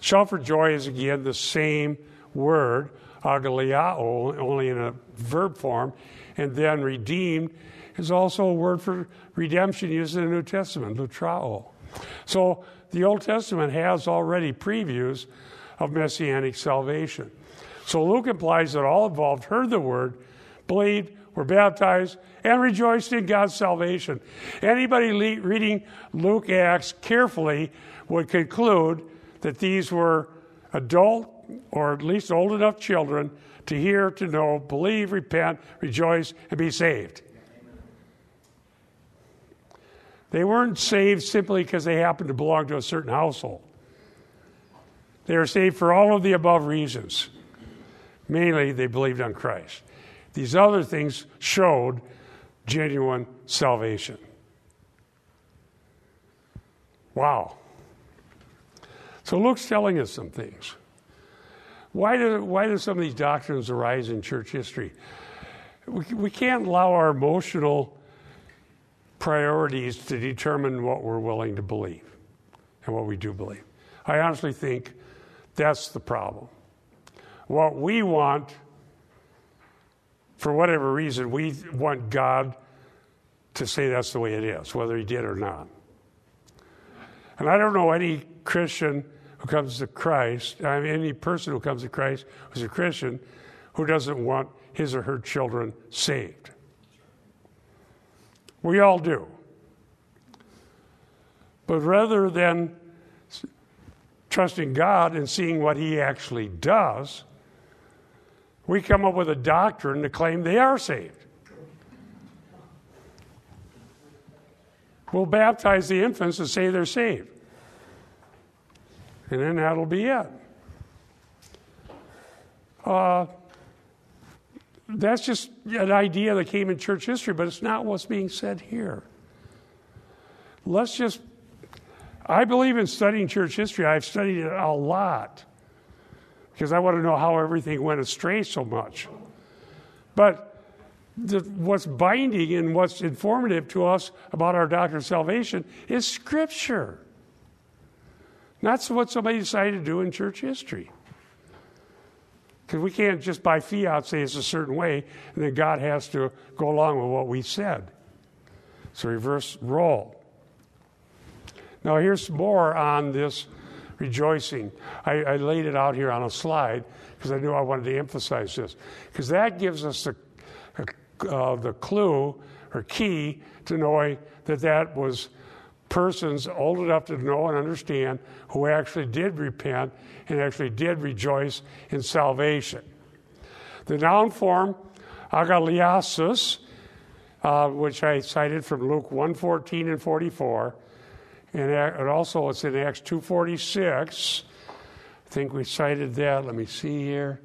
shout 0.00 0.30
for 0.30 0.38
joy 0.38 0.74
is 0.74 0.86
again 0.86 1.24
the 1.24 1.34
same 1.34 1.98
word 2.34 2.90
agaliao, 3.24 4.38
only 4.38 4.68
in 4.68 4.78
a 4.78 4.94
verb 5.14 5.56
form, 5.56 5.92
and 6.36 6.54
then 6.54 6.82
redeemed 6.82 7.50
is 7.96 8.10
also 8.10 8.44
a 8.44 8.54
word 8.54 8.82
for 8.82 9.08
redemption 9.34 9.90
used 9.90 10.16
in 10.16 10.24
the 10.24 10.30
New 10.30 10.42
Testament, 10.42 10.96
lutrao. 10.96 11.66
So 12.24 12.64
the 12.90 13.04
Old 13.04 13.22
Testament 13.22 13.72
has 13.72 14.08
already 14.08 14.52
previews 14.52 15.26
of 15.82 15.92
messianic 15.92 16.54
salvation. 16.54 17.30
So 17.84 18.04
Luke 18.04 18.26
implies 18.26 18.72
that 18.72 18.84
all 18.84 19.06
involved 19.06 19.44
heard 19.44 19.70
the 19.70 19.80
word, 19.80 20.16
believed, 20.68 21.12
were 21.34 21.44
baptized, 21.44 22.18
and 22.44 22.60
rejoiced 22.60 23.12
in 23.12 23.26
God's 23.26 23.54
salvation. 23.54 24.20
Anybody 24.62 25.12
le- 25.12 25.40
reading 25.40 25.82
Luke 26.12 26.48
Acts 26.48 26.94
carefully 27.00 27.72
would 28.08 28.28
conclude 28.28 29.02
that 29.40 29.58
these 29.58 29.90
were 29.90 30.28
adult 30.72 31.28
or 31.70 31.92
at 31.92 32.02
least 32.02 32.30
old 32.30 32.52
enough 32.52 32.78
children 32.78 33.30
to 33.66 33.78
hear, 33.78 34.10
to 34.12 34.26
know, 34.26 34.58
believe, 34.58 35.12
repent, 35.12 35.58
rejoice, 35.80 36.34
and 36.50 36.58
be 36.58 36.70
saved. 36.70 37.22
They 40.30 40.44
weren't 40.44 40.78
saved 40.78 41.22
simply 41.22 41.62
because 41.62 41.84
they 41.84 41.96
happened 41.96 42.28
to 42.28 42.34
belong 42.34 42.68
to 42.68 42.76
a 42.76 42.82
certain 42.82 43.10
household. 43.10 43.62
They 45.26 45.36
were 45.36 45.46
saved 45.46 45.76
for 45.76 45.92
all 45.92 46.16
of 46.16 46.22
the 46.22 46.32
above 46.32 46.66
reasons. 46.66 47.28
Mainly, 48.28 48.72
they 48.72 48.86
believed 48.86 49.20
on 49.20 49.34
Christ. 49.34 49.82
These 50.34 50.56
other 50.56 50.82
things 50.82 51.26
showed 51.38 52.00
genuine 52.66 53.26
salvation. 53.46 54.18
Wow. 57.14 57.56
So 59.24 59.38
Luke's 59.38 59.68
telling 59.68 59.98
us 59.98 60.10
some 60.10 60.30
things. 60.30 60.74
Why 61.92 62.16
do, 62.16 62.42
why 62.42 62.66
do 62.66 62.78
some 62.78 62.98
of 62.98 63.04
these 63.04 63.14
doctrines 63.14 63.68
arise 63.68 64.08
in 64.08 64.22
church 64.22 64.50
history? 64.50 64.92
We, 65.86 66.04
we 66.14 66.30
can't 66.30 66.66
allow 66.66 66.92
our 66.92 67.10
emotional 67.10 67.96
priorities 69.18 69.98
to 70.06 70.18
determine 70.18 70.82
what 70.82 71.02
we're 71.02 71.18
willing 71.18 71.56
to 71.56 71.62
believe 71.62 72.02
and 72.86 72.94
what 72.94 73.06
we 73.06 73.16
do 73.16 73.32
believe. 73.32 73.62
I 74.06 74.20
honestly 74.20 74.52
think 74.52 74.92
that's 75.54 75.88
the 75.88 76.00
problem. 76.00 76.48
What 77.46 77.76
we 77.76 78.02
want, 78.02 78.54
for 80.36 80.52
whatever 80.52 80.92
reason, 80.92 81.30
we 81.30 81.54
want 81.72 82.10
God 82.10 82.56
to 83.54 83.66
say 83.66 83.88
that's 83.88 84.12
the 84.12 84.20
way 84.20 84.34
it 84.34 84.44
is, 84.44 84.74
whether 84.74 84.96
He 84.96 85.04
did 85.04 85.24
or 85.24 85.36
not. 85.36 85.68
And 87.38 87.48
I 87.48 87.58
don't 87.58 87.74
know 87.74 87.90
any 87.90 88.22
Christian 88.44 89.04
who 89.38 89.48
comes 89.48 89.78
to 89.78 89.86
Christ, 89.86 90.64
I 90.64 90.80
mean, 90.80 90.92
any 90.92 91.12
person 91.12 91.52
who 91.52 91.60
comes 91.60 91.82
to 91.82 91.88
Christ 91.88 92.26
who's 92.50 92.62
a 92.62 92.68
Christian 92.68 93.18
who 93.72 93.84
doesn't 93.84 94.24
want 94.24 94.48
his 94.72 94.94
or 94.94 95.02
her 95.02 95.18
children 95.18 95.72
saved. 95.90 96.50
We 98.62 98.78
all 98.78 98.98
do. 98.98 99.26
But 101.66 101.80
rather 101.80 102.30
than 102.30 102.76
trusting 104.32 104.72
God 104.72 105.14
and 105.14 105.28
seeing 105.28 105.62
what 105.62 105.76
He 105.76 106.00
actually 106.00 106.48
does, 106.48 107.22
we 108.66 108.80
come 108.80 109.04
up 109.04 109.14
with 109.14 109.28
a 109.28 109.36
doctrine 109.36 110.02
to 110.02 110.08
claim 110.08 110.42
they 110.42 110.58
are 110.58 110.78
saved. 110.78 111.16
We'll 115.12 115.26
baptize 115.26 115.88
the 115.88 116.02
infants 116.02 116.38
and 116.38 116.48
say 116.48 116.70
they're 116.70 116.86
saved. 116.86 117.28
And 119.30 119.40
then 119.40 119.56
that'll 119.56 119.86
be 119.86 120.04
it. 120.04 120.26
Uh, 122.84 123.26
that's 124.88 125.24
just 125.24 125.50
an 125.66 125.92
idea 125.92 126.34
that 126.34 126.46
came 126.46 126.70
in 126.70 126.78
church 126.78 127.06
history, 127.06 127.34
but 127.34 127.46
it's 127.46 127.62
not 127.62 127.84
what's 127.84 128.06
being 128.06 128.28
said 128.28 128.60
here. 128.60 129.02
Let's 130.64 130.96
just, 130.96 131.20
I 132.32 132.44
believe 132.44 132.78
in 132.78 132.86
studying 132.86 133.28
church 133.28 133.56
history. 133.56 133.84
I've 133.84 134.04
studied 134.04 134.38
it 134.38 134.52
a 134.52 134.72
lot 134.72 135.44
because 136.52 136.72
I 136.72 136.78
want 136.78 136.96
to 136.96 137.02
know 137.02 137.16
how 137.16 137.38
everything 137.38 137.82
went 137.82 138.00
astray 138.00 138.42
so 138.42 138.64
much. 138.64 139.08
But 140.14 140.64
the, 141.16 141.40
what's 141.40 141.84
binding 141.84 142.54
and 142.54 142.74
what's 142.74 143.02
informative 143.02 143.68
to 143.68 143.84
us 143.84 144.12
about 144.32 144.54
our 144.54 144.66
doctrine 144.66 144.98
of 144.98 145.04
salvation 145.04 145.64
is 145.88 146.06
Scripture. 146.06 146.98
That's 148.62 148.88
what 148.88 149.10
somebody 149.10 149.38
decided 149.38 149.72
to 149.72 149.84
do 149.84 150.00
in 150.00 150.10
church 150.10 150.40
history. 150.40 150.90
Because 152.66 152.80
we 152.80 152.90
can't 152.90 153.20
just 153.20 153.42
by 153.42 153.60
fiat 153.60 154.06
say 154.06 154.22
it's 154.22 154.36
a 154.36 154.42
certain 154.42 154.76
way, 154.76 155.04
and 155.34 155.44
then 155.44 155.52
God 155.52 155.80
has 155.80 156.08
to 156.08 156.30
go 156.56 156.70
along 156.70 156.98
with 156.98 157.10
what 157.10 157.26
we 157.26 157.42
said. 157.42 157.90
So 158.94 159.08
reverse 159.08 159.58
role. 159.60 160.21
Now, 161.84 161.96
here's 161.96 162.30
more 162.30 162.74
on 162.76 163.12
this 163.12 163.46
rejoicing. 163.98 164.72
I, 165.04 165.22
I 165.22 165.36
laid 165.36 165.66
it 165.66 165.76
out 165.76 165.94
here 165.94 166.10
on 166.10 166.24
a 166.24 166.30
slide 166.30 166.84
because 167.16 167.32
I 167.32 167.38
knew 167.38 167.52
I 167.52 167.60
wanted 167.60 167.84
to 167.84 167.98
emphasize 167.98 168.54
this. 168.56 168.76
Because 169.12 169.28
that 169.28 169.58
gives 169.58 169.84
us 169.84 170.04
the, 170.04 170.16
uh, 171.28 171.56
the 171.56 171.72
clue 171.74 172.40
or 172.74 172.82
key 172.84 173.42
to 173.66 173.76
knowing 173.76 174.18
that 174.44 174.60
that 174.60 174.96
was 174.96 175.28
persons 175.88 176.48
old 176.48 176.78
enough 176.78 177.04
to 177.04 177.18
know 177.18 177.48
and 177.48 177.56
understand 177.58 178.18
who 178.48 178.66
actually 178.66 179.06
did 179.06 179.38
repent 179.38 179.92
and 180.28 180.40
actually 180.40 180.70
did 180.70 180.98
rejoice 180.98 181.62
in 181.90 182.02
salvation. 182.02 182.82
The 183.84 183.98
noun 183.98 184.30
form, 184.30 184.74
agaliasis, 185.32 186.58
uh, 187.42 187.68
which 187.68 188.02
I 188.02 188.20
cited 188.20 188.64
from 188.64 188.88
Luke 188.88 189.10
114 189.10 189.90
and 189.90 190.00
44, 190.00 190.74
and 191.52 192.08
also 192.08 192.48
it's 192.48 192.64
in 192.64 192.74
Acts 192.76 193.00
246. 193.00 194.44
I 195.26 195.30
think 195.30 195.52
we 195.52 195.64
cited 195.64 196.14
that. 196.14 196.46
Let 196.46 196.54
me 196.54 196.66
see 196.66 197.04
here. 197.04 197.40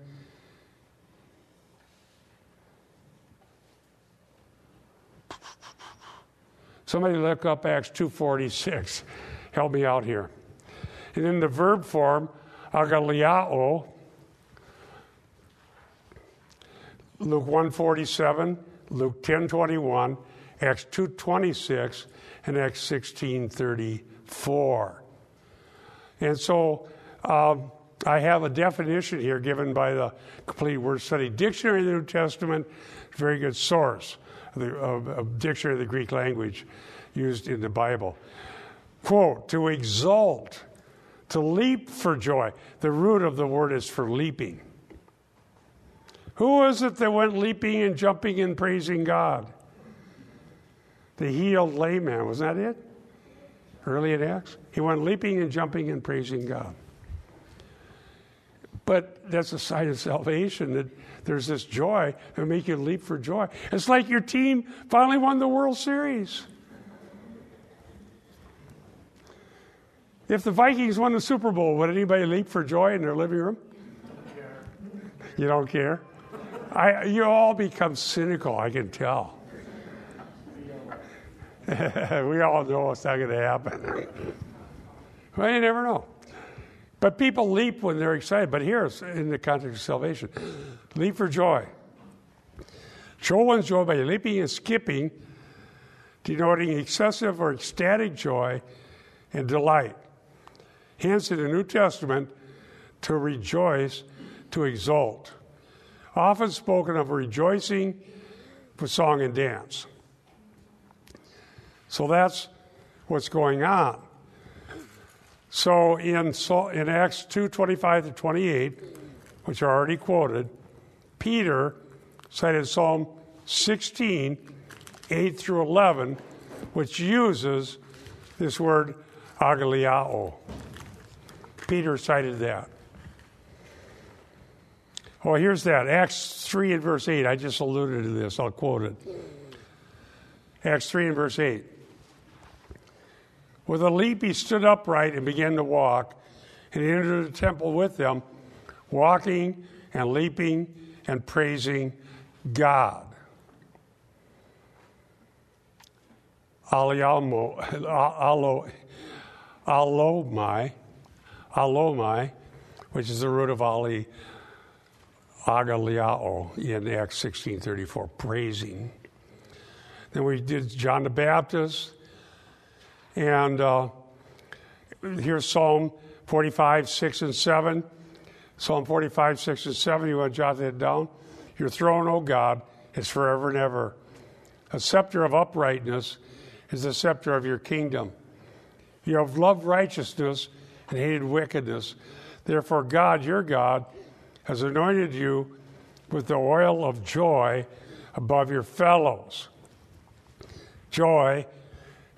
Somebody 6.86 7.18
look 7.18 7.45
up 7.45 7.66
Acts 7.66 7.89
246. 7.89 9.03
Help 9.51 9.74
me 9.74 9.86
out 9.86 10.05
here. 10.05 10.30
And 11.16 11.26
in 11.26 11.39
the 11.41 11.47
verb 11.47 11.84
form, 11.84 12.30
agaliao, 12.74 13.88
Luke 17.20 17.45
147, 17.45 18.58
Luke 18.89 19.16
1021, 19.16 20.16
Acts 20.62 20.86
226, 20.86 22.08
and 22.48 22.58
Acts 22.58 22.89
1634. 22.89 25.04
And 26.20 26.39
so 26.39 26.88
um, 27.24 27.72
I 28.06 28.20
have 28.20 28.43
a 28.43 28.50
definition 28.50 29.20
here 29.20 29.39
given 29.39 29.74
by 29.74 29.93
the 29.93 30.14
Complete 30.48 30.78
Word 30.78 31.02
Study 31.02 31.30
Dictionary 31.30 31.82
of 31.82 31.86
the 31.86 31.91
New 31.91 32.04
Testament, 32.04 32.66
very 33.16 33.38
good 33.38 33.56
source 33.56 34.18
the 34.58 35.28
dictionary 35.38 35.76
of 35.76 35.80
the 35.80 35.86
Greek 35.86 36.12
language 36.12 36.66
used 37.14 37.48
in 37.48 37.62
the 37.62 37.70
Bible. 37.70 38.18
Quote, 39.04 39.48
to 39.50 39.68
exult, 39.68 40.64
to 41.30 41.39
leap 41.39 41.89
for 41.89 42.16
joy. 42.16 42.52
The 42.80 42.91
root 42.91 43.22
of 43.22 43.36
the 43.36 43.48
word 43.48 43.72
is 43.72 43.89
for 43.89 44.10
leaping. 44.10 44.62
Who 46.36 46.58
was 46.58 46.82
it 46.82 46.98
that 46.98 47.12
went 47.12 47.38
leaping 47.38 47.82
and 47.82 47.95
jumping 47.95 48.39
and 48.39 48.56
praising 48.56 49.04
God? 49.04 49.52
The 51.18 51.28
healed 51.28 51.74
layman, 51.74 52.26
Wasn't 52.26 52.55
that 52.55 52.70
it? 52.70 52.78
Early 53.86 54.13
in 54.13 54.24
Acts? 54.24 54.57
He 54.72 54.82
went 54.82 55.03
leaping 55.03 55.41
and 55.41 55.51
jumping 55.51 55.89
and 55.89 56.03
praising 56.03 56.45
God. 56.45 56.76
But 58.86 59.30
that's 59.30 59.51
a 59.51 59.59
sign 59.59 59.89
of 59.89 59.99
salvation 59.99 60.74
that 60.74 60.88
there's 61.26 61.47
this 61.47 61.65
joy 61.65 62.15
that 62.36 62.45
make 62.45 62.68
you 62.68 62.78
leap 62.78 63.03
for 63.03 63.18
joy. 63.18 63.47
It's 63.72 63.89
like 63.89 64.07
your 64.07 64.22
team 64.22 64.63
finally 64.89 65.18
won 65.18 65.39
the 65.39 65.47
World 65.47 65.78
Series. 65.78 66.43
If 70.30 70.43
the 70.43 70.51
Vikings 70.51 70.99
won 70.99 71.13
the 71.13 71.22
Super 71.22 71.51
Bowl, 71.51 71.76
would 71.78 71.89
anybody 71.89 72.26
leap 72.26 72.47
for 72.47 72.63
joy 72.63 72.93
in 72.93 73.01
their 73.01 73.15
living 73.15 73.38
room? 73.38 73.57
You 75.38 75.47
don't 75.47 75.68
care? 75.68 76.01
I, 76.72 77.03
you 77.03 77.24
all 77.24 77.53
become 77.53 77.95
cynical, 77.95 78.57
I 78.57 78.70
can 78.70 78.89
tell. 78.89 79.36
we 82.30 82.41
all 82.41 82.63
know 82.63 82.91
it's 82.91 83.03
not 83.03 83.18
going 83.18 83.30
to 83.30 83.36
happen. 83.36 84.07
well, 85.36 85.51
you 85.51 85.59
never 85.59 85.84
know. 85.84 86.05
But 87.01 87.18
people 87.18 87.51
leap 87.51 87.84
when 87.84 87.99
they're 87.99 88.15
excited. 88.15 88.49
But 88.49 88.61
here, 88.61 88.89
in 89.13 89.30
the 89.30 89.38
context 89.38 89.76
of 89.76 89.82
salvation, 89.82 90.30
leap 90.95 91.18
for 91.18 91.28
joy. 91.28 91.65
Show 93.20 93.39
one's 93.39 93.68
joy 93.68 93.84
by 93.84 93.97
leaping 93.97 94.39
and 94.39 94.49
skipping, 94.49 95.11
denoting 96.24 96.72
excessive 96.72 97.41
or 97.41 97.53
ecstatic 97.53 98.15
joy 98.15 98.61
and 99.34 99.47
delight. 99.47 99.97
Hence, 100.97 101.32
in 101.32 101.38
the 101.38 101.49
New 101.49 101.63
Testament, 101.63 102.30
to 103.01 103.18
rejoice, 103.18 104.03
to 104.51 104.63
exult. 104.63 105.34
Often 106.15 106.51
spoken 106.51 106.95
of 106.95 107.11
rejoicing 107.11 108.01
with 108.80 108.89
song 108.89 109.22
and 109.22 109.36
dance. 109.36 109.86
So 111.88 112.07
that's 112.07 112.47
what's 113.07 113.29
going 113.29 113.63
on. 113.63 114.01
So 115.49 115.95
in, 115.97 116.33
in 116.73 116.89
Acts 116.89 117.25
2 117.25 117.49
25 117.49 118.05
to 118.05 118.11
28, 118.11 118.79
which 119.45 119.61
are 119.61 119.69
already 119.69 119.97
quoted, 119.97 120.49
Peter 121.19 121.75
cited 122.29 122.67
Psalm 122.67 123.07
16 123.45 124.38
8 125.09 125.39
through 125.39 125.61
11, 125.61 126.17
which 126.73 126.99
uses 126.99 127.77
this 128.38 128.59
word 128.59 128.95
agaliao. 129.39 130.33
Peter 131.67 131.97
cited 131.97 132.39
that. 132.39 132.69
Oh, 135.23 135.35
here's 135.35 135.63
that. 135.63 135.88
Acts 135.88 136.45
3 136.45 136.73
and 136.73 136.83
verse 136.83 137.07
8. 137.07 137.25
I 137.25 137.35
just 137.35 137.59
alluded 137.59 138.03
to 138.03 138.09
this. 138.09 138.39
I'll 138.39 138.51
quote 138.51 138.83
it. 138.83 138.95
Acts 140.63 140.89
3 140.89 141.07
and 141.07 141.15
verse 141.15 141.39
8. 141.39 141.65
With 143.68 143.82
a 143.82 143.89
leap, 143.89 144.24
he 144.24 144.34
stood 144.34 144.63
upright 144.63 145.13
and 145.13 145.26
began 145.26 145.55
to 145.57 145.63
walk, 145.63 146.15
and 146.74 146.84
he 146.84 146.89
entered 146.89 147.28
the 147.28 147.38
temple 147.38 147.74
with 147.74 147.97
them, 147.97 148.24
walking 148.89 149.65
and 149.93 150.13
leaping 150.13 150.74
and 151.05 151.26
praising 151.26 151.93
God. 152.53 153.05
Aliamo, 156.72 157.86
alo, 157.86 158.68
alomai, 159.68 160.72
alomai, 161.55 162.32
which 162.91 163.09
is 163.09 163.20
the 163.22 163.30
root 163.30 163.49
of 163.49 163.61
ali, 163.61 164.05
agaliao 165.45 166.57
in 166.57 166.88
Acts 166.88 167.24
16.34, 167.24 168.09
praising. 168.18 168.91
Then 170.11 170.24
we 170.24 170.41
did 170.41 170.70
John 170.70 171.03
the 171.03 171.09
Baptist, 171.09 171.91
and 173.18 173.59
uh, 173.59 173.89
here's 175.01 175.49
Psalm 175.49 175.91
45, 176.28 176.88
6 176.88 177.22
and 177.24 177.34
7. 177.36 177.84
Psalm 178.57 178.86
45, 178.86 179.39
6 179.39 179.65
and 179.65 179.76
7. 179.76 180.07
You 180.07 180.18
want 180.18 180.34
to 180.34 180.38
jot 180.38 180.57
that 180.57 180.78
down? 180.78 181.09
Your 181.57 181.70
throne, 181.70 182.07
O 182.07 182.20
God, 182.20 182.61
is 182.93 183.07
forever 183.07 183.49
and 183.49 183.57
ever. 183.57 183.95
A 184.72 184.80
scepter 184.80 185.26
of 185.26 185.34
uprightness 185.34 186.18
is 186.70 186.84
the 186.84 186.93
scepter 186.93 187.34
of 187.34 187.43
your 187.43 187.57
kingdom. 187.57 188.11
You 189.03 189.18
have 189.18 189.36
loved 189.36 189.63
righteousness 189.63 190.49
and 190.89 190.99
hated 190.99 191.24
wickedness. 191.24 191.95
Therefore, 192.45 192.84
God, 192.84 193.26
your 193.26 193.41
God, 193.41 193.86
has 194.43 194.61
anointed 194.61 195.13
you 195.13 195.57
with 196.11 196.28
the 196.28 196.36
oil 196.36 196.86
of 196.86 197.03
joy 197.03 197.65
above 198.13 198.51
your 198.51 198.63
fellows. 198.63 199.47
Joy 200.91 201.47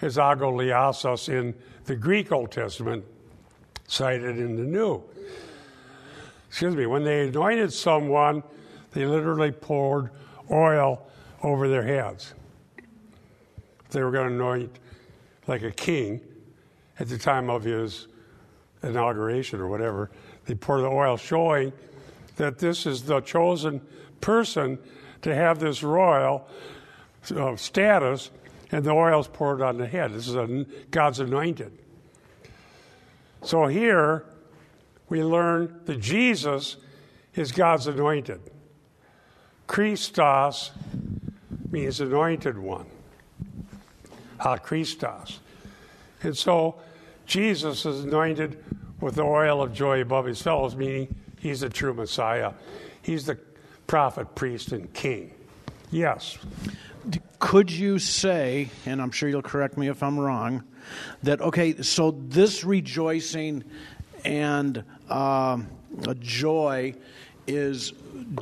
is 0.01 0.17
agoliasos 0.17 1.29
in 1.29 1.53
the 1.85 1.95
Greek 1.95 2.31
Old 2.31 2.51
Testament, 2.51 3.03
cited 3.87 4.37
in 4.37 4.55
the 4.55 4.63
New. 4.63 5.03
Excuse 6.47 6.75
me, 6.75 6.85
when 6.85 7.03
they 7.03 7.27
anointed 7.27 7.71
someone, 7.73 8.43
they 8.91 9.05
literally 9.05 9.51
poured 9.51 10.09
oil 10.51 11.05
over 11.43 11.67
their 11.67 11.83
heads. 11.83 12.33
They 13.91 14.03
were 14.03 14.11
going 14.11 14.29
to 14.29 14.33
anoint 14.35 14.79
like 15.47 15.63
a 15.63 15.71
king 15.71 16.21
at 16.99 17.07
the 17.07 17.17
time 17.17 17.49
of 17.49 17.63
his 17.63 18.07
inauguration 18.83 19.59
or 19.59 19.67
whatever. 19.67 20.11
They 20.45 20.55
pour 20.55 20.81
the 20.81 20.87
oil, 20.87 21.17
showing 21.17 21.73
that 22.37 22.59
this 22.59 22.85
is 22.85 23.03
the 23.03 23.21
chosen 23.21 23.81
person 24.21 24.79
to 25.21 25.35
have 25.35 25.59
this 25.59 25.83
royal 25.83 26.47
uh, 27.35 27.55
status, 27.55 28.31
and 28.71 28.83
the 28.83 28.91
oil 28.91 29.19
is 29.19 29.27
poured 29.27 29.61
on 29.61 29.77
the 29.77 29.87
head. 29.87 30.13
This 30.13 30.27
is 30.27 30.35
a, 30.35 30.65
God's 30.91 31.19
anointed. 31.19 31.77
So 33.41 33.67
here 33.67 34.25
we 35.07 35.23
learn 35.23 35.81
that 35.85 35.99
Jesus 35.99 36.77
is 37.35 37.51
God's 37.51 37.87
anointed. 37.87 38.41
Christos 39.67 40.71
means 41.71 42.01
anointed 42.01 42.57
one. 42.57 42.85
Ha 44.39 44.57
Christos. 44.57 45.39
And 46.23 46.35
so 46.35 46.79
Jesus 47.25 47.85
is 47.85 48.03
anointed 48.03 48.63
with 48.99 49.15
the 49.15 49.23
oil 49.23 49.61
of 49.61 49.73
joy 49.73 50.01
above 50.01 50.25
his 50.25 50.41
fellows, 50.41 50.75
meaning 50.75 51.15
he's 51.39 51.61
the 51.61 51.69
true 51.69 51.93
Messiah. 51.93 52.53
He's 53.01 53.25
the 53.25 53.37
prophet, 53.87 54.35
priest, 54.35 54.71
and 54.71 54.91
king. 54.93 55.33
Yes. 55.91 56.37
Could 57.39 57.71
you 57.71 57.99
say, 57.99 58.69
and 58.85 59.01
I'm 59.01 59.11
sure 59.11 59.29
you'll 59.29 59.41
correct 59.41 59.77
me 59.77 59.87
if 59.87 60.03
I'm 60.03 60.19
wrong, 60.19 60.63
that, 61.23 61.39
okay, 61.41 61.81
so 61.81 62.11
this 62.11 62.65
rejoicing 62.65 63.63
and 64.25 64.83
uh, 65.09 65.59
joy 66.19 66.95
is 67.47 67.93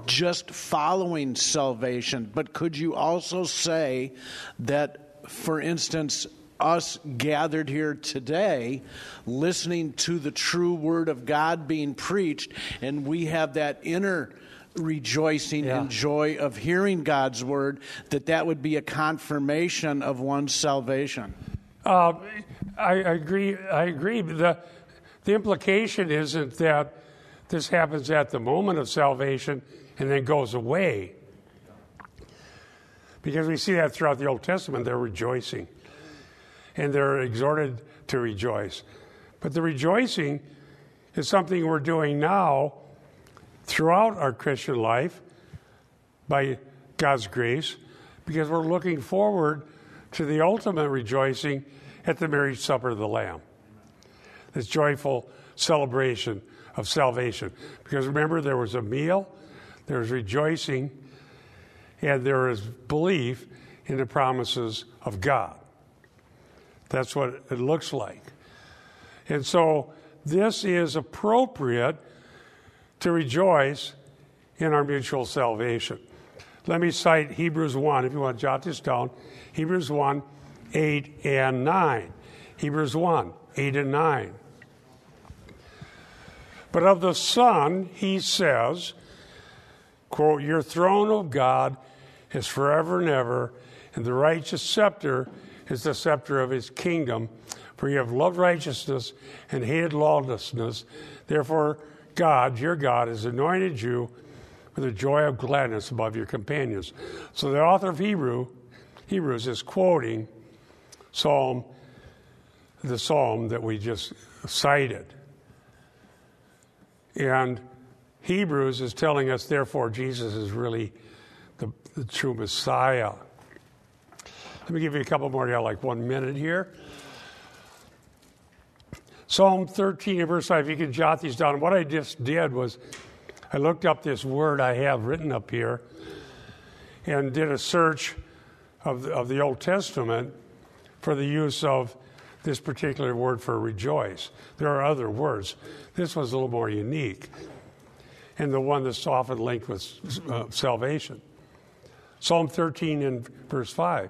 just 0.07 0.49
following 0.49 1.35
salvation, 1.35 2.29
but 2.33 2.53
could 2.53 2.75
you 2.75 2.95
also 2.95 3.43
say 3.43 4.13
that, 4.59 5.29
for 5.29 5.61
instance, 5.61 6.25
us 6.59 6.97
gathered 7.17 7.69
here 7.69 7.93
today 7.93 8.81
listening 9.27 9.93
to 9.93 10.17
the 10.17 10.31
true 10.31 10.73
word 10.73 11.07
of 11.07 11.25
God 11.25 11.67
being 11.67 11.93
preached, 11.93 12.51
and 12.81 13.05
we 13.05 13.25
have 13.25 13.53
that 13.53 13.79
inner 13.83 14.31
rejoicing 14.77 15.65
yeah. 15.65 15.81
and 15.81 15.89
joy 15.89 16.37
of 16.37 16.57
hearing 16.57 17.03
God's 17.03 17.43
word, 17.43 17.79
that 18.09 18.27
that 18.27 18.45
would 18.45 18.61
be 18.61 18.75
a 18.75 18.81
confirmation 18.81 20.01
of 20.01 20.19
one's 20.19 20.53
salvation. 20.53 21.33
Uh, 21.85 22.13
I, 22.77 22.91
I, 22.91 23.13
agree. 23.13 23.55
I 23.55 23.85
agree. 23.85 24.21
The, 24.21 24.59
the 25.23 25.33
implication 25.33 26.11
isn't 26.11 26.57
that 26.57 27.03
this 27.49 27.69
happens 27.69 28.11
at 28.11 28.29
the 28.29 28.39
moment 28.39 28.77
of 28.79 28.89
salvation 28.89 29.61
and 29.99 30.09
then 30.09 30.23
goes 30.23 30.53
away. 30.53 31.13
Because 33.21 33.47
we 33.47 33.57
see 33.57 33.73
that 33.73 33.93
throughout 33.93 34.19
the 34.19 34.25
Old 34.25 34.43
Testament, 34.43 34.85
they're 34.85 34.97
rejoicing 34.97 35.67
and 36.75 36.93
they're 36.93 37.21
exhorted 37.21 37.81
to 38.07 38.19
rejoice. 38.19 38.83
But 39.39 39.53
the 39.53 39.61
rejoicing 39.61 40.41
is 41.15 41.27
something 41.27 41.65
we're 41.65 41.79
doing 41.79 42.19
now 42.19 42.73
throughout 43.67 44.17
our 44.17 44.33
Christian 44.33 44.75
life 44.75 45.21
by 46.27 46.57
God's 46.97 47.27
grace 47.27 47.75
because 48.25 48.49
we're 48.49 48.65
looking 48.65 48.99
forward 48.99 49.67
to 50.13 50.25
the 50.25 50.41
ultimate 50.41 50.89
rejoicing 50.89 51.63
at 52.05 52.17
the 52.17 52.27
marriage 52.27 52.59
supper 52.59 52.89
of 52.89 52.97
the 52.97 53.07
Lamb. 53.07 53.41
This 54.53 54.67
joyful 54.67 55.29
celebration 55.55 56.41
of 56.75 56.87
salvation. 56.87 57.51
Because 57.83 58.07
remember, 58.07 58.41
there 58.41 58.57
was 58.57 58.75
a 58.75 58.81
meal, 58.81 59.27
there 59.85 59.99
was 59.99 60.09
rejoicing, 60.11 60.91
and 62.01 62.25
there 62.25 62.49
is 62.49 62.61
belief 62.61 63.47
in 63.87 63.97
the 63.97 64.05
promises 64.05 64.85
of 65.03 65.19
God. 65.19 65.55
That's 66.89 67.15
what 67.15 67.43
it 67.49 67.59
looks 67.59 67.91
like. 67.91 68.23
And 69.27 69.45
so 69.45 69.93
this 70.25 70.63
is 70.63 70.95
appropriate 70.95 71.97
to 72.99 73.11
rejoice 73.11 73.93
in 74.57 74.73
our 74.73 74.83
mutual 74.83 75.25
salvation. 75.25 75.99
Let 76.65 76.81
me 76.81 76.91
cite 76.91 77.31
Hebrews 77.31 77.75
1, 77.75 78.05
if 78.05 78.13
you 78.13 78.19
want 78.19 78.37
to 78.37 78.41
jot 78.41 78.63
this 78.63 78.79
down. 78.79 79.09
Hebrews 79.53 79.89
1, 79.89 80.21
8 80.73 81.25
and 81.25 81.63
9. 81.63 82.13
Hebrews 82.57 82.95
1, 82.95 83.33
8 83.55 83.75
and 83.75 83.91
9. 83.91 84.33
But 86.71 86.83
of 86.83 87.01
the 87.01 87.13
Son, 87.13 87.89
he 87.93 88.19
says, 88.19 88.93
quote, 90.09 90.41
Your 90.41 90.61
throne, 90.61 91.09
O 91.09 91.23
God, 91.23 91.77
is 92.33 92.47
forever 92.47 92.99
and 92.99 93.09
ever, 93.09 93.53
and 93.95 94.03
the 94.03 94.13
righteous 94.13 94.61
scepter 94.61 95.29
is 95.69 95.83
the 95.83 95.93
scepter 95.93 96.41
of 96.41 96.49
his 96.49 96.69
kingdom. 96.69 97.29
For 97.77 97.89
you 97.89 97.97
have 97.97 98.11
loved 98.11 98.37
righteousness 98.37 99.13
and 99.51 99.63
hated 99.63 99.93
lawlessness. 99.93 100.83
Therefore, 101.27 101.77
God, 102.17 102.59
your 102.59 102.75
God, 102.75 103.07
has 103.07 103.23
anointed 103.23 103.81
you 103.81 104.09
with 104.75 104.83
the 104.83 104.91
joy 104.91 105.21
of 105.21 105.37
gladness 105.37 105.91
above 105.91 106.15
your 106.15 106.25
companions. 106.25 106.91
So 107.33 107.51
the 107.51 107.61
author 107.61 107.89
of 107.89 107.99
Hebrew, 107.99 108.47
Hebrews 109.05 109.47
is 109.47 109.61
quoting 109.61 110.27
Psalm, 111.11 111.63
the 112.83 112.99
psalm 112.99 113.47
that 113.49 113.63
we 113.63 113.77
just 113.77 114.13
cited. 114.45 115.13
And 117.15 117.61
Hebrews 118.21 118.81
is 118.81 118.93
telling 118.93 119.29
us, 119.29 119.45
therefore, 119.45 119.89
Jesus 119.89 120.33
is 120.33 120.51
really 120.51 120.91
the, 121.59 121.71
the 121.95 122.03
true 122.03 122.33
Messiah. 122.33 123.13
Let 124.61 124.69
me 124.69 124.79
give 124.79 124.95
you 124.95 125.01
a 125.01 125.05
couple 125.05 125.29
more. 125.29 125.47
You 125.47 125.59
like 125.59 125.81
one 125.81 126.07
minute 126.07 126.35
here. 126.35 126.73
Psalm 129.27 129.67
13 129.67 130.25
verse 130.25 130.47
5. 130.47 130.65
if 130.65 130.69
You 130.69 130.85
can 130.85 130.93
jot 130.93 131.21
these 131.21 131.35
down. 131.35 131.59
What 131.59 131.73
I 131.73 131.83
just 131.83 132.23
did 132.23 132.53
was 132.53 132.77
I 133.53 133.57
looked 133.57 133.85
up 133.85 134.03
this 134.03 134.25
word 134.25 134.59
I 134.59 134.73
have 134.75 135.05
written 135.05 135.31
up 135.31 135.51
here 135.51 135.81
and 137.05 137.31
did 137.31 137.51
a 137.51 137.57
search 137.57 138.15
of 138.83 139.03
the, 139.03 139.13
of 139.13 139.27
the 139.27 139.39
Old 139.39 139.59
Testament 139.59 140.33
for 141.01 141.15
the 141.15 141.25
use 141.25 141.63
of 141.63 141.95
this 142.43 142.59
particular 142.59 143.15
word 143.15 143.41
for 143.41 143.59
rejoice. 143.59 144.29
There 144.57 144.69
are 144.69 144.85
other 144.85 145.09
words. 145.09 145.55
This 145.95 146.15
was 146.15 146.31
a 146.31 146.35
little 146.35 146.49
more 146.49 146.69
unique, 146.69 147.29
and 148.39 148.53
the 148.53 148.61
one 148.61 148.83
that's 148.83 149.05
often 149.07 149.37
linked 149.37 149.67
with 149.67 149.99
uh, 150.29 150.45
salvation. 150.49 151.21
Psalm 152.19 152.47
13 152.47 153.03
and 153.03 153.27
verse 153.49 153.71
5. 153.71 154.09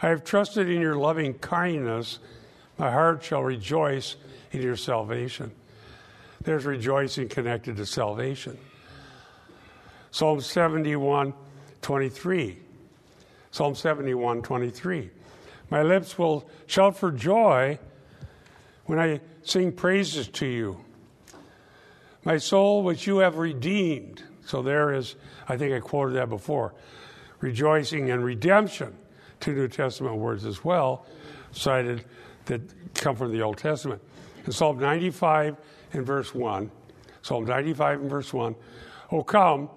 I 0.00 0.08
have 0.08 0.24
trusted 0.24 0.68
in 0.68 0.80
your 0.80 0.96
loving 0.96 1.34
kindness. 1.34 2.20
My 2.78 2.92
heart 2.92 3.24
shall 3.24 3.42
rejoice 3.42 4.16
in 4.52 4.62
your 4.62 4.76
salvation. 4.76 5.50
There's 6.42 6.64
rejoicing 6.64 7.28
connected 7.28 7.76
to 7.76 7.86
salvation. 7.86 8.56
Psalm 10.12 10.40
71 10.40 11.34
23. 11.82 12.58
Psalm 13.50 13.74
71 13.74 14.42
23. 14.42 15.10
My 15.70 15.82
lips 15.82 16.16
will 16.16 16.48
shout 16.66 16.96
for 16.96 17.10
joy 17.10 17.78
when 18.86 18.98
I 18.98 19.20
sing 19.42 19.72
praises 19.72 20.28
to 20.28 20.46
you. 20.46 20.80
My 22.24 22.38
soul, 22.38 22.82
which 22.82 23.06
you 23.06 23.18
have 23.18 23.36
redeemed. 23.36 24.22
So 24.46 24.62
there 24.62 24.94
is, 24.94 25.16
I 25.48 25.56
think 25.56 25.74
I 25.74 25.80
quoted 25.80 26.14
that 26.14 26.28
before, 26.28 26.74
rejoicing 27.40 28.10
and 28.10 28.24
redemption, 28.24 28.96
two 29.40 29.54
New 29.54 29.68
Testament 29.68 30.16
words 30.16 30.44
as 30.44 30.64
well, 30.64 31.04
cited 31.52 32.04
that 32.48 32.94
come 32.94 33.16
from 33.16 33.32
the 33.32 33.40
Old 33.42 33.56
Testament. 33.56 34.02
In 34.44 34.52
Psalm 34.52 34.78
95 34.78 35.56
and 35.92 36.04
verse 36.04 36.34
1, 36.34 36.70
Psalm 37.22 37.44
95 37.44 38.00
and 38.00 38.10
verse 38.10 38.32
1, 38.32 38.54
Oh, 39.12 39.22
come, 39.22 39.70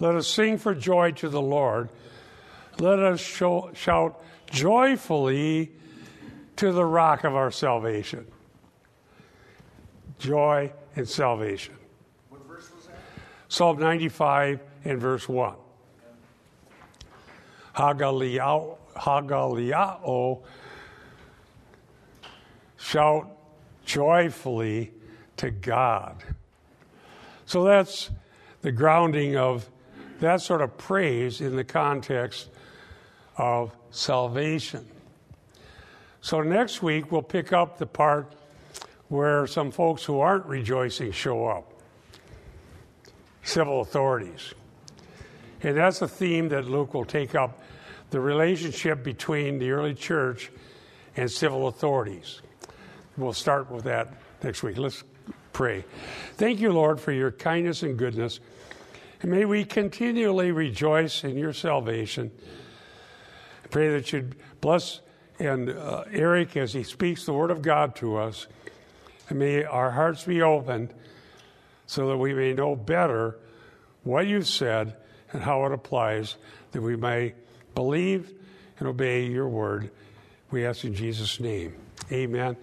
let 0.00 0.14
us 0.14 0.26
sing 0.26 0.58
for 0.58 0.74
joy 0.74 1.12
to 1.12 1.28
the 1.28 1.40
Lord. 1.40 1.88
Let 2.78 2.98
us 2.98 3.20
show, 3.20 3.70
shout 3.74 4.22
joyfully 4.50 5.72
to 6.56 6.72
the 6.72 6.84
rock 6.84 7.24
of 7.24 7.34
our 7.34 7.50
salvation. 7.50 8.26
Joy 10.18 10.72
and 10.94 11.08
salvation. 11.08 11.74
What 12.28 12.46
verse 12.46 12.70
was 12.74 12.86
that? 12.86 12.96
Psalm 13.48 13.78
95 13.78 14.60
and 14.84 15.00
verse 15.00 15.28
1. 15.28 15.54
Hagaliao, 17.74 18.78
Hagaliao 18.94 20.42
shout 22.86 23.28
joyfully 23.84 24.92
to 25.36 25.50
God. 25.50 26.22
So 27.44 27.64
that's 27.64 28.10
the 28.62 28.70
grounding 28.70 29.36
of 29.36 29.68
that 30.20 30.40
sort 30.40 30.62
of 30.62 30.78
praise 30.78 31.40
in 31.40 31.56
the 31.56 31.64
context 31.64 32.48
of 33.36 33.76
salvation. 33.90 34.86
So 36.20 36.42
next 36.42 36.80
week 36.80 37.10
we'll 37.10 37.22
pick 37.22 37.52
up 37.52 37.76
the 37.78 37.86
part 37.86 38.32
where 39.08 39.48
some 39.48 39.72
folks 39.72 40.04
who 40.04 40.20
aren't 40.20 40.46
rejoicing 40.46 41.10
show 41.10 41.46
up 41.46 41.72
civil 43.42 43.80
authorities. 43.80 44.54
And 45.62 45.76
that's 45.76 46.02
a 46.02 46.08
theme 46.08 46.48
that 46.50 46.66
Luke 46.66 46.94
will 46.94 47.04
take 47.04 47.34
up 47.34 47.60
the 48.10 48.20
relationship 48.20 49.02
between 49.02 49.58
the 49.58 49.72
early 49.72 49.94
church 49.94 50.52
and 51.16 51.28
civil 51.28 51.66
authorities. 51.66 52.42
We'll 53.16 53.32
start 53.32 53.70
with 53.70 53.84
that 53.84 54.12
next 54.42 54.62
week. 54.62 54.76
Let's 54.76 55.02
pray. 55.52 55.84
Thank 56.34 56.60
you, 56.60 56.72
Lord, 56.72 57.00
for 57.00 57.12
your 57.12 57.32
kindness 57.32 57.82
and 57.82 57.96
goodness. 57.96 58.40
And 59.22 59.30
may 59.30 59.44
we 59.46 59.64
continually 59.64 60.52
rejoice 60.52 61.24
in 61.24 61.38
your 61.38 61.54
salvation. 61.54 62.30
I 63.64 63.68
pray 63.68 63.88
that 63.90 64.12
you'd 64.12 64.36
bless 64.60 65.00
and 65.38 65.70
uh, 65.70 66.04
Eric 66.10 66.56
as 66.56 66.72
he 66.72 66.82
speaks 66.82 67.24
the 67.24 67.32
word 67.32 67.50
of 67.50 67.62
God 67.62 67.96
to 67.96 68.16
us. 68.16 68.46
And 69.28 69.38
may 69.38 69.64
our 69.64 69.90
hearts 69.90 70.24
be 70.24 70.42
opened 70.42 70.94
so 71.86 72.08
that 72.08 72.16
we 72.16 72.34
may 72.34 72.52
know 72.52 72.76
better 72.76 73.38
what 74.02 74.26
you've 74.26 74.46
said 74.46 74.96
and 75.32 75.42
how 75.42 75.64
it 75.66 75.72
applies, 75.72 76.36
that 76.72 76.82
we 76.82 76.96
may 76.96 77.34
believe 77.74 78.32
and 78.78 78.88
obey 78.88 79.26
your 79.26 79.48
word. 79.48 79.90
We 80.50 80.64
ask 80.66 80.84
in 80.84 80.94
Jesus' 80.94 81.40
name. 81.40 81.74
Amen. 82.12 82.56